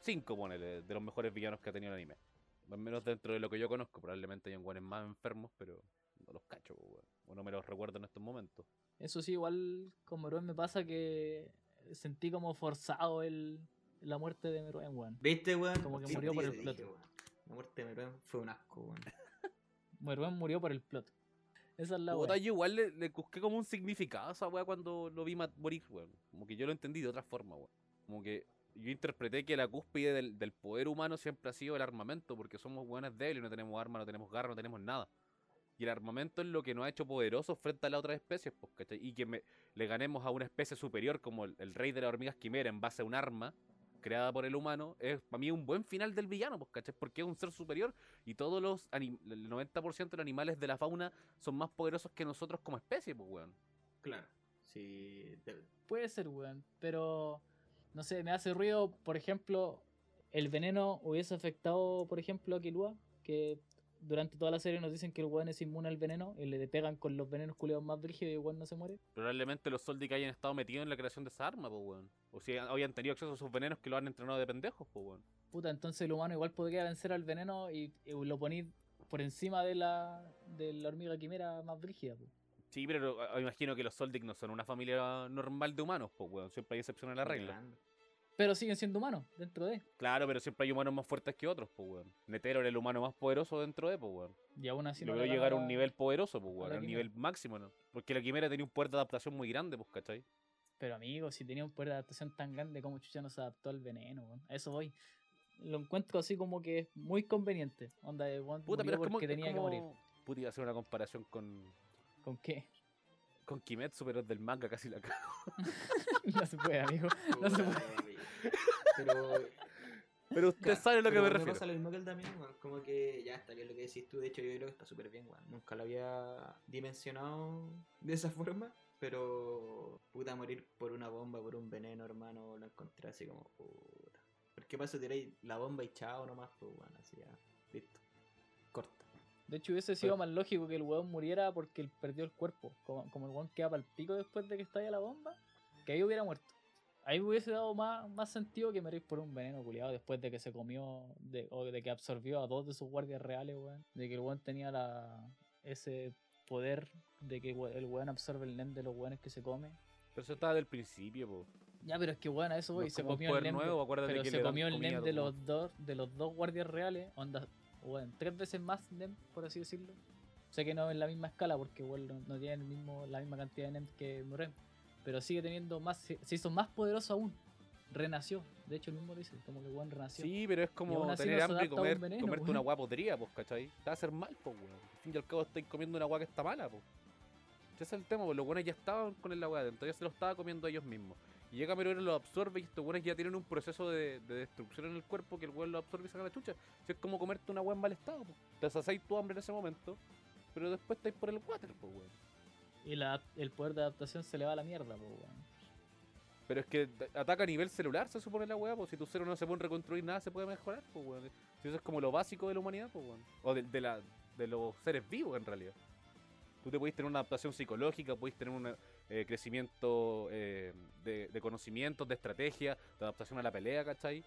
5, 0.00 0.36
ponele, 0.36 0.82
de 0.82 0.94
los 0.94 1.02
mejores 1.02 1.32
villanos 1.32 1.60
que 1.60 1.70
ha 1.70 1.72
tenido 1.72 1.92
el 1.92 1.98
anime. 1.98 2.16
Al 2.70 2.78
menos 2.78 3.04
dentro 3.04 3.32
de 3.32 3.40
lo 3.40 3.48
que 3.48 3.58
yo 3.58 3.68
conozco. 3.68 4.00
Probablemente 4.00 4.50
hayan 4.50 4.62
guanes 4.62 4.82
más 4.82 5.06
enfermos, 5.06 5.50
pero 5.56 5.80
no 6.26 6.32
los 6.32 6.42
cacho, 6.44 6.74
weón. 6.74 7.04
O 7.28 7.34
no 7.34 7.42
me 7.42 7.50
los 7.50 7.66
recuerdo 7.66 7.98
en 7.98 8.04
estos 8.04 8.22
momentos. 8.22 8.66
Eso 8.98 9.22
sí, 9.22 9.32
igual 9.32 9.92
con 10.04 10.22
Meruem 10.22 10.44
me 10.44 10.54
pasa 10.54 10.84
que 10.84 11.50
sentí 11.92 12.30
como 12.30 12.54
forzado 12.54 13.22
el, 13.22 13.58
la 14.00 14.18
muerte 14.18 14.48
de 14.48 14.62
Meruem, 14.62 14.96
weón. 14.96 15.18
¿Viste, 15.20 15.54
weón? 15.56 15.80
Como 15.82 16.00
que 16.00 16.06
Sí, 16.06 16.14
murió 16.14 16.34
por 16.34 16.44
el 16.44 16.50
weón. 16.50 16.76
La 17.48 17.54
muerte 17.54 17.82
de 17.82 17.88
Meruem 17.88 18.12
fue 18.26 18.40
un 18.40 18.48
asco, 18.48 18.80
weón. 18.80 18.96
Murió 20.38 20.60
por 20.60 20.72
el 20.72 20.80
plot. 20.80 21.06
Esa 21.76 21.96
es 21.96 22.00
la 22.00 22.14
Puta, 22.14 22.36
yo 22.38 22.52
igual 22.54 22.74
le, 22.74 22.90
le 22.92 23.08
busqué 23.10 23.40
como 23.40 23.56
un 23.58 23.64
significado 23.64 24.28
a 24.28 24.32
esa 24.32 24.48
weá 24.48 24.64
cuando 24.64 25.10
lo 25.10 25.24
vi 25.24 25.36
morir, 25.36 25.82
weón. 25.90 26.10
Como 26.30 26.46
que 26.46 26.56
yo 26.56 26.64
lo 26.66 26.72
entendí 26.72 27.00
de 27.02 27.08
otra 27.08 27.22
forma, 27.22 27.54
weón. 27.54 27.68
Como 28.06 28.22
que 28.22 28.46
yo 28.74 28.90
interpreté 28.90 29.44
que 29.44 29.56
la 29.56 29.68
cúspide 29.68 30.12
del, 30.14 30.38
del 30.38 30.52
poder 30.52 30.88
humano 30.88 31.16
siempre 31.16 31.50
ha 31.50 31.52
sido 31.52 31.76
el 31.76 31.82
armamento, 31.82 32.34
porque 32.36 32.56
somos 32.58 32.86
weones 32.86 33.16
débiles, 33.18 33.42
no 33.42 33.50
tenemos 33.50 33.78
armas, 33.80 34.00
no 34.00 34.06
tenemos 34.06 34.30
garra, 34.30 34.48
no 34.48 34.56
tenemos 34.56 34.80
nada. 34.80 35.08
Y 35.78 35.84
el 35.84 35.90
armamento 35.90 36.40
es 36.40 36.46
lo 36.46 36.62
que 36.62 36.74
nos 36.74 36.86
ha 36.86 36.88
hecho 36.88 37.06
poderosos 37.06 37.58
frente 37.58 37.86
a 37.86 37.90
las 37.90 37.98
otras 37.98 38.16
especies, 38.16 38.54
pues, 38.58 38.72
¿cachai? 38.74 38.98
Y 39.06 39.12
que 39.12 39.26
me- 39.26 39.42
le 39.74 39.86
ganemos 39.86 40.24
a 40.24 40.30
una 40.30 40.46
especie 40.46 40.74
superior 40.78 41.20
como 41.20 41.44
el, 41.44 41.54
el 41.58 41.74
rey 41.74 41.92
de 41.92 42.00
las 42.00 42.08
hormigas 42.08 42.36
quimera 42.36 42.70
en 42.70 42.80
base 42.80 43.02
a 43.02 43.04
un 43.04 43.14
arma 43.14 43.52
creada 44.00 44.32
por 44.32 44.44
el 44.44 44.54
humano, 44.54 44.96
es 44.98 45.20
para 45.22 45.38
mí 45.38 45.50
un 45.50 45.64
buen 45.66 45.84
final 45.84 46.14
del 46.14 46.26
villano, 46.26 46.58
pues, 46.58 46.70
¿cachai? 46.70 46.94
Porque 46.98 47.20
es 47.22 47.26
un 47.26 47.36
ser 47.36 47.50
superior 47.52 47.94
y 48.24 48.34
todos 48.34 48.62
los, 48.62 48.88
anim- 48.90 49.18
el 49.30 49.48
90% 49.50 50.10
de 50.10 50.16
los 50.18 50.24
animales 50.24 50.58
de 50.60 50.66
la 50.66 50.76
fauna 50.76 51.12
son 51.38 51.56
más 51.56 51.70
poderosos 51.70 52.10
que 52.12 52.24
nosotros 52.24 52.60
como 52.62 52.76
especie, 52.76 53.14
pues, 53.14 53.28
weón. 53.30 53.54
Claro. 54.02 54.26
Sí. 54.64 55.36
de- 55.44 55.62
Puede 55.86 56.08
ser, 56.08 56.28
weón. 56.28 56.64
Pero, 56.80 57.40
no 57.94 58.02
sé, 58.02 58.22
me 58.22 58.30
hace 58.32 58.52
ruido, 58.54 58.90
por 59.04 59.16
ejemplo, 59.16 59.82
el 60.32 60.48
veneno 60.48 61.00
hubiese 61.02 61.34
afectado, 61.34 62.06
por 62.08 62.18
ejemplo, 62.18 62.56
a 62.56 62.60
Killua, 62.60 62.94
que 63.22 63.58
durante 64.00 64.36
toda 64.36 64.50
la 64.50 64.58
serie 64.58 64.80
nos 64.80 64.90
dicen 64.90 65.12
que 65.12 65.20
el 65.20 65.26
weón 65.26 65.48
es 65.48 65.60
inmune 65.60 65.88
al 65.88 65.96
veneno 65.96 66.34
y 66.38 66.46
le 66.46 66.68
pegan 66.68 66.96
con 66.96 67.16
los 67.16 67.28
venenos 67.28 67.56
culiados 67.56 67.84
más 67.84 68.00
brígidos 68.00 68.30
y 68.30 68.34
el 68.34 68.40
weón 68.40 68.58
no 68.58 68.66
se 68.66 68.76
muere. 68.76 68.98
Probablemente 69.14 69.70
los 69.70 69.82
Soldic 69.82 70.12
hayan 70.12 70.30
estado 70.30 70.54
metidos 70.54 70.82
en 70.82 70.88
la 70.88 70.96
creación 70.96 71.24
de 71.24 71.28
esa 71.28 71.46
arma, 71.46 71.68
pues, 71.68 71.82
weón. 71.84 72.10
O 72.30 72.40
si 72.40 72.56
hayan 72.56 72.92
tenido 72.92 73.12
acceso 73.12 73.32
a 73.32 73.34
esos 73.34 73.50
venenos 73.50 73.78
que 73.78 73.90
lo 73.90 73.96
han 73.96 74.06
entrenado 74.06 74.38
de 74.38 74.46
pendejos, 74.46 74.86
pues, 74.92 75.06
weón. 75.06 75.22
Puta, 75.50 75.70
entonces 75.70 76.00
el 76.02 76.12
humano 76.12 76.34
igual 76.34 76.50
podría 76.52 76.84
vencer 76.84 77.12
al 77.12 77.22
veneno 77.22 77.70
y, 77.70 77.92
y 78.04 78.12
lo 78.12 78.38
ponéis 78.38 78.66
por 79.08 79.20
encima 79.20 79.64
de 79.64 79.74
la, 79.74 80.24
de 80.46 80.72
la 80.72 80.88
hormiga 80.88 81.16
quimera 81.16 81.62
más 81.62 81.80
brígida. 81.80 82.16
po. 82.16 82.26
Sí, 82.68 82.86
pero 82.86 83.20
ah, 83.20 83.40
imagino 83.40 83.74
que 83.76 83.84
los 83.84 83.94
Soldic 83.94 84.24
no 84.24 84.34
son 84.34 84.50
una 84.50 84.64
familia 84.64 85.28
normal 85.30 85.74
de 85.74 85.82
humanos, 85.82 86.10
pues, 86.16 86.30
weón. 86.30 86.50
Siempre 86.50 86.76
hay 86.76 86.80
excepción 86.80 87.10
a 87.10 87.14
la 87.14 87.24
regla. 87.24 87.62
Pero 88.36 88.54
siguen 88.54 88.76
siendo 88.76 88.98
humanos 88.98 89.24
dentro 89.38 89.64
de. 89.66 89.82
Claro, 89.96 90.26
pero 90.26 90.40
siempre 90.40 90.64
hay 90.66 90.72
humanos 90.72 90.92
más 90.92 91.06
fuertes 91.06 91.34
que 91.34 91.46
otros, 91.46 91.70
pues, 91.74 91.88
weón. 91.88 92.12
Netero 92.26 92.60
era 92.60 92.68
el 92.68 92.76
humano 92.76 93.00
más 93.00 93.14
poderoso 93.14 93.60
dentro 93.60 93.88
de, 93.88 93.96
pues, 93.98 94.12
weón. 94.12 94.36
Y 94.60 94.68
aún 94.68 94.86
así 94.86 95.04
no 95.04 95.12
Logró 95.12 95.24
le 95.24 95.32
llegar 95.32 95.52
a 95.52 95.56
un 95.56 95.66
nivel 95.66 95.92
poderoso, 95.92 96.40
pues, 96.40 96.54
weón. 96.54 96.72
A 96.72 96.78
un 96.78 96.86
nivel 96.86 97.10
máximo, 97.14 97.58
¿no? 97.58 97.70
Porque 97.92 98.12
la 98.12 98.20
quimera 98.20 98.48
tenía 98.50 98.64
un 98.64 98.70
poder 98.70 98.90
de 98.90 98.98
adaptación 98.98 99.34
muy 99.34 99.48
grande, 99.48 99.78
pues, 99.78 99.88
¿cachai? 99.90 100.22
Pero 100.78 100.94
amigo, 100.94 101.32
si 101.32 101.46
tenía 101.46 101.64
un 101.64 101.70
poder 101.70 101.88
de 101.88 101.94
adaptación 101.94 102.30
tan 102.36 102.52
grande 102.52 102.82
como 102.82 102.98
Chucha 102.98 103.22
no 103.22 103.30
se 103.30 103.40
adaptó 103.40 103.70
al 103.70 103.80
veneno, 103.80 104.22
weón. 104.24 104.42
A 104.50 104.54
eso 104.54 104.70
voy. 104.70 104.92
Lo 105.60 105.78
encuentro 105.78 106.18
así 106.18 106.36
como 106.36 106.60
que 106.60 106.80
es 106.80 106.88
muy 106.94 107.22
conveniente. 107.22 107.90
Onda 108.02 108.26
de 108.26 108.42
weón 108.42 108.62
Puta, 108.62 108.84
pero 108.84 108.98
es 108.98 109.02
como. 109.02 109.18
es 109.18 109.26
tenía 109.26 109.46
como- 109.54 109.70
que 109.70 109.78
morir. 109.80 109.96
Puta, 110.24 110.40
iba 110.40 110.48
a 110.48 110.50
hacer 110.50 110.62
una 110.64 110.74
comparación 110.74 111.24
con. 111.30 111.72
¿Con 112.20 112.36
qué? 112.36 112.66
Con 113.46 113.60
Kimetsu, 113.60 114.04
pero 114.04 114.20
es 114.20 114.26
del 114.26 114.40
manga 114.40 114.68
casi 114.68 114.88
la 114.90 115.00
cago. 115.00 115.14
no 116.24 116.44
se 116.46 116.56
puede, 116.58 116.80
amigo. 116.80 117.08
No 117.40 117.48
se 117.48 117.62
puede. 117.62 118.15
Pero. 118.96 119.40
Pero 120.28 120.48
usted 120.48 120.62
claro, 120.62 120.80
sabe 120.80 120.98
a 120.98 121.02
lo 121.02 121.10
que 121.10 121.20
me 121.20 121.30
refiero. 121.30 121.52
pasa 121.52 121.66
lo 121.66 121.72
mismo 121.72 121.90
que 121.90 121.96
el 121.96 122.04
Damián, 122.04 122.34
weón. 122.40 122.52
Como 122.60 122.82
que 122.82 123.22
ya 123.24 123.36
está 123.36 123.54
bien 123.54 123.68
lo 123.68 123.74
que 123.74 123.82
decís 123.82 124.08
tú. 124.08 124.18
De 124.18 124.26
hecho, 124.26 124.42
yo 124.42 124.48
creo 124.56 124.66
que 124.66 124.72
está 124.72 124.84
súper 124.84 125.08
bien, 125.08 125.26
weón. 125.28 125.44
Nunca 125.48 125.76
lo 125.76 125.82
había 125.84 126.60
dimensionado 126.66 127.72
de 128.00 128.12
esa 128.12 128.30
forma. 128.30 128.74
Pero. 128.98 130.00
Puta, 130.10 130.34
morir 130.34 130.66
por 130.78 130.92
una 130.92 131.08
bomba, 131.08 131.40
por 131.40 131.54
un 131.54 131.70
veneno, 131.70 132.04
hermano. 132.04 132.56
Lo 132.56 132.66
encontré 132.66 133.08
así 133.08 133.26
como. 133.26 133.44
Puta. 133.56 134.20
¿Por 134.54 134.66
qué 134.66 134.76
pasa 134.76 134.98
tiráis 134.98 135.32
la 135.42 135.58
bomba 135.58 135.84
y 135.84 135.88
chao 135.92 136.26
nomás? 136.26 136.50
Pues, 136.58 136.72
weón. 136.72 136.96
Así 136.98 137.16
ya. 137.16 137.26
Listo. 137.72 138.00
Corta. 138.72 139.06
De 139.46 139.58
hecho, 139.58 139.72
hubiese 139.72 139.94
sido 139.94 140.16
más 140.16 140.28
lógico 140.28 140.66
que 140.66 140.74
el 140.74 140.82
weón 140.82 141.08
muriera 141.08 141.54
porque 141.54 141.82
él 141.82 141.90
perdió 142.00 142.24
el 142.24 142.32
cuerpo. 142.32 142.74
Como, 142.84 143.08
como 143.12 143.26
el 143.26 143.32
weón 143.32 143.48
queda 143.50 143.70
para 143.70 143.80
el 143.80 143.88
pico 143.94 144.14
después 144.14 144.48
de 144.48 144.56
que 144.56 144.64
estalla 144.64 144.90
la 144.90 144.98
bomba, 144.98 145.36
que 145.84 145.92
ahí 145.92 146.02
hubiera 146.02 146.24
muerto. 146.24 146.55
Ahí 147.08 147.20
hubiese 147.20 147.52
dado 147.52 147.72
más, 147.72 148.08
más 148.10 148.32
sentido 148.32 148.72
que 148.72 148.82
morir 148.82 149.00
por 149.00 149.20
un 149.20 149.32
veneno 149.32 149.62
culiado 149.62 149.92
después 149.92 150.20
de 150.20 150.28
que 150.28 150.40
se 150.40 150.52
comió 150.52 151.04
de, 151.20 151.46
o 151.52 151.64
de 151.64 151.80
que 151.80 151.88
absorbió 151.88 152.40
a 152.40 152.48
dos 152.48 152.66
de 152.66 152.74
sus 152.74 152.90
guardias 152.90 153.22
reales, 153.22 153.56
weón. 153.56 153.84
De 153.94 154.08
que 154.08 154.14
el 154.14 154.20
weón 154.20 154.40
tenía 154.40 154.72
la, 154.72 155.32
ese 155.62 156.12
poder 156.48 156.90
de 157.20 157.40
que 157.40 157.50
el 157.50 157.84
weón 157.86 158.08
absorbe 158.08 158.44
el 158.46 158.56
nen 158.56 158.74
de 158.74 158.82
los 158.82 158.96
weones 158.96 159.20
que 159.20 159.30
se 159.30 159.40
come. 159.40 159.70
Pero 160.14 160.24
eso 160.24 160.32
estaba 160.32 160.52
del 160.52 160.66
principio, 160.66 161.28
po. 161.28 161.46
Ya, 161.84 161.96
pero 161.96 162.10
es 162.10 162.18
que 162.18 162.28
weón, 162.28 162.50
a 162.50 162.58
eso 162.58 162.72
No 162.72 162.78
voy. 162.80 162.88
es 162.88 162.94
se 162.94 163.04
comió 163.04 163.36
el 163.38 163.44
de- 163.44 163.52
nuevo, 163.52 163.86
pero 163.86 164.08
que 164.08 164.28
se 164.28 164.42
comió 164.42 164.66
el 164.66 164.84
a 164.96 165.00
de 165.00 165.12
los 165.12 165.46
dos 165.46 165.70
de 165.78 165.94
los 165.94 166.12
dos 166.16 166.34
guardias 166.34 166.66
reales. 166.66 167.12
Onda, 167.14 167.46
weón, 167.82 168.12
tres 168.18 168.36
veces 168.36 168.60
más 168.60 168.80
nen, 168.90 169.16
por 169.32 169.44
así 169.44 169.60
decirlo. 169.60 169.92
Sé 170.50 170.64
que 170.64 170.74
no 170.74 170.90
en 170.90 170.98
la 170.98 171.06
misma 171.06 171.28
escala 171.28 171.56
porque 171.56 171.84
weón, 171.84 172.08
no, 172.08 172.18
no 172.26 172.36
tiene 172.40 172.54
el 172.54 172.64
mismo, 172.64 173.06
la 173.06 173.20
misma 173.20 173.36
cantidad 173.36 173.68
de 173.68 173.72
nen 173.74 173.88
que 173.96 174.24
Muren. 174.24 174.52
Pero 175.06 175.20
sigue 175.20 175.40
teniendo 175.40 175.78
más, 175.78 175.98
se, 175.98 176.18
se 176.24 176.34
hizo 176.34 176.50
más 176.50 176.66
poderoso 176.66 177.12
aún. 177.14 177.32
Renació. 177.92 178.42
De 178.66 178.74
hecho, 178.74 178.90
el 178.90 178.96
mismo 178.96 179.14
dice, 179.14 179.36
como 179.46 179.62
que 179.62 179.68
weón 179.68 179.88
renació. 179.88 180.24
Sí, 180.24 180.46
pero 180.48 180.64
es 180.64 180.70
como 180.70 181.14
tener 181.14 181.42
hambre 181.42 181.64
y 181.64 181.68
un 181.68 181.76
comer, 181.76 181.98
veneno, 182.00 182.22
comerte 182.22 182.42
weón. 182.42 182.50
una 182.50 182.58
agua 182.58 182.76
podrida, 182.76 183.16
pues, 183.16 183.30
¿cachai? 183.30 183.68
Te 183.68 183.84
va 183.84 183.92
a 183.92 183.92
hacer 183.92 184.10
mal, 184.10 184.36
pues, 184.42 184.56
weón. 184.56 184.72
Al 184.72 185.02
fin 185.04 185.14
y 185.14 185.16
al 185.16 185.24
cabo 185.24 185.42
estáis 185.42 185.64
comiendo 185.66 185.96
una 185.96 186.06
agua 186.06 186.18
que 186.18 186.24
está 186.24 186.42
mala, 186.42 186.68
pues. 186.68 186.82
Ese 187.76 187.84
es 187.84 187.92
el 187.92 188.04
tema, 188.04 188.24
pues 188.24 188.36
los 188.36 188.44
buenos 188.44 188.64
ya 188.64 188.72
estaban 188.72 189.14
con 189.14 189.32
el 189.32 189.40
agua 189.44 189.60
adentro, 189.60 189.86
ya 189.86 189.94
se 189.94 190.02
lo 190.02 190.10
estaba 190.10 190.34
comiendo 190.34 190.66
ellos 190.66 190.82
mismos. 190.82 191.16
Y 191.52 191.58
llega 191.58 191.76
Meruero 191.76 192.00
lo 192.00 192.14
absorbe 192.14 192.58
y 192.58 192.64
estos 192.64 192.84
buenos 192.84 193.04
ya 193.04 193.14
tienen 193.14 193.36
un 193.36 193.44
proceso 193.44 193.88
de, 193.88 194.18
de 194.26 194.34
destrucción 194.34 194.86
en 194.86 194.96
el 194.96 195.04
cuerpo 195.04 195.38
que 195.38 195.44
el 195.44 195.52
weón 195.52 195.70
lo 195.70 195.78
absorbe 195.78 196.06
y 196.06 196.08
saca 196.08 196.24
la 196.24 196.32
chucha. 196.32 196.56
Si 196.84 196.90
es 196.90 196.98
como 196.98 197.16
comerte 197.16 197.52
una 197.52 197.60
agua 197.60 197.74
en 197.74 197.80
mal 197.80 197.92
estado, 197.92 198.24
pues. 198.24 198.36
Te 198.60 198.70
saciáis 198.70 199.00
tu 199.02 199.16
hambre 199.16 199.34
en 199.34 199.38
ese 199.38 199.52
momento, 199.52 199.96
pero 200.52 200.68
después 200.68 200.96
estáis 200.96 201.14
por 201.14 201.28
el 201.28 201.36
water, 201.46 201.70
pues, 201.80 201.92
weón. 201.92 202.25
Y 202.86 202.94
la, 202.94 203.20
el 203.36 203.50
poder 203.50 203.74
de 203.74 203.82
adaptación 203.82 204.22
se 204.22 204.38
le 204.38 204.44
va 204.44 204.52
a 204.52 204.56
la 204.56 204.62
mierda, 204.62 204.94
po, 204.94 205.04
weón. 205.04 205.44
Pero 206.46 206.60
es 206.60 206.66
que 206.66 206.88
ataca 207.12 207.42
a 207.42 207.46
nivel 207.46 207.68
celular, 207.68 208.08
se 208.08 208.20
supone 208.20 208.46
la 208.46 208.54
weá, 208.54 208.76
pues 208.76 208.88
si 208.90 208.96
tus 208.96 209.08
celos 209.08 209.26
no 209.26 209.34
se 209.34 209.44
pueden 209.44 209.58
reconstruir, 209.58 210.04
nada 210.04 210.20
se 210.20 210.30
puede 210.30 210.46
mejorar, 210.46 210.84
pues 210.92 211.04
weón. 211.04 211.30
Si 211.60 211.66
eso 211.66 211.76
es 211.76 211.82
como 211.82 212.00
lo 212.00 212.12
básico 212.12 212.46
de 212.46 212.54
la 212.54 212.60
humanidad, 212.60 212.88
pues 212.92 213.04
weón. 213.04 213.20
O 213.42 213.52
de, 213.52 213.62
de 213.62 213.80
la, 213.80 214.00
de 214.38 214.46
los 214.46 214.76
seres 214.84 215.02
vivos 215.10 215.36
en 215.36 215.44
realidad. 215.44 215.74
Tú 216.62 216.70
te 216.70 216.78
podés 216.78 216.94
tener 216.94 217.10
una 217.10 217.18
adaptación 217.18 217.52
psicológica, 217.52 218.14
podés 218.14 218.36
tener 218.36 218.54
un 218.54 218.72
eh, 219.08 219.24
crecimiento 219.26 220.28
eh, 220.30 220.72
de, 221.02 221.28
de 221.32 221.40
conocimientos, 221.40 222.06
de 222.06 222.14
estrategia, 222.14 222.78
de 223.00 223.04
adaptación 223.04 223.40
a 223.40 223.42
la 223.42 223.50
pelea, 223.50 223.84
¿cachai? 223.84 224.22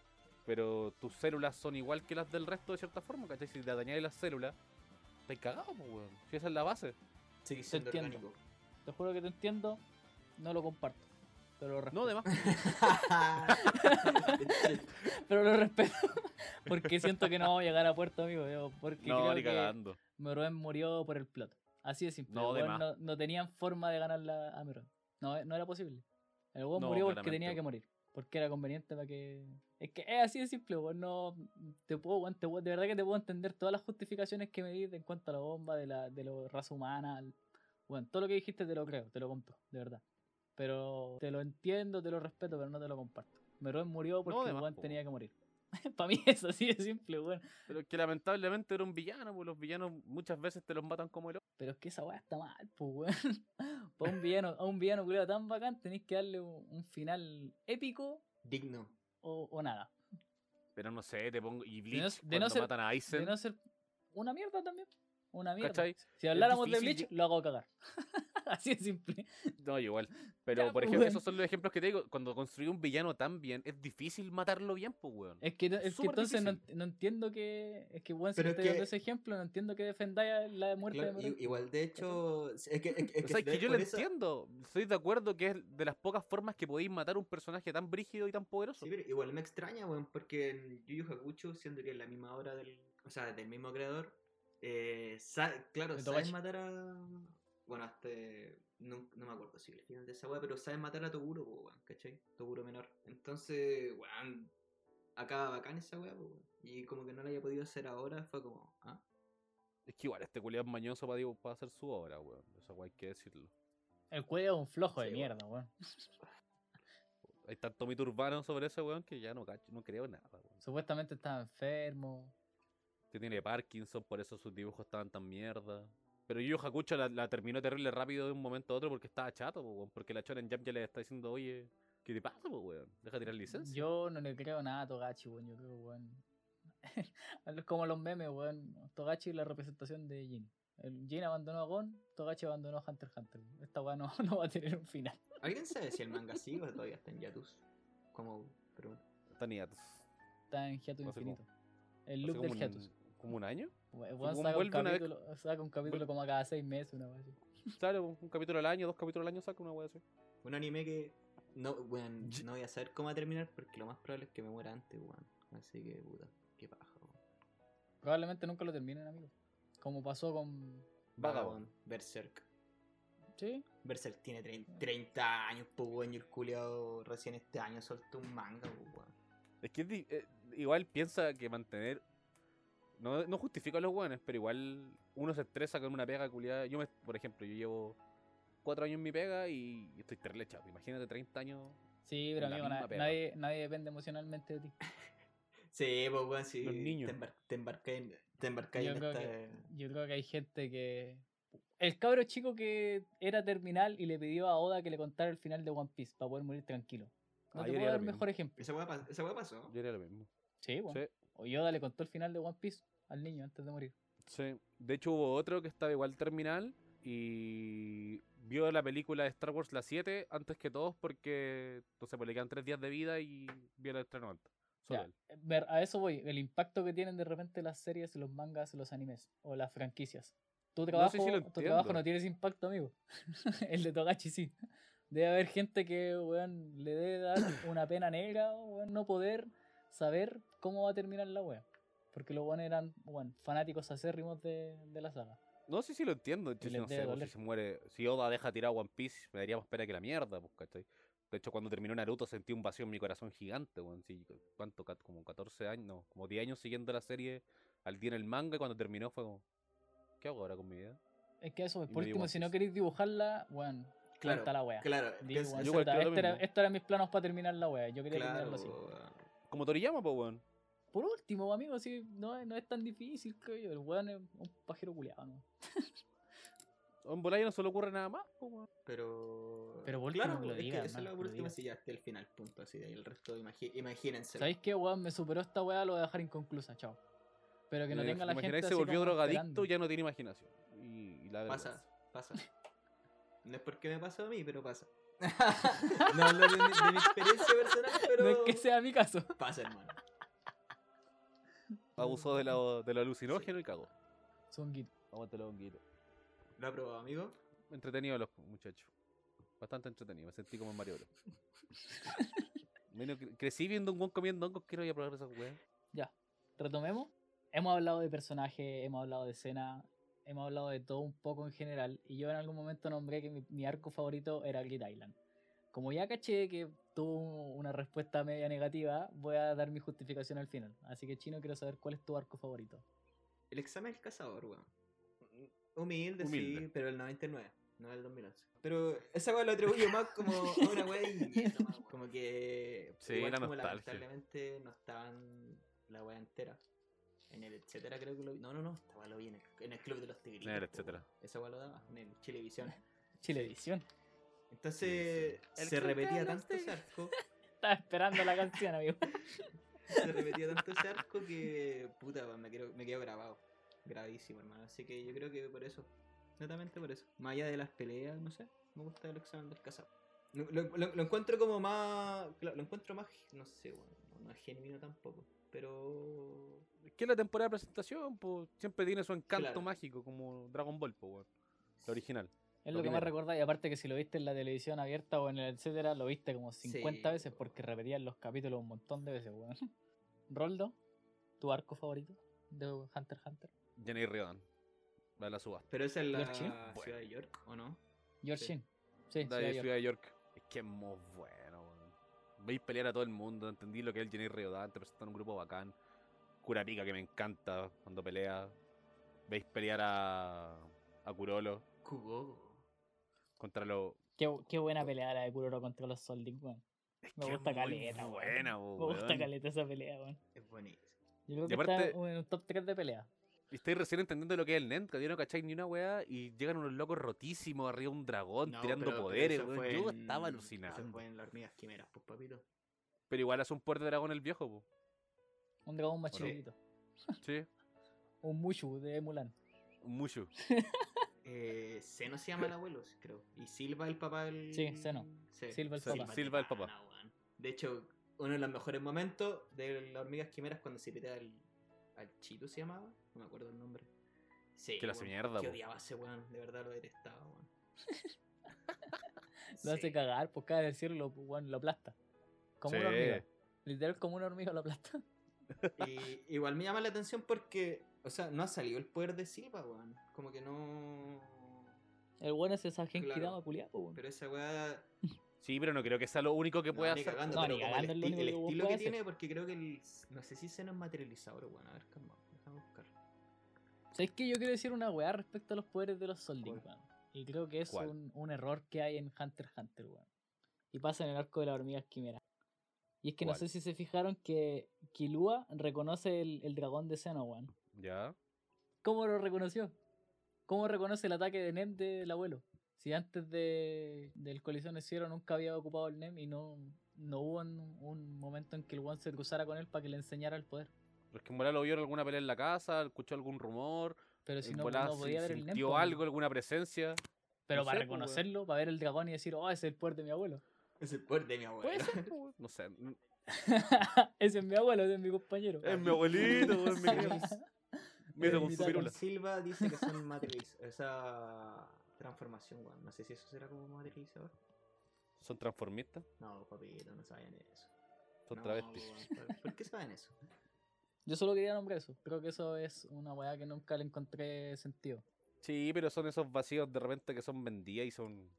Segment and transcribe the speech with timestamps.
[0.45, 3.47] Pero tus células son igual que las del resto de cierta forma, ¿cachai?
[3.47, 4.53] Si te dañáis las células,
[5.21, 6.09] estáis cagados, pues weón.
[6.29, 6.93] Si esa es la base.
[7.49, 7.89] Entiendo.
[7.89, 8.33] orgánico.
[8.89, 9.77] Te juro que te entiendo,
[10.39, 10.97] no lo comparto.
[11.59, 11.99] Pero lo respeto.
[11.99, 12.25] No, además.
[15.27, 15.93] Pero lo respeto.
[16.67, 18.49] Porque siento que no vamos a llegar a puerto, amigo.
[18.49, 19.95] yo, Porque No, creo ni que cagando.
[20.17, 21.55] Meroen murió por el plot.
[21.83, 22.33] Así de simple.
[22.33, 22.79] No, de más.
[22.79, 24.87] no, no tenían forma de ganarla a Meroen.
[25.21, 26.01] No, no era posible.
[26.55, 27.83] El weón murió porque claramente, tenía que morir.
[28.11, 29.45] Porque era conveniente para que.
[29.79, 30.99] Es que es así de simple, weón.
[30.99, 31.35] No.
[31.85, 34.63] Te puedo, weón, te puedo- de verdad que te puedo entender todas las justificaciones que
[34.63, 37.21] me diste en cuanto a la bomba, de la, de la raza humana.
[37.89, 40.01] Bueno, todo lo que dijiste te lo creo, te lo compro, de verdad.
[40.55, 43.37] Pero te lo entiendo, te lo respeto, pero no te lo comparto.
[43.59, 45.31] Meroen murió porque de po, tenía que morir.
[45.97, 47.41] para mí es así de simple, weón.
[47.67, 51.29] Pero que lamentablemente era un villano, pues los villanos muchas veces te los matan como
[51.31, 51.47] el otro.
[51.57, 53.45] Pero es que esa weá está mal, pues weón.
[53.97, 57.53] Para un villano, a un villano culiao tan bacán tenéis que darle un, un final
[57.65, 58.87] épico Digno.
[59.21, 59.89] o, o nada.
[60.73, 61.65] Pero no sé, te pongo.
[61.65, 63.25] Y Bleach, no- de no cuando ser- matan a De Aizen.
[63.25, 63.55] no ser
[64.13, 64.87] una mierda también.
[65.31, 65.69] Una mierda.
[65.73, 65.95] ¿Cachai?
[66.17, 67.67] Si habláramos de Bleach, lo hago cagar.
[68.45, 69.25] Así de simple.
[69.59, 70.09] No, igual.
[70.43, 71.09] Pero, Ya, por pues, ejemplo, weón.
[71.09, 72.05] esos son los ejemplos que te digo.
[72.09, 75.37] Cuando construí un villano tan bien, es difícil matarlo bien, pues, weón.
[75.41, 77.87] Es que, es que entonces no, no entiendo que.
[77.91, 81.19] Es que, weón, si dando que- ese ejemplo, no entiendo que defendáis la muerte Claro,
[81.19, 83.97] de igual, de hecho, es que, es que, o sea, es que yo lo eso-
[83.97, 84.49] entiendo.
[84.63, 87.87] Estoy de acuerdo que es de las pocas formas que podéis matar un personaje tan
[87.91, 88.85] brígido y tan poderoso.
[88.85, 92.07] Sí, pero igual me extraña, weón, porque en Yu Yu Hakusho, siendo que es la
[92.07, 92.75] misma obra del.
[93.05, 94.11] O sea, del mismo creador,
[94.61, 96.31] eh, sa- claro, De Togashi.
[96.31, 96.95] matar a.
[97.65, 98.09] Bueno, hasta.
[98.79, 101.43] No, no me acuerdo si el final de esa weá, pero saben matar a Toguro,
[101.43, 102.17] po, weón, ¿cachai?
[102.37, 102.89] Toguro menor.
[103.03, 104.49] Entonces, weón,
[105.15, 106.41] acaba bacán esa weá, weón.
[106.61, 108.99] Y como que no la haya podido hacer ahora, fue como, ah,
[109.85, 112.43] Es que igual, este culiado es mañoso para, digo, para hacer su obra, weón.
[112.57, 113.49] Eso hay que decirlo.
[114.09, 115.69] El cuello es un flojo de mierda, weón.
[117.47, 120.59] Hay tanto mito urbano sobre ese weón que ya no cacho, no creo nada, weón.
[120.61, 122.31] Supuestamente estaba enfermo.
[123.11, 125.85] Que tiene Parkinson, por eso sus dibujos estaban tan mierda.
[126.27, 129.31] Pero Yu Hakucho la, la terminó terrible rápido de un momento a otro porque estaba
[129.33, 129.89] chato, po, weón.
[129.89, 131.67] Porque la Shonen Jump ya le está diciendo, oye,
[132.03, 132.87] ¿qué te pasa, po, weón?
[133.01, 133.73] Deja tirar licencia.
[133.75, 135.47] Yo no le creo nada a Togachi, weón.
[135.47, 136.11] Yo creo, weón.
[136.95, 137.11] Es
[137.65, 138.75] como los memes, weón.
[138.93, 140.49] Togachi es la representación de Jin.
[140.77, 143.41] El Jin abandonó a Gon, Togachi abandonó a Hunter x Hunter.
[143.61, 145.17] Esta weá no, no va a tener un final.
[145.41, 147.57] ¿alguien sabe si el manga sigue o todavía está en Yatus?
[148.13, 148.45] Como
[148.75, 149.03] pregunta.
[149.31, 149.79] Está ni atos.
[150.45, 151.53] Está en hiatus No sé cómo- infinito.
[152.05, 152.85] El loop del como hiatus.
[152.87, 153.69] un, como un año.
[153.91, 157.19] Saca, un una vez- capítulo, saca un capítulo como a cada seis meses, una vez
[157.19, 157.33] así.
[157.79, 160.01] Claro, un capítulo al año, dos capítulos al año saca una wea así.
[160.43, 161.11] Un anime que
[161.55, 164.31] no, weón, no voy a saber cómo va a terminar porque lo más probable es
[164.31, 165.25] que me muera antes, weón.
[165.51, 166.25] Así que, puta,
[166.57, 167.13] qué paja, weón.
[167.99, 169.29] Probablemente nunca lo terminen, amigo.
[169.81, 170.81] Como pasó con.
[171.17, 171.67] Vagabond.
[171.85, 172.43] Berserk.
[173.37, 178.17] Sí, Berserk tiene 30, 30 años, pues, weón, y el culiao recién este año soltó
[178.19, 179.09] un manga, pues, weón.
[179.61, 180.25] Es que eh,
[180.57, 182.01] igual piensa que mantener.
[182.99, 184.83] No, no justifico a los weones, pero igual
[185.15, 186.65] uno se estresa con una pega culiada.
[186.65, 187.95] Yo, me, por ejemplo, yo llevo
[188.61, 190.67] cuatro años en mi pega y estoy terrible chato.
[190.69, 191.71] Imagínate 30 años.
[192.05, 193.03] sí, pero amigo, misma na- pega.
[193.03, 194.69] nadie, nadie depende emocionalmente de ti.
[195.71, 196.63] Sí, pues, weón, sí.
[196.63, 197.07] Los niños.
[197.07, 199.21] Te, embar te embarcáis en, te embarcáis Yo en creo esta.
[199.23, 201.15] que- Yo creo que hay gente que.
[201.77, 205.37] El cabro chico que era terminal y le pidió a Oda que le contara el
[205.37, 207.09] final de One Piece para poder morir tranquilo.
[207.53, 208.11] No Ah, te puedo dar mismo.
[208.11, 208.61] mejor ejemplo.
[208.61, 208.85] Esa weá,
[209.33, 209.71] pasó.
[209.71, 210.25] Yo haría lo mismo.
[210.59, 210.99] Sí, bueno.
[210.99, 211.07] Sí,
[211.39, 213.93] O Yoda le contó el final de One Piece al niño antes de morir.
[214.25, 214.59] sí.
[214.77, 216.73] De hecho, hubo otro que estaba igual terminal
[217.03, 222.17] y vio la película de Star Wars la 7 antes que todos porque, no sé,
[222.17, 224.51] pues le quedan tres días de vida y vio el estreno antes.
[224.81, 228.15] Solo Ya, eh, ver, a eso voy, el impacto que tienen de repente las series,
[228.15, 230.35] los mangas, los animes o las franquicias.
[230.73, 232.93] Tu trabajo, sí, sí lo tu trabajo no tiene ese impacto, amigo.
[233.69, 234.51] el de Togachi sí.
[235.09, 239.47] Debe haber gente que weón, le debe dar una pena negra weón, no poder
[239.89, 241.63] saber cómo va a terminar la wea.
[242.13, 245.39] Porque los weones eran weón, fanáticos acérrimos de, de la saga.
[245.67, 246.51] No, sí, sí lo entiendo.
[246.59, 249.39] Si no debe sé, pues, si se muere, si Oda deja tirado One Piece, me
[249.39, 250.83] daría más pena que la mierda, pues, ¿cachai?
[251.31, 254.01] De hecho, cuando terminó Naruto sentí un vacío en mi corazón gigante, weón.
[254.03, 254.25] Sí,
[254.57, 254.83] ¿Cuánto?
[255.03, 257.43] Como 14 años, no, como 10 años siguiendo la serie
[257.83, 259.41] al día en el manga y cuando terminó fue como,
[260.19, 260.99] ¿qué hago ahora con mi vida?
[261.39, 263.85] Es que eso, Y por último, si no queréis dibujarla, weón,
[264.19, 264.81] Claro, la wea.
[264.81, 267.09] Claro, Di, piensa- weón, yo igual puta, creo lo este era- estos eran mis planos
[267.09, 267.89] para terminar la wea.
[267.89, 269.18] Yo quería claro, terminarlo así.
[269.49, 270.41] Como Toriyama, pues, weón.
[270.91, 273.71] Por último, amigo, sí, no, es- no es tan difícil, yo.
[273.71, 275.41] El weón es un pajero culiado, ¿no?
[277.05, 278.69] Un Bolaya no se le ocurre nada más, pues, weón.
[278.85, 279.81] Pero.
[279.85, 281.29] Pero por claro, que lo es diga, que eso es hermano, lo por que lo
[281.31, 281.55] último diga.
[281.55, 282.61] si ya hasta el final, punto.
[282.61, 284.37] Así de ahí el resto, imagínense.
[284.37, 285.01] ¿Sabéis qué, weón?
[285.01, 286.95] Me superó esta weá, lo voy a dejar inconclusa, chao.
[287.69, 289.65] Pero que no Eh, tenga la gente así se volvió drogadicto, esperando.
[289.65, 290.51] ya no tiene imaginación.
[290.83, 292.11] Y, y la Pasa, vergüenza.
[292.11, 292.33] pasa.
[293.45, 294.85] No es porque me pasó a mí, pero pasa.
[296.15, 298.23] No hablo de, mi- de mi experiencia personal, pero.
[298.23, 299.21] No es que sea mi caso.
[299.37, 299.87] Pasa, hermano.
[301.95, 303.87] Abusó de lo, de lo alucinógeno y cagó.
[304.51, 304.91] Zonguito.
[305.11, 305.79] Aguántalo, honguito.
[306.57, 307.33] ¿Lo ha probado, amigo?
[307.69, 308.87] Entretenido los muchachos.
[309.59, 310.27] Bastante entretenido.
[310.27, 311.09] Me sentí como en Mario Bros.
[312.93, 314.63] Menos cre- crecí viendo un buen comiendo hongos.
[314.65, 315.55] Quiero ir a probar esas weas.
[315.91, 316.09] Ya,
[316.57, 317.09] retomemos.
[317.51, 319.83] Hemos hablado de personajes, hemos hablado de escena,
[320.29, 321.99] hemos hablado de todo un poco en general.
[322.05, 325.13] Y yo en algún momento nombré que mi, mi arco favorito era Grid Island.
[325.71, 330.47] Como ya caché que tuvo una respuesta media negativa, voy a dar mi justificación al
[330.47, 330.75] final.
[330.83, 332.83] Así que, Chino, quiero saber cuál es tu arco favorito.
[333.49, 334.65] El examen del cazador, weón.
[335.75, 336.61] Humilde, Humilde.
[336.61, 338.45] sí, pero el 99, no el 2011.
[338.61, 341.01] Pero esa weá lo atribuyo más como a una weá.
[341.91, 342.95] Como que.
[342.99, 343.93] Sí, igual la como nostalgia.
[343.93, 345.57] lamentablemente no estaban
[345.87, 346.59] la weá entera.
[347.31, 348.39] En el etcétera creo que lo vi.
[348.39, 350.47] No, no, no, esta weá lo vi en el, en el Club de los Tigritos.
[350.47, 350.97] En el etcétera.
[350.99, 351.17] weón.
[351.21, 352.73] Esa weá lo daba en el Chilevisión.
[353.21, 353.83] Chilevisión.
[354.51, 357.09] Entonces El se repetía tanto ese arco.
[357.55, 358.95] Estaba esperando la canción, amigo.
[359.89, 363.37] se repetía tanto ese arco que puta me quedo, me quedo grabado.
[363.85, 364.63] Grabadísimo, hermano.
[364.63, 365.83] Así que yo creo que por eso.
[366.39, 367.05] Netamente por eso.
[367.19, 368.47] Más allá de las peleas, no sé.
[368.75, 369.91] Me gusta el examen del cazador.
[370.33, 372.27] Lo, lo- encuentro como más.
[372.41, 373.07] Lo encuentro más.
[373.33, 375.25] No sé, bueno, no, no es genuino tampoco.
[375.51, 376.59] Pero.
[376.83, 379.61] Es que la temporada de presentación, pues, siempre tiene su encanto Claro.
[379.61, 381.27] mágico, como Dragon Ball, pues, weón.
[381.85, 382.29] La original.
[382.65, 383.05] Es Lo lo que más primero.
[383.05, 383.41] recordáis.
[383.41, 386.33] Aparte que si lo viste en la televisión abierta o en el etcétera, lo viste
[386.33, 389.55] como 50 Sí, veces porque repetían los capítulos un montón de veces, weón.
[390.29, 390.73] Roldo,
[391.39, 392.13] ¿tu arco favorito
[392.51, 393.49] de Hunter x Hunter?
[393.83, 394.39] Jenny Riodan.
[395.21, 395.67] Va a la subasta.
[395.71, 396.33] Pero esa es la York
[396.83, 397.75] ciudad de York, ¿o no?
[398.21, 398.61] George Sí.
[399.09, 399.61] Sí, Da Ciudad de York.
[399.63, 400.13] Ciudad de York.
[400.35, 401.35] Es que es muy bueno.
[402.45, 405.09] Veis pelear a todo el mundo, entendí lo que es el Jenny Riodan, te presentan
[405.09, 405.73] un grupo bacán.
[406.41, 408.47] Kurapika que me encanta cuando pelea.
[409.27, 410.55] Veis pelear a.
[411.05, 412.37] a Kurolo Kugo.
[413.37, 413.93] contra los.
[414.17, 416.61] Qué, qué buena pelea la de Kuroro contra los Solding, weón.
[417.01, 418.11] Es Me que gusta es caleta, weón.
[418.13, 419.19] buena, Me po, gusta weón.
[419.19, 420.17] caleta esa pelea, weón.
[420.33, 420.89] Es buenísimo.
[421.27, 423.05] Yo creo que aparte- está en un top 3 de pelea.
[423.51, 425.65] Y estáis recién entendiendo lo que es el NENT, que yo no cacháis ni una
[425.65, 429.65] weá, y llegan unos locos rotísimos arriba de un dragón No, tirando pero- poderes, weón.
[429.73, 430.31] Yo en- estaba
[430.91, 432.41] fue en las hormigas quimeras, pues papito.
[433.07, 434.63] Pero igual hace un poder de dragón el viejo, po.
[435.65, 436.53] Un dragón más chiquitito.
[437.25, 437.43] Sí,
[438.21, 439.33] Un Mushu de Mulan.
[439.83, 440.27] mucho.
[441.31, 443.21] Eh, Seno se llama el abuelo, creo.
[443.37, 444.51] Y Silva el papá del.
[444.51, 445.05] Sí, Seno.
[445.31, 445.51] Sí.
[445.51, 446.11] Silva el papá.
[446.15, 446.81] Silva el papá.
[447.37, 447.85] De hecho,
[448.17, 451.31] uno de los mejores momentos de las hormigas quimeras es cuando se pitea al,
[451.99, 452.87] al Chito, ¿se llamaba?
[453.13, 453.83] No me acuerdo el nombre.
[454.55, 457.47] Sí, Que lo hace mierda, Que odiaba a ese weón, de verdad lo detestaba, weón.
[459.63, 461.93] Lo hace cagar, pues cada decirlo, pues, weón, lo aplasta.
[462.59, 462.79] Como Sí.
[462.79, 463.23] una hormiga.
[463.65, 465.01] Literal, como una hormiga lo aplasta.
[465.87, 469.25] Y igual me llama la atención porque, o sea, no ha salido el poder de
[469.25, 469.95] Silva, weón.
[470.13, 471.19] Como que no.
[472.19, 473.19] El bueno es esa gente Claro.
[473.19, 473.95] que daba culiado, pues, weón.
[473.95, 474.83] Pero esa weá.
[475.39, 477.13] Sí, pero no creo que sea lo único que no, pueda ni hacer.
[477.15, 479.53] cagando, No, pero ni como el, esti- el que estilo que tiene, porque creo que
[479.53, 479.81] el.
[480.09, 481.65] No sé si Seno es materializador, weón.
[481.67, 482.15] A ver, calma.
[482.31, 482.85] Déjame buscar.
[483.93, 484.27] ¿Sabes qué?
[484.27, 486.77] Yo quiero decir una weá respecto a los poderes de los Solding, weón.
[487.13, 490.05] Y creo que es un, un error que hay en Hunter x Hunter, weón.
[490.71, 492.21] Y pasa en el arco de las hormigas quimera.
[493.01, 496.97] Y es que no sé si se fijaron que Kilua reconoce el, el dragón de
[496.97, 497.51] Seno, weón.
[497.73, 498.13] Ya.
[498.83, 499.71] ¿Cómo lo reconoció?
[500.45, 502.41] ¿Cómo reconoce el ataque de NEM del abuelo?
[502.83, 506.57] Si antes de, del colisión de Cielo nunca había ocupado el NEM y no,
[506.95, 509.89] no hubo un, un momento en que el one se cruzara con él para que
[509.89, 510.67] le enseñara el poder.
[511.11, 513.37] Pero es que en volar lo vio en alguna pelea en la casa, escuchó algún
[513.37, 515.47] rumor, Pero si no, no podía ver el NEM.
[515.55, 516.95] sintió algo, alguna presencia.
[517.47, 519.77] Pero no para sé, reconocerlo, para ver el dragón y decir, oh, ese es el
[519.77, 520.41] poder de mi abuelo.
[520.79, 521.69] Es el poder de mi abuelo.
[521.69, 522.07] Puede ser,
[522.37, 522.69] no sé.
[524.19, 525.61] ese es mi abuelo, ese es mi compañero.
[525.63, 526.75] Es mi abuelito, quedo-
[528.15, 528.39] me hizo
[528.73, 528.99] con mi su.
[528.99, 531.67] Silva dice que son materializ esa
[531.99, 532.83] transformación, weón.
[532.83, 534.31] No sé si eso será como materializador.
[535.21, 536.03] ¿Son transformistas?
[536.19, 537.67] No, papito, no saben eso.
[538.27, 538.83] Son No, travestis.
[538.89, 540.09] weón, ¿por- ¿Por qué saben eso?
[541.05, 541.95] Yo solo quería nombrar eso.
[542.03, 545.03] Creo que eso es una weá que nunca le encontré sentido.
[545.41, 548.29] Sí, pero son esos vacíos de repente que son vendidas y son.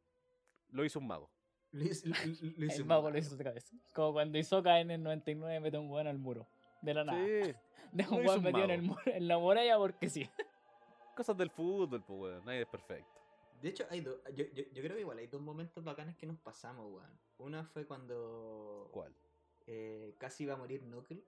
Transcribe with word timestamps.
Lo 0.70 0.84
hizo 0.84 0.98
un 0.98 1.06
mago. 1.06 1.30
Lo 1.72 1.84
hizo, 1.84 2.08
lo- 2.08 2.14
lo- 2.14 2.66
hizo 2.66 2.76
El 2.76 2.82
un 2.82 2.88
mago 2.88 3.02
mago. 3.02 3.10
lo 3.10 3.18
hizo 3.18 3.34
otra 3.34 3.52
vez. 3.52 3.70
Como 3.94 4.12
cuando 4.12 4.38
Hisoka 4.38 4.80
en 4.80 4.90
el 4.90 5.02
99 5.02 5.60
mete 5.60 5.78
un 5.78 5.90
weón 5.90 6.06
al 6.06 6.18
muro. 6.18 6.46
De 6.82 6.94
la 6.94 7.04
nada. 7.04 7.18
Sí. 7.24 7.54
De 7.92 8.06
un 8.08 8.24
weón 8.26 8.42
metido 8.42 8.64
en, 8.64 8.70
el 8.70 8.82
muro, 8.82 9.00
en 9.06 9.28
la 9.28 9.38
muralla 9.38 9.76
porque 9.78 10.08
sí. 10.08 10.28
Cosas 11.16 11.36
del 11.36 11.50
fútbol, 11.50 12.02
pues, 12.02 12.18
weón. 12.20 12.44
Nadie 12.44 12.62
es 12.62 12.68
perfecto. 12.68 13.20
De 13.60 13.68
hecho, 13.68 13.86
hay 13.90 14.00
dos. 14.00 14.20
Yo, 14.34 14.44
yo, 14.54 14.64
yo 14.72 14.82
creo 14.82 14.94
que 14.94 15.00
igual 15.00 15.18
hay 15.18 15.26
dos 15.26 15.40
momentos 15.40 15.84
bacanes 15.84 16.16
que 16.16 16.26
nos 16.26 16.38
pasamos, 16.38 16.86
weón. 16.92 17.18
Una 17.38 17.64
fue 17.64 17.86
cuando. 17.86 18.88
¿Cuál? 18.92 19.14
eh, 19.66 20.14
casi 20.18 20.44
iba 20.44 20.54
a 20.54 20.56
morir 20.56 20.82
Knuckle. 20.82 21.22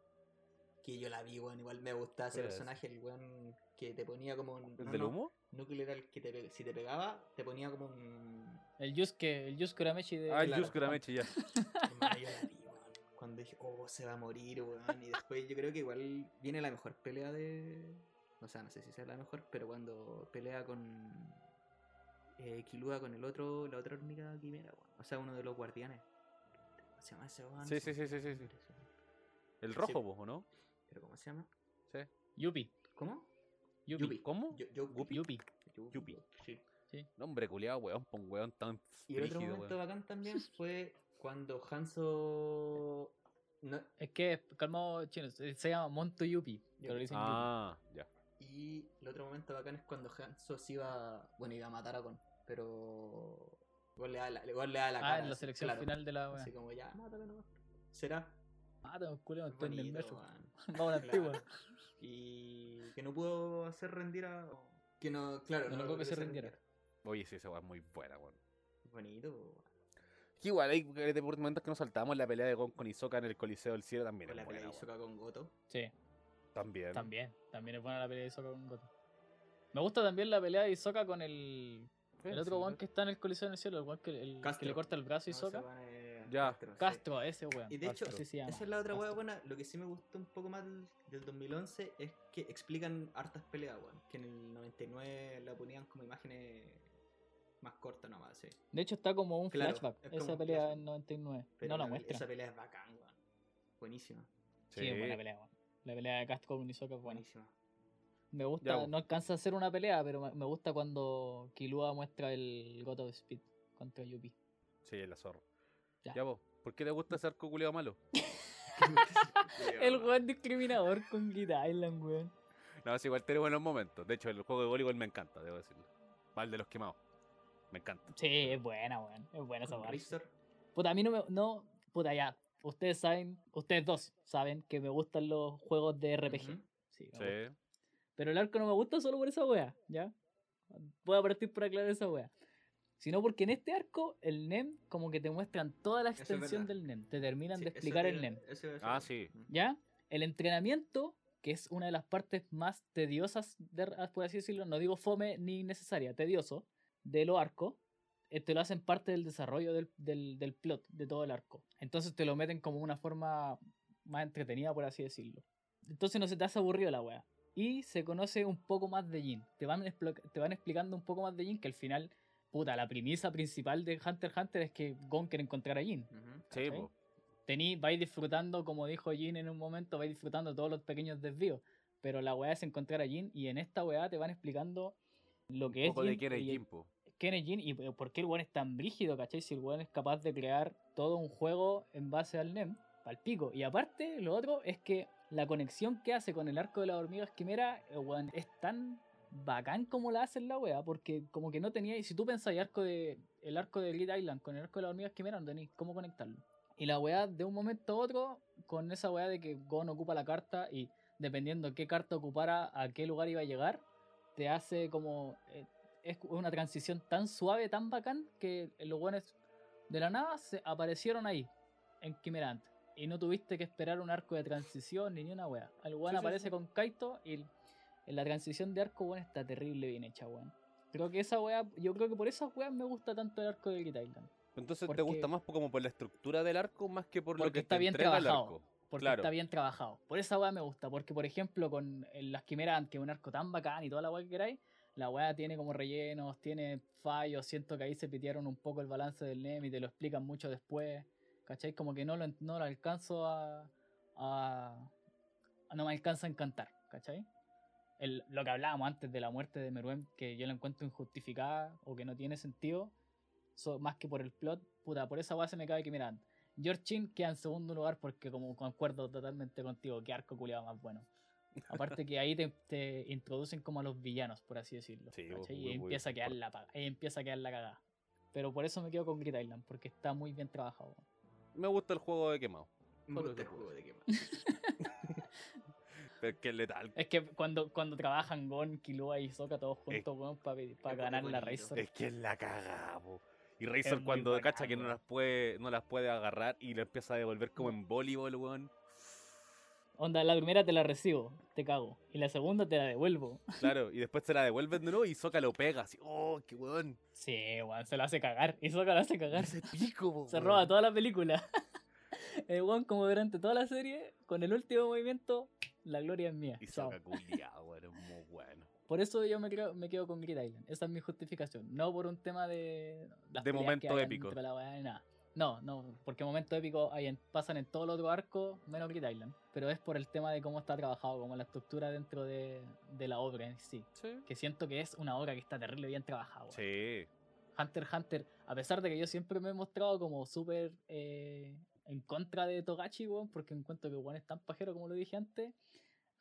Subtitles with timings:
[0.85, 1.61] Que yo la vi, weón.
[1.61, 4.65] Igual me gustaba ese personaje, el weón que te ponía como un.
[4.65, 5.33] ¿El no, del no, humo?
[5.53, 8.61] Knuckle era el que te, si te pegaba, te ponía como un.
[8.79, 10.33] El Yusuke, el Yusuke Urameshi de.
[10.33, 10.63] Ah, el claro.
[10.63, 11.23] Yus Kuramechi, ya.
[11.85, 12.91] Hermano, yo la vi, weón.
[13.17, 15.03] Cuando dije, oh, se va a morir, weón.
[15.03, 17.95] Y después yo creo que igual viene la mejor pelea de.
[18.41, 20.83] O sea, no sé si sea la mejor, pero cuando pelea con.
[22.45, 24.87] Eh, Kilua con el otro, la otra hormiga quimera, weón.
[24.99, 26.01] O sea, uno de los guardianes.
[26.01, 27.81] ¿Cómo se llama ese?
[27.81, 28.57] Sí, sí, sí, sí, sí, sí.
[29.61, 29.95] El rojo, Sí.
[30.21, 30.45] ¿o no?
[30.89, 31.45] ¿Pero cómo se llama?
[31.93, 31.99] Sí.
[32.37, 32.71] Yupi.
[32.95, 33.23] ¿Cómo?
[33.87, 34.03] Yupi.
[34.05, 34.19] Yupi.
[34.21, 34.57] ¿Cómo?
[34.57, 35.15] Yo, yo, Yupi.
[35.17, 35.39] Yupi.
[35.93, 36.17] Yupi.
[36.45, 36.59] Sí.
[36.91, 37.07] Sí.
[37.17, 38.79] Nombre culiado, weón, pon weón tan
[39.09, 39.79] Y el otro momento weón.
[39.79, 43.11] bacán también fue cuando Hanzo.
[43.63, 46.61] No, Es que, calmado, chino, se llama Monto Yupi.
[46.81, 47.29] Pero le dicen Yupi.
[47.31, 48.07] Ah, ya.
[48.41, 51.25] y el otro momento bacán es cuando Hanzo se iba.
[51.39, 52.19] Bueno, iba a matar a Gon.
[52.47, 53.49] Pero.
[53.97, 55.19] Igual le da la, igual le da la Ah, cara.
[55.21, 55.81] en la así, selección claro.
[55.81, 56.43] final de la wea.
[56.43, 57.45] Así como ya, mátalo nomás.
[57.91, 58.27] ¿Será?
[58.83, 59.93] Ah, tengo culo, estoy en el.
[60.69, 61.43] Vamos a la antigua.
[62.01, 64.49] Y que no pudo hacer rendir a.
[64.99, 66.53] Que no, claro, No logró que se rindiera.
[67.05, 68.35] Oye, sí, esa weá es muy buena, weón.
[68.93, 69.55] Bonito, weón.
[70.41, 73.27] Que igual hay de momentos que nos saltamos la pelea de Gon con Hisoka en
[73.27, 74.29] el Coliseo del Cielo también.
[74.31, 74.77] Con es la pelea de weón.
[74.77, 75.51] Hisoka con Goto.
[75.67, 75.89] Sí,
[76.53, 76.95] También.
[76.95, 77.33] también.
[77.51, 78.89] También es buena la pelea de Hisoka con Goto.
[79.75, 81.89] Me gusta también la pelea de Hisoka con el,
[82.31, 84.21] el otro Sí, weón que está en el Coliseo en el cielo, el weón que,
[84.21, 86.57] el, que le corta el brazo a No, weón Ya.
[86.79, 87.29] Castro, sí.
[87.29, 87.73] Ese weón.
[87.73, 89.15] Y de hecho, esa es la otra hueá Castro.
[89.15, 89.41] buena.
[89.47, 93.43] Lo que sí me gustó un poco más del, del 2011 es que explican hartas
[93.51, 94.01] peleas, weón.
[94.11, 96.65] Que en el 99 la ponían como imágenes
[97.61, 98.49] más cortas nomás, sí.
[98.73, 99.97] De hecho, está como un Claro, flashback.
[100.05, 100.79] es como Esa un pelea flashback.
[100.79, 101.47] en 99.
[101.59, 102.17] Pero no la la- muestra.
[102.17, 103.13] Esa pelea es bacán, weón.
[103.79, 104.25] Buenísima,
[104.71, 105.49] Sí, es buena pelea, weón.
[105.85, 107.21] La pelea de Castro con Hisoka es buena.
[107.21, 107.45] buenísima.
[108.33, 112.33] Me gusta, no alcanza a ser una pelea, pero me- me gusta cuando Killua muestra
[112.33, 113.41] el God of Speed
[113.79, 114.33] contra Yuppie.
[114.85, 115.39] Sí, es la zorra.
[116.05, 116.15] Ya.
[116.15, 116.41] Ya, vos.
[116.65, 117.97] ¿Por qué te gusta ese arco culiado malo?
[119.81, 122.33] El weón discriminador con Guitar Island, weón.
[122.85, 124.07] No, es igual tiene buenos momentos.
[124.07, 125.85] De hecho, el juego de voleibol me encanta, debo decirlo.
[126.37, 126.97] Va el de los quemados.
[127.71, 128.05] Me encanta.
[128.17, 129.29] Sí, es buena, weón.
[129.33, 129.99] Es buena esa parte.
[130.75, 131.23] Puta, a mí no me.
[131.29, 131.63] No,
[131.93, 132.35] puta, ya.
[132.63, 136.59] Ustedes saben, ustedes dos saben que me gustan los juegos de RPG.
[136.91, 137.09] Sí.
[138.17, 140.13] Pero el arco no me gusta solo por esa wea, ¿ya?
[141.05, 142.31] Voy a partir por aclarar esa wea.
[142.99, 146.87] Sino porque en este arco, el NEM, como que te muestran toda la extensión del
[146.87, 147.09] NEM.
[147.09, 148.39] Te terminan Sí, de explicar el NEM.
[148.83, 149.29] Ah, sí.
[149.49, 149.77] ¿Ya?
[150.09, 154.79] El entrenamiento, que es una de las partes más tediosas, de, por así decirlo, no
[154.79, 156.65] digo fome ni necesaria, tedioso,
[157.03, 157.75] de los arcos,
[158.31, 161.65] eh, te lo hacen parte del desarrollo del, del, del plot de todo el arco.
[161.81, 163.59] Entonces te lo meten como una forma
[164.05, 165.43] más entretenida, por así decirlo.
[165.89, 167.27] Entonces no se te hace aburrido la wea.
[167.55, 169.45] Y se conoce un poco más de Jin.
[169.59, 169.85] Te van,
[170.33, 172.11] te van explicando un poco más de Jin, que al final,
[172.51, 176.01] puta, la premisa principal de Hunter x Hunter es que Gon quiere encontrar a Jin.
[176.01, 176.19] Ujú.
[176.19, 176.71] Sí, ¿cachai?
[176.71, 176.91] po.
[177.47, 181.61] tení, vais disfrutando, como dijo Jin en un momento, vais disfrutando todos los pequeños desvíos.
[182.01, 184.95] Pero la weá es encontrar a Jin y en esta weá te van explicando
[185.49, 186.87] lo que Un es poco de Jin quién es y- Jin, po.
[187.19, 189.43] quién es Jin y por qué el weón es tan brígido, ¿cachai?
[189.43, 193.19] Si el weón es capaz de crear todo un juego en base al NEM, al
[193.21, 193.51] pico.
[193.53, 196.97] Y aparte, lo otro es que la conexión que hace con el arco de las
[196.97, 201.51] hormigas quimera, el weón, es tan bacán como la hace en la wea, porque como
[201.51, 204.57] que no tenía, y si tú pensás arco de, el arco de Great Island con
[204.57, 206.37] el arco de las hormigas quimera, no tenéis cómo conectarlo.
[206.77, 210.15] Y la weá de un momento a otro, con esa weá de que Gon ocupa
[210.15, 213.81] la carta y dependiendo qué carta ocupara, a qué lugar iba a llegar,
[214.37, 215.37] te hace como.
[215.53, 215.65] eh,
[216.05, 219.23] es una transición tan suave, tan bacán, que los buenos
[219.89, 221.47] de la nada se aparecieron ahí,
[222.01, 222.72] en Quimerant.
[222.97, 225.71] Y no tuviste que esperar un arco de transición ni ni una weá.
[225.85, 226.51] El weón Sí, aparece sí.
[226.51, 227.45] con Kaito y el-
[228.07, 230.53] en la transición de arco, weón, está terrible bien hecha, weón.
[230.93, 233.71] Creo que esa weá, yo creo que por esas weas me gusta tanto el arco
[233.71, 234.29] de Island.
[234.57, 237.51] Entonces Porque- te gusta más como por la estructura del arco más que por lo
[237.51, 238.43] que está te bien el trabajado.
[238.45, 238.63] arco.
[238.91, 239.23] Porque Claro.
[239.23, 239.99] está bien trabajado.
[240.07, 240.91] Por esa weá me gusta.
[240.91, 244.03] Porque, por ejemplo, con el- las Quimeras, que es un arco tan bacán y toda
[244.03, 244.59] la weá que queráis,
[244.97, 247.47] la weá tiene como rellenos, tiene fallos.
[247.47, 250.27] Siento que ahí se pitearon un poco el balance del NEM y te lo explican
[250.27, 251.03] mucho después.
[251.53, 251.75] ¿Cachai?
[251.75, 253.61] Como que no lo, no lo alcanzo a,
[254.17, 254.75] a-
[255.69, 256.69] a- No me alcanza a encantar.
[256.89, 257.27] ¿Cachai?
[257.99, 261.79] El- lo que hablábamos antes de la muerte de Meruem, que yo la encuentro injustificada
[261.85, 262.91] o que no tiene sentido,
[263.55, 266.19] so- más que por el plot, puta, por esa weá se me cae Quimerant.
[266.59, 270.81] George Chin queda en segundo lugar porque como concuerdo totalmente contigo, que arco culiado más
[270.81, 271.05] bueno.
[271.69, 275.11] Aparte que ahí te, te introducen como a los villanos, por así decirlo.
[275.13, 275.25] Sí,
[275.59, 277.81] muy- y muy empieza a quedar la empieza a quedar la cagada.
[278.33, 280.97] Pero por eso me quedo con Grid Island, porque está muy bien trabajado.
[281.55, 282.67] Me gusta el juego de quemado.
[283.07, 284.01] Me gusta el juego de quema.
[286.21, 286.93] Pero es que es letal.
[286.95, 291.25] Es que cuando, cuando trabajan Gon, Killua y Sokka todos juntos, weón, para es ganar
[291.25, 291.41] la.
[291.41, 291.79] Razor.
[291.79, 293.21] Es que es la cagada, po.
[293.59, 296.83] Y Razor cuando bacán, cacha que no las puede, no las puede agarrar y le
[296.83, 298.71] empieza a devolver como en voleibol, weón.
[300.05, 301.97] Onda, la primera te la recibo, te cago.
[302.13, 303.41] Y la segunda te la devuelvo.
[303.61, 305.97] Claro, y después se la devuelven de nuevo y Soka lo pega así.
[306.03, 306.99] Oh, qué weón.
[307.13, 308.57] Sí, weón, se la hace cagar.
[308.61, 309.45] Y Sokka la hace cagar.
[309.45, 310.47] Ese pico, po, Se weón.
[310.47, 311.45] roba toda la película.
[312.49, 315.49] El weón, como durante toda la serie, con el último movimiento,
[315.85, 316.57] la gloria es mía.
[316.61, 316.67] Y.
[316.67, 318.67] Soka culiado, weón, es muy bueno.
[318.89, 320.65] Por eso yo me, creo- me quedo con Grid Island.
[320.69, 321.65] Esa es mi justificación.
[321.75, 323.09] No por un tema de.
[323.31, 324.31] las De momento que épico.
[324.33, 325.05] la weá nada.
[325.35, 329.03] No, no, porque momentos épicos hay en- pasan en todos los otros arcos, menos Grid
[329.09, 329.33] Island.
[329.55, 332.61] Pero es por el tema de cómo está trabajado, como la estructura dentro de,
[332.99, 333.83] de la obra en sí.
[333.93, 334.21] Sí.
[334.27, 336.41] Que siento que es una obra que está terrible bien trabajada.
[336.45, 336.53] weón.
[336.55, 337.07] Sí.
[337.59, 341.55] Hunter x Hunter, a pesar de que yo siempre me he mostrado como súper eh,
[341.87, 345.17] en contra de Togachi, weón, porque encuentro que weón es tan pajero como lo dije
[345.17, 345.51] antes,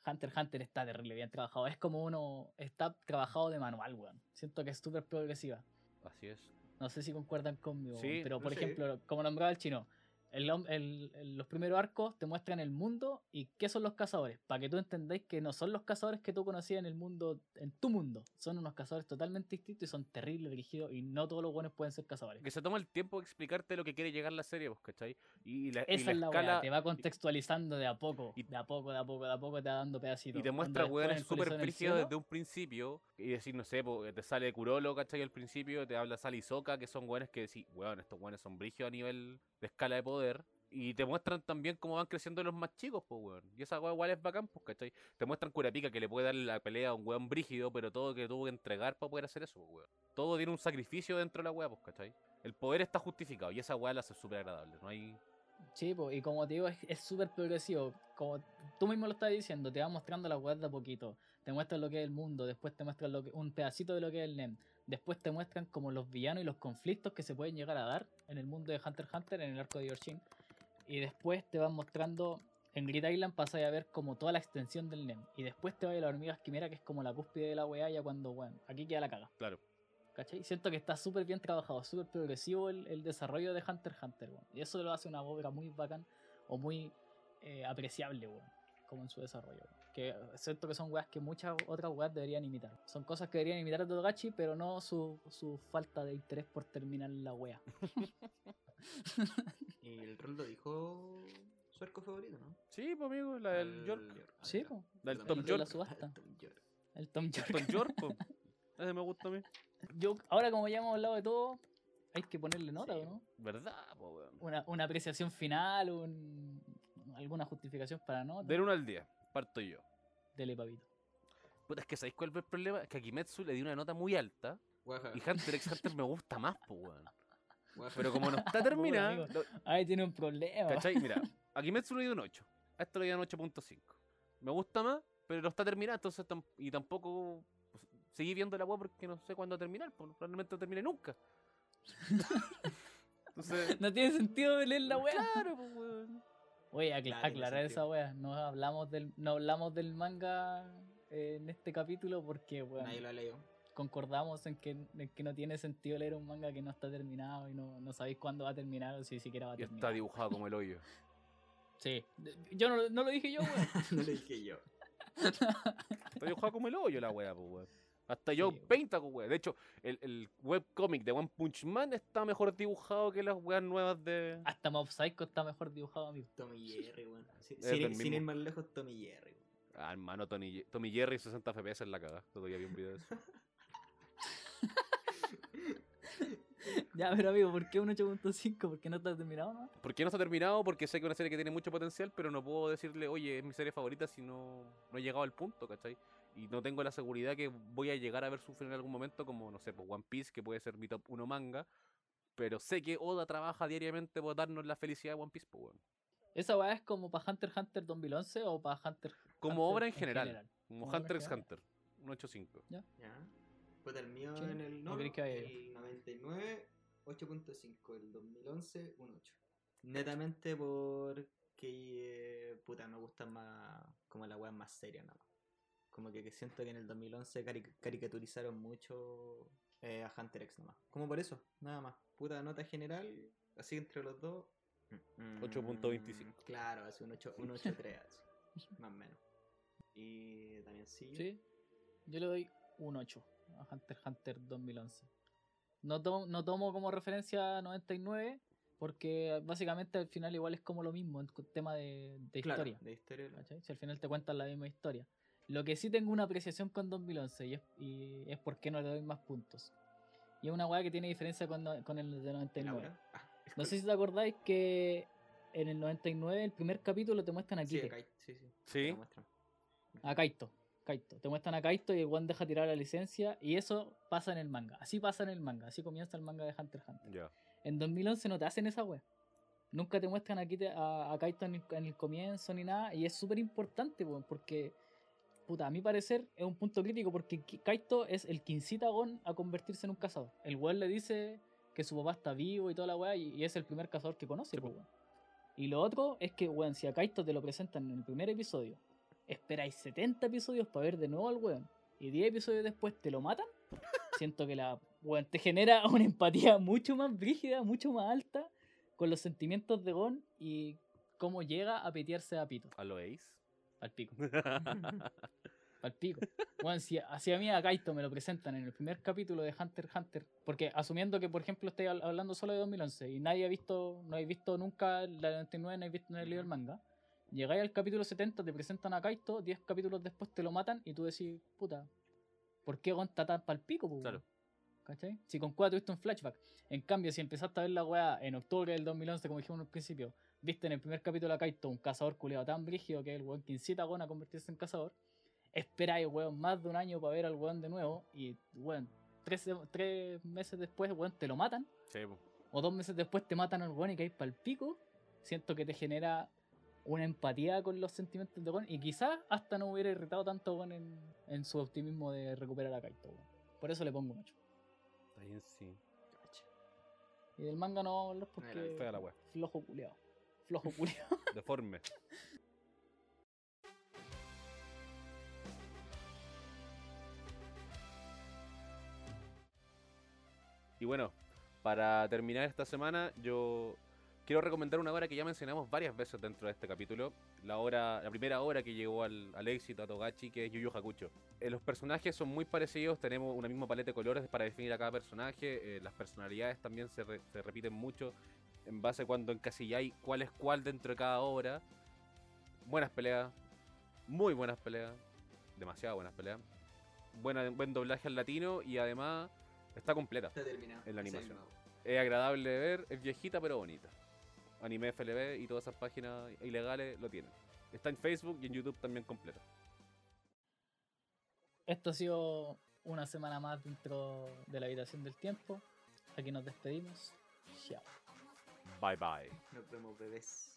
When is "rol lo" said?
100.17-100.43